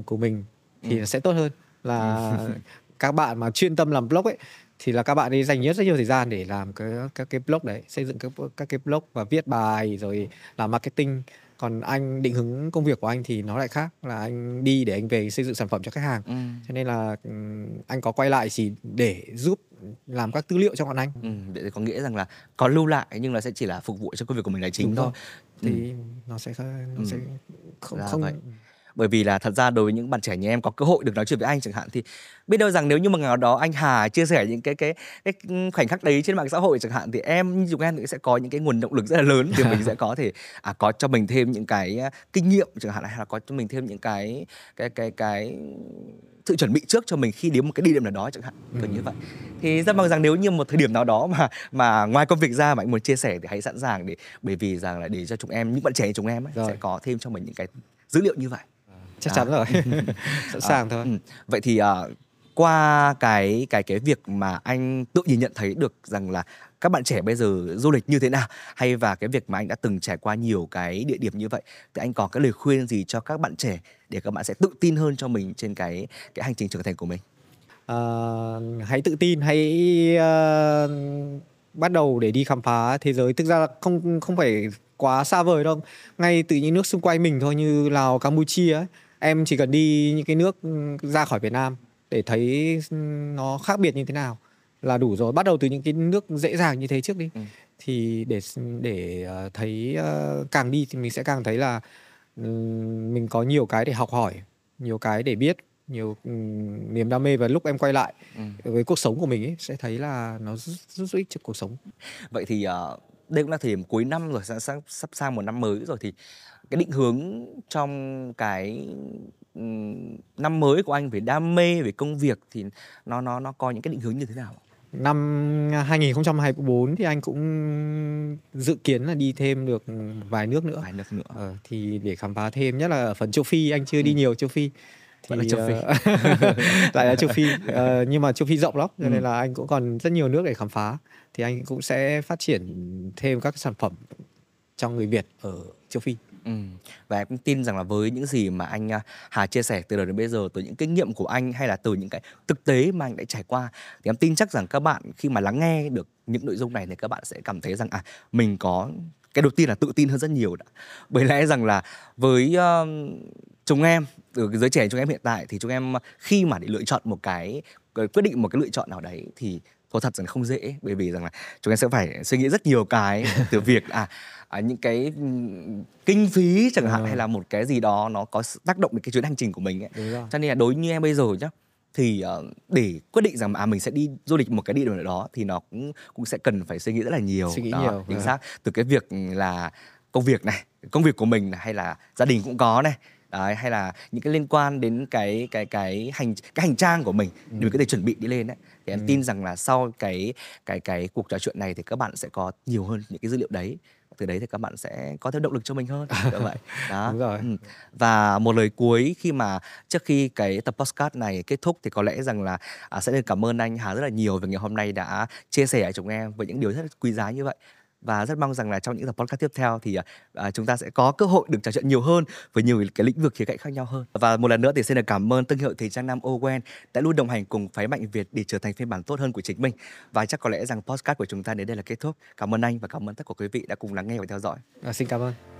của 0.06 0.16
mình 0.16 0.44
thì 0.82 0.98
ừ. 0.98 1.04
sẽ 1.04 1.20
tốt 1.20 1.32
hơn 1.32 1.52
là 1.84 2.30
ừ. 2.38 2.52
các 2.98 3.12
bạn 3.12 3.38
mà 3.38 3.50
chuyên 3.50 3.76
tâm 3.76 3.90
làm 3.90 4.08
blog 4.08 4.24
ấy 4.24 4.38
thì 4.78 4.92
là 4.92 5.02
các 5.02 5.14
bạn 5.14 5.32
ấy 5.32 5.44
dành 5.44 5.62
rất, 5.62 5.76
rất 5.76 5.84
nhiều 5.84 5.96
thời 5.96 6.04
gian 6.04 6.30
để 6.30 6.44
làm 6.44 6.72
cái 6.72 6.88
các 7.14 7.30
cái 7.30 7.40
blog 7.46 7.60
đấy 7.62 7.82
xây 7.88 8.04
dựng 8.04 8.18
các 8.18 8.32
các 8.56 8.68
cái 8.68 8.80
blog 8.84 9.04
và 9.12 9.24
viết 9.24 9.46
bài 9.46 9.96
rồi 9.96 10.28
làm 10.56 10.70
marketing 10.70 11.22
còn 11.58 11.80
anh 11.80 12.22
định 12.22 12.34
hướng 12.34 12.70
công 12.70 12.84
việc 12.84 13.00
của 13.00 13.06
anh 13.06 13.22
thì 13.22 13.42
nó 13.42 13.58
lại 13.58 13.68
khác 13.68 13.90
là 14.02 14.18
anh 14.18 14.64
đi 14.64 14.84
để 14.84 14.92
anh 14.92 15.08
về 15.08 15.30
xây 15.30 15.44
dựng 15.44 15.54
sản 15.54 15.68
phẩm 15.68 15.82
cho 15.82 15.90
khách 15.90 16.00
hàng 16.00 16.22
ừ. 16.26 16.34
cho 16.68 16.74
nên 16.74 16.86
là 16.86 17.16
ừ, 17.22 17.30
anh 17.86 18.00
có 18.00 18.12
quay 18.12 18.30
lại 18.30 18.50
chỉ 18.50 18.72
để 18.82 19.26
giúp 19.34 19.60
làm 20.06 20.32
các 20.32 20.48
tư 20.48 20.58
liệu 20.58 20.74
cho 20.76 20.84
bọn 20.84 20.96
anh 20.96 21.12
ừ, 21.22 21.28
để 21.52 21.70
có 21.70 21.80
nghĩa 21.80 22.00
rằng 22.00 22.16
là 22.16 22.26
có 22.56 22.68
lưu 22.68 22.86
lại 22.86 23.06
nhưng 23.20 23.34
là 23.34 23.40
sẽ 23.40 23.50
chỉ 23.50 23.66
là 23.66 23.80
phục 23.80 23.98
vụ 23.98 24.14
cho 24.16 24.26
công 24.26 24.36
việc 24.36 24.42
của 24.44 24.50
mình 24.50 24.62
là 24.62 24.70
chính 24.70 24.86
Đúng 24.86 24.96
thôi 24.96 25.12
thì 25.62 25.90
ừ. 25.90 25.96
nó 26.26 26.38
sẽ 26.38 26.52
nó 26.58 26.98
ừ. 26.98 27.04
sẽ 27.04 27.16
không 27.80 27.98
là 27.98 28.06
không 28.06 28.20
vậy 28.20 28.32
bởi 28.94 29.08
vì 29.08 29.24
là 29.24 29.38
thật 29.38 29.54
ra 29.56 29.70
đối 29.70 29.84
với 29.84 29.92
những 29.92 30.10
bạn 30.10 30.20
trẻ 30.20 30.36
như 30.36 30.48
em 30.48 30.62
có 30.62 30.70
cơ 30.70 30.84
hội 30.84 31.04
được 31.04 31.14
nói 31.14 31.24
chuyện 31.24 31.38
với 31.38 31.48
anh 31.48 31.60
chẳng 31.60 31.74
hạn 31.74 31.88
thì 31.92 32.02
biết 32.46 32.56
đâu 32.56 32.70
rằng 32.70 32.88
nếu 32.88 32.98
như 32.98 33.08
mà 33.08 33.18
ngày 33.18 33.36
đó 33.36 33.56
anh 33.56 33.72
Hà 33.72 34.08
chia 34.08 34.26
sẻ 34.26 34.46
những 34.46 34.60
cái 34.60 34.74
cái 34.74 34.94
cái 35.24 35.34
khoảnh 35.72 35.88
khắc 35.88 36.04
đấy 36.04 36.22
trên 36.22 36.36
mạng 36.36 36.48
xã 36.48 36.58
hội 36.58 36.78
chẳng 36.78 36.92
hạn 36.92 37.12
thì 37.12 37.20
em 37.20 37.64
như 37.64 37.70
chúng 37.70 37.80
em 37.80 37.96
thì 37.96 38.06
sẽ 38.06 38.18
có 38.18 38.36
những 38.36 38.50
cái 38.50 38.60
nguồn 38.60 38.80
động 38.80 38.94
lực 38.94 39.06
rất 39.06 39.16
là 39.16 39.22
lớn 39.22 39.52
để 39.58 39.64
mình 39.64 39.82
sẽ 39.86 39.94
có 39.94 40.14
thể 40.14 40.32
à 40.62 40.72
có 40.72 40.92
cho 40.92 41.08
mình 41.08 41.26
thêm 41.26 41.52
những 41.52 41.66
cái 41.66 41.98
à, 41.98 42.10
kinh 42.32 42.48
nghiệm 42.48 42.68
chẳng 42.80 42.92
hạn 42.92 43.04
hay 43.04 43.18
là 43.18 43.24
có 43.24 43.40
cho 43.46 43.54
mình 43.54 43.68
thêm 43.68 43.86
những 43.86 43.98
cái 43.98 44.46
cái 44.76 44.90
cái 44.90 45.10
cái 45.10 45.56
sự 46.46 46.56
chuẩn 46.56 46.72
bị 46.72 46.80
trước 46.86 47.04
cho 47.06 47.16
mình 47.16 47.32
khi 47.32 47.50
đến 47.50 47.66
một 47.66 47.72
cái 47.74 47.82
địa 47.82 47.92
điểm 47.92 48.04
nào 48.04 48.10
đó 48.10 48.30
chẳng 48.30 48.42
hạn 48.42 48.54
kiểu 48.72 48.90
ừ. 48.90 48.94
như 48.94 49.02
vậy. 49.02 49.14
Thì 49.62 49.82
rất 49.82 49.96
mong 49.96 50.08
rằng 50.08 50.22
nếu 50.22 50.36
như 50.36 50.50
một 50.50 50.68
thời 50.68 50.76
điểm 50.76 50.92
nào 50.92 51.04
đó 51.04 51.26
mà 51.26 51.48
mà 51.72 52.06
ngoài 52.06 52.26
công 52.26 52.38
việc 52.38 52.52
ra 52.52 52.74
mà 52.74 52.82
anh 52.82 52.90
muốn 52.90 53.00
chia 53.00 53.16
sẻ 53.16 53.38
thì 53.42 53.48
hãy 53.50 53.62
sẵn 53.62 53.78
sàng 53.78 54.06
để 54.06 54.16
bởi 54.42 54.56
vì 54.56 54.78
rằng 54.78 55.00
là 55.00 55.08
để 55.08 55.26
cho 55.26 55.36
chúng 55.36 55.50
em 55.50 55.72
những 55.72 55.82
bạn 55.82 55.92
trẻ 55.92 56.06
như 56.06 56.12
chúng 56.12 56.26
em 56.26 56.44
ấy, 56.44 56.52
sẽ 56.68 56.76
có 56.80 57.00
thêm 57.02 57.18
cho 57.18 57.30
mình 57.30 57.44
những 57.44 57.54
cái 57.54 57.66
dữ 58.08 58.20
liệu 58.20 58.34
như 58.36 58.48
vậy 58.48 58.60
chắc 59.24 59.32
à. 59.32 59.34
chắn 59.34 59.50
rồi. 59.50 59.66
Sẵn 60.52 60.60
sàng 60.60 60.86
à, 60.86 60.90
thôi. 60.90 61.04
Ừ. 61.04 61.18
vậy 61.46 61.60
thì 61.60 61.80
uh, 61.80 61.86
qua 62.54 63.14
cái 63.20 63.66
cái 63.70 63.82
cái 63.82 63.98
việc 63.98 64.28
mà 64.28 64.58
anh 64.64 65.04
tự 65.04 65.22
nhìn 65.26 65.40
nhận 65.40 65.52
thấy 65.54 65.74
được 65.74 65.94
rằng 66.04 66.30
là 66.30 66.44
các 66.80 66.88
bạn 66.88 67.04
trẻ 67.04 67.22
bây 67.22 67.34
giờ 67.34 67.66
du 67.76 67.90
lịch 67.90 68.08
như 68.08 68.18
thế 68.18 68.28
nào 68.28 68.46
hay 68.76 68.96
và 68.96 69.14
cái 69.14 69.28
việc 69.28 69.50
mà 69.50 69.58
anh 69.58 69.68
đã 69.68 69.74
từng 69.74 70.00
trải 70.00 70.16
qua 70.16 70.34
nhiều 70.34 70.68
cái 70.70 71.04
địa 71.04 71.16
điểm 71.18 71.38
như 71.38 71.48
vậy 71.48 71.62
thì 71.94 72.00
anh 72.00 72.12
có 72.12 72.28
cái 72.28 72.42
lời 72.42 72.52
khuyên 72.52 72.86
gì 72.86 73.04
cho 73.04 73.20
các 73.20 73.40
bạn 73.40 73.56
trẻ 73.56 73.78
để 74.08 74.20
các 74.20 74.30
bạn 74.30 74.44
sẽ 74.44 74.54
tự 74.54 74.70
tin 74.80 74.96
hơn 74.96 75.16
cho 75.16 75.28
mình 75.28 75.54
trên 75.54 75.74
cái 75.74 76.06
cái 76.34 76.44
hành 76.44 76.54
trình 76.54 76.68
trưởng 76.68 76.82
thành 76.82 76.96
của 76.96 77.06
mình? 77.06 77.20
Uh, 77.92 78.86
hãy 78.88 79.02
tự 79.02 79.16
tin 79.20 79.40
hãy 79.40 79.58
uh, 80.16 80.90
bắt 81.74 81.92
đầu 81.92 82.18
để 82.18 82.30
đi 82.30 82.44
khám 82.44 82.62
phá 82.62 82.98
thế 82.98 83.12
giới. 83.12 83.32
Thực 83.32 83.44
ra 83.44 83.58
là 83.58 83.66
không 83.80 84.20
không 84.20 84.36
phải 84.36 84.66
quá 84.96 85.24
xa 85.24 85.42
vời 85.42 85.64
đâu. 85.64 85.82
Ngay 86.18 86.42
từ 86.42 86.56
những 86.56 86.74
nước 86.74 86.86
xung 86.86 87.00
quanh 87.00 87.22
mình 87.22 87.40
thôi 87.40 87.54
như 87.54 87.88
lào 87.88 88.18
campuchia 88.18 88.72
ấy 88.72 88.86
em 89.18 89.44
chỉ 89.44 89.56
cần 89.56 89.70
đi 89.70 90.12
những 90.16 90.24
cái 90.24 90.36
nước 90.36 90.56
ừ, 90.62 90.96
ra 91.02 91.24
khỏi 91.24 91.40
Việt 91.40 91.52
Nam 91.52 91.76
để 92.10 92.22
thấy 92.22 92.74
ừ, 92.90 92.96
nó 93.36 93.58
khác 93.58 93.80
biệt 93.80 93.96
như 93.96 94.04
thế 94.04 94.14
nào 94.14 94.38
là 94.82 94.98
đủ 94.98 95.16
rồi 95.16 95.32
bắt 95.32 95.46
đầu 95.46 95.56
từ 95.56 95.68
những 95.68 95.82
cái 95.82 95.92
nước 95.92 96.24
dễ 96.28 96.56
dàng 96.56 96.78
như 96.78 96.86
thế 96.86 97.00
trước 97.00 97.16
đi 97.16 97.30
ừ. 97.34 97.40
thì 97.78 98.24
để 98.24 98.40
để 98.80 99.22
ờ, 99.22 99.50
thấy 99.54 99.94
ờ, 99.94 100.44
càng 100.50 100.70
đi 100.70 100.86
thì 100.90 100.98
mình 100.98 101.10
sẽ 101.10 101.22
càng 101.22 101.44
thấy 101.44 101.58
là 101.58 101.80
mình 103.12 103.26
có 103.30 103.42
nhiều 103.42 103.66
cái 103.66 103.84
để 103.84 103.92
học 103.92 104.10
hỏi 104.10 104.34
nhiều 104.78 104.98
cái 104.98 105.22
để 105.22 105.34
biết 105.34 105.56
nhiều 105.88 106.16
niềm 106.88 107.08
đam 107.08 107.22
mê 107.22 107.36
và 107.36 107.48
lúc 107.48 107.64
em 107.64 107.78
quay 107.78 107.92
lại 107.92 108.14
ừ. 108.36 108.72
với 108.72 108.84
cuộc 108.84 108.98
sống 108.98 109.20
của 109.20 109.26
mình 109.26 109.44
ấy 109.44 109.56
sẽ 109.58 109.76
thấy 109.76 109.98
là 109.98 110.38
nó 110.40 110.56
rất, 110.56 110.72
rất, 110.88 111.06
rất 111.06 111.18
ích 111.18 111.26
cho 111.30 111.40
cuộc 111.42 111.56
sống 111.56 111.76
vậy 112.30 112.44
thì 112.44 112.66
uh, 112.66 113.00
đây 113.28 113.44
cũng 113.44 113.50
là 113.50 113.58
thời 113.58 113.70
điểm 113.70 113.84
cuối 113.84 114.04
năm 114.04 114.32
rồi 114.32 114.42
sắp 114.44 114.82
sắp 114.88 115.10
sang 115.12 115.34
một 115.34 115.42
năm 115.42 115.60
mới 115.60 115.78
rồi 115.84 115.96
thì 116.00 116.12
cái 116.70 116.78
định 116.78 116.90
hướng 116.90 117.46
trong 117.68 118.32
cái 118.34 118.88
năm 120.38 120.60
mới 120.60 120.82
của 120.82 120.92
anh 120.92 121.10
về 121.10 121.20
đam 121.20 121.54
mê 121.54 121.82
về 121.82 121.92
công 121.92 122.18
việc 122.18 122.38
thì 122.50 122.64
nó 123.06 123.20
nó 123.20 123.40
nó 123.40 123.52
có 123.52 123.70
những 123.70 123.82
cái 123.82 123.92
định 123.92 124.00
hướng 124.00 124.16
như 124.16 124.26
thế 124.26 124.34
nào? 124.34 124.54
Năm 124.92 125.70
2024 125.86 126.96
thì 126.96 127.04
anh 127.04 127.20
cũng 127.20 128.36
dự 128.54 128.76
kiến 128.84 129.02
là 129.02 129.14
đi 129.14 129.32
thêm 129.32 129.66
được 129.66 129.84
vài 130.28 130.46
nước 130.46 130.64
nữa. 130.64 130.80
Vài 130.82 130.92
nước 130.92 131.12
nữa. 131.12 131.22
Ờ, 131.28 131.54
thì 131.64 131.98
để 131.98 132.16
khám 132.16 132.34
phá 132.34 132.50
thêm 132.50 132.78
nhất 132.78 132.88
là 132.88 132.96
ở 132.96 133.14
phần 133.14 133.30
châu 133.30 133.42
Phi 133.42 133.70
anh 133.70 133.84
chưa 133.84 134.02
đi 134.02 134.12
ừ. 134.12 134.16
nhiều 134.16 134.34
châu 134.34 134.48
Phi 134.48 134.70
thì 135.28 135.36
là 135.36 135.44
châu 135.48 135.68
Phi. 135.68 135.74
Uh, 135.74 136.94
lại 136.94 137.06
là 137.06 137.14
châu 137.14 137.30
Phi 137.34 137.44
uh, 137.44 138.08
nhưng 138.08 138.22
mà 138.22 138.32
châu 138.32 138.46
Phi 138.46 138.56
rộng 138.56 138.76
lắm 138.76 138.88
cho 138.98 139.04
ừ. 139.04 139.10
nên 139.10 139.22
là 139.22 139.38
anh 139.38 139.54
cũng 139.54 139.66
còn 139.66 139.98
rất 139.98 140.12
nhiều 140.12 140.28
nước 140.28 140.42
để 140.44 140.54
khám 140.54 140.68
phá 140.68 140.98
thì 141.34 141.44
anh 141.44 141.64
cũng 141.64 141.82
sẽ 141.82 142.22
phát 142.22 142.38
triển 142.38 142.62
thêm 143.16 143.40
các 143.40 143.58
sản 143.58 143.74
phẩm 143.74 143.92
cho 144.76 144.88
người 144.88 145.06
Việt 145.06 145.26
ở 145.40 145.58
châu 145.88 146.00
Phi. 146.00 146.16
Ừ. 146.44 146.52
Và 147.08 147.18
em 147.18 147.26
cũng 147.26 147.38
tin 147.38 147.64
rằng 147.64 147.76
là 147.76 147.82
với 147.82 148.10
những 148.10 148.26
gì 148.26 148.50
mà 148.50 148.64
anh 148.64 148.92
à, 148.92 149.00
Hà 149.30 149.46
chia 149.46 149.62
sẻ 149.62 149.82
từ 149.82 149.96
đầu 149.96 150.06
đến 150.06 150.16
bây 150.16 150.28
giờ 150.28 150.48
từ 150.54 150.62
những 150.62 150.76
kinh 150.76 150.94
nghiệm 150.94 151.12
của 151.12 151.26
anh 151.26 151.52
hay 151.52 151.68
là 151.68 151.76
từ 151.76 151.94
những 151.94 152.08
cái 152.08 152.20
thực 152.48 152.64
tế 152.64 152.92
mà 152.92 153.06
anh 153.06 153.16
đã 153.16 153.24
trải 153.24 153.42
qua 153.42 153.70
thì 154.04 154.08
em 154.08 154.16
tin 154.16 154.34
chắc 154.34 154.52
rằng 154.52 154.66
các 154.66 154.80
bạn 154.80 155.02
khi 155.16 155.28
mà 155.28 155.40
lắng 155.40 155.60
nghe 155.60 155.88
được 155.88 156.08
những 156.26 156.46
nội 156.46 156.56
dung 156.56 156.72
này 156.72 156.86
thì 156.86 156.94
các 156.96 157.08
bạn 157.08 157.24
sẽ 157.24 157.40
cảm 157.44 157.60
thấy 157.60 157.74
rằng 157.74 157.88
à 157.90 158.04
mình 158.32 158.58
có 158.58 158.90
cái 159.34 159.42
đầu 159.42 159.50
tiên 159.50 159.68
là 159.68 159.74
tự 159.74 159.92
tin 159.96 160.08
hơn 160.08 160.18
rất 160.18 160.30
nhiều 160.30 160.56
đã. 160.56 160.64
Bởi 161.08 161.24
lẽ 161.24 161.46
rằng 161.46 161.64
là 161.64 161.82
với 162.16 162.56
uh, 162.56 162.88
chúng 163.64 163.82
em 163.82 164.06
từ 164.34 164.48
cái 164.48 164.58
giới 164.58 164.70
trẻ 164.70 164.88
chúng 164.88 165.00
em 165.00 165.08
hiện 165.08 165.20
tại 165.22 165.46
thì 165.48 165.58
chúng 165.58 165.70
em 165.70 165.94
khi 166.18 166.44
mà 166.44 166.58
để 166.58 166.68
lựa 166.68 166.84
chọn 166.84 167.02
một 167.04 167.22
cái 167.22 167.62
ờ, 167.94 168.06
quyết 168.06 168.22
định 168.22 168.42
một 168.42 168.48
cái 168.48 168.60
lựa 168.62 168.68
chọn 168.68 168.90
nào 168.90 169.00
đấy 169.00 169.26
thì 169.36 169.60
có 169.94 170.00
thật 170.00 170.16
rằng 170.16 170.26
không 170.26 170.44
dễ 170.44 170.74
bởi 170.82 170.94
vì 170.94 171.10
rằng 171.10 171.24
là 171.24 171.30
chúng 171.62 171.72
em 171.72 171.76
sẽ 171.76 171.88
phải 171.88 172.24
suy 172.24 172.38
nghĩ 172.38 172.48
rất 172.48 172.66
nhiều 172.66 172.84
cái 172.84 173.24
từ 173.50 173.60
việc 173.60 173.88
à, 173.88 174.08
à 174.48 174.60
những 174.60 174.76
cái 174.76 175.12
kinh 176.06 176.28
phí 176.32 176.70
chẳng 176.74 176.90
hạn 176.90 177.02
ừ. 177.02 177.06
hay 177.06 177.16
là 177.16 177.26
một 177.26 177.46
cái 177.50 177.66
gì 177.66 177.80
đó 177.80 178.08
nó 178.08 178.24
có 178.24 178.42
tác 178.64 178.78
động 178.78 178.90
đến 178.94 179.00
cái 179.00 179.12
chuyến 179.12 179.24
hành 179.24 179.36
trình 179.36 179.52
của 179.52 179.60
mình 179.60 179.84
ấy. 179.84 179.90
cho 180.30 180.38
nên 180.38 180.48
là 180.48 180.54
đối 180.54 180.74
như 180.74 180.90
em 180.90 181.02
bây 181.02 181.14
giờ 181.14 181.24
nhá 181.40 181.48
thì 181.94 182.24
uh, 182.38 182.44
để 182.68 183.00
quyết 183.12 183.22
định 183.22 183.36
rằng 183.36 183.54
à 183.54 183.66
mình 183.66 183.80
sẽ 183.80 183.90
đi 183.90 184.10
du 184.24 184.36
lịch 184.36 184.50
một 184.50 184.62
cái 184.62 184.74
địa 184.74 184.84
điểm 184.84 184.94
nào 184.96 185.04
đó 185.04 185.28
thì 185.32 185.44
nó 185.44 185.60
cũng 185.70 185.92
cũng 186.14 186.26
sẽ 186.26 186.38
cần 186.38 186.64
phải 186.64 186.78
suy 186.78 186.92
nghĩ 186.92 187.02
rất 187.02 187.10
là 187.10 187.18
nhiều 187.18 187.50
suy 187.54 187.62
nghĩ 187.62 187.70
đó, 187.70 187.80
nhiều 187.80 188.04
chính 188.08 188.18
à. 188.18 188.20
xác 188.20 188.38
từ 188.62 188.72
cái 188.72 188.84
việc 188.84 189.06
là 189.10 189.70
công 190.12 190.24
việc 190.24 190.44
này 190.44 190.64
công 190.90 191.02
việc 191.02 191.16
của 191.16 191.24
mình 191.24 191.50
này, 191.50 191.60
hay 191.62 191.74
là 191.74 191.96
gia 192.16 192.24
đình 192.24 192.42
cũng 192.44 192.56
có 192.56 192.82
này 192.82 192.94
đấy 193.30 193.54
hay 193.54 193.70
là 193.70 193.92
những 194.12 194.22
cái 194.22 194.32
liên 194.32 194.46
quan 194.46 194.80
đến 194.80 195.06
cái 195.06 195.48
cái 195.50 195.66
cái 195.66 196.10
hành 196.14 196.34
cái 196.54 196.66
hành 196.66 196.76
trang 196.76 197.04
của 197.04 197.12
mình 197.12 197.30
ừ. 197.50 197.50
để 197.50 197.60
mình 197.60 197.70
có 197.70 197.78
thể 197.78 197.84
chuẩn 197.84 198.04
bị 198.04 198.14
đi 198.18 198.28
lên 198.28 198.46
đấy 198.46 198.56
thì 198.86 198.92
em 198.92 199.00
ừ. 199.00 199.04
tin 199.08 199.22
rằng 199.22 199.44
là 199.44 199.56
sau 199.56 199.92
cái 199.98 200.34
cái 200.66 200.80
cái 200.80 201.08
cuộc 201.14 201.28
trò 201.28 201.38
chuyện 201.38 201.58
này 201.58 201.74
thì 201.74 201.82
các 201.82 201.96
bạn 201.96 202.16
sẽ 202.16 202.28
có 202.28 202.52
nhiều 202.66 202.84
hơn 202.84 203.02
những 203.08 203.18
cái 203.18 203.30
dữ 203.30 203.36
liệu 203.36 203.48
đấy 203.50 203.78
từ 204.18 204.26
đấy 204.26 204.40
thì 204.40 204.46
các 204.46 204.60
bạn 204.60 204.76
sẽ 204.76 205.16
có 205.20 205.30
thêm 205.30 205.42
động 205.42 205.52
lực 205.52 205.64
cho 205.64 205.74
mình 205.74 205.86
hơn 205.86 206.08
như 206.32 206.38
vậy 206.38 206.56
đó 206.90 207.08
Đúng 207.10 207.20
rồi. 207.20 207.38
Ừ. 207.38 207.56
và 207.92 208.38
một 208.38 208.56
lời 208.56 208.70
cuối 208.70 209.16
khi 209.18 209.32
mà 209.32 209.58
trước 209.88 210.04
khi 210.04 210.28
cái 210.28 210.60
tập 210.60 210.74
podcast 210.78 211.14
này 211.14 211.42
kết 211.46 211.62
thúc 211.62 211.78
thì 211.82 211.90
có 211.90 212.02
lẽ 212.02 212.22
rằng 212.22 212.42
là 212.42 212.58
à, 212.88 213.00
sẽ 213.00 213.12
được 213.12 213.26
cảm 213.26 213.44
ơn 213.44 213.58
anh 213.58 213.78
Hà 213.78 213.94
rất 213.94 214.00
là 214.00 214.08
nhiều 214.08 214.38
về 214.38 214.48
ngày 214.48 214.58
hôm 214.58 214.74
nay 214.74 214.92
đã 214.92 215.26
chia 215.50 215.66
sẻ 215.66 215.82
với 215.82 215.92
chúng 215.92 216.08
em 216.08 216.32
với 216.32 216.46
những 216.46 216.60
điều 216.60 216.72
rất 216.72 217.00
quý 217.00 217.12
giá 217.12 217.30
như 217.30 217.44
vậy 217.44 217.56
và 218.04 218.26
rất 218.26 218.38
mong 218.38 218.54
rằng 218.54 218.70
là 218.70 218.80
trong 218.80 218.96
những 218.96 219.06
tập 219.06 219.16
podcast 219.16 219.40
tiếp 219.40 219.50
theo 219.54 219.78
thì 219.82 219.94
à, 219.94 220.04
à, 220.34 220.50
chúng 220.50 220.66
ta 220.66 220.76
sẽ 220.76 220.90
có 220.90 221.12
cơ 221.12 221.26
hội 221.26 221.46
được 221.50 221.58
trò 221.62 221.72
chuyện 221.72 221.88
nhiều 221.88 222.00
hơn 222.00 222.24
với 222.52 222.64
nhiều 222.64 222.84
cái 222.94 223.04
lĩnh 223.04 223.22
vực 223.22 223.34
khía 223.34 223.44
cạnh 223.44 223.58
khác 223.58 223.72
nhau 223.72 223.84
hơn. 223.84 224.04
Và 224.12 224.36
một 224.36 224.48
lần 224.48 224.60
nữa 224.60 224.72
thì 224.76 224.82
xin 224.82 224.94
được 224.94 225.06
cảm 225.06 225.32
ơn 225.32 225.44
thương 225.44 225.58
hiệu 225.58 225.74
thời 225.78 225.90
trang 225.90 226.06
nam 226.06 226.18
Owen 226.20 226.60
đã 226.94 227.00
luôn 227.00 227.16
đồng 227.16 227.28
hành 227.28 227.44
cùng 227.44 227.68
phái 227.68 227.88
mạnh 227.88 228.06
Việt 228.12 228.28
để 228.32 228.44
trở 228.44 228.58
thành 228.58 228.72
phiên 228.72 228.88
bản 228.88 229.02
tốt 229.02 229.20
hơn 229.20 229.32
của 229.32 229.40
chính 229.40 229.62
mình. 229.62 229.72
Và 230.12 230.26
chắc 230.26 230.40
có 230.40 230.50
lẽ 230.50 230.66
rằng 230.66 230.82
podcast 230.82 231.18
của 231.18 231.26
chúng 231.26 231.42
ta 231.42 231.54
đến 231.54 231.66
đây 231.66 231.76
là 231.76 231.82
kết 231.82 232.00
thúc. 232.00 232.16
Cảm 232.36 232.54
ơn 232.54 232.60
anh 232.60 232.78
và 232.78 232.88
cảm 232.88 233.08
ơn 233.08 233.14
tất 233.14 233.26
cả 233.28 233.34
quý 233.36 233.48
vị 233.52 233.64
đã 233.68 233.74
cùng 233.74 233.94
lắng 233.94 234.06
nghe 234.06 234.18
và 234.18 234.24
theo 234.28 234.38
dõi. 234.38 234.58
À, 234.82 234.92
xin 234.92 235.08
cảm 235.08 235.20
ơn. 235.20 235.53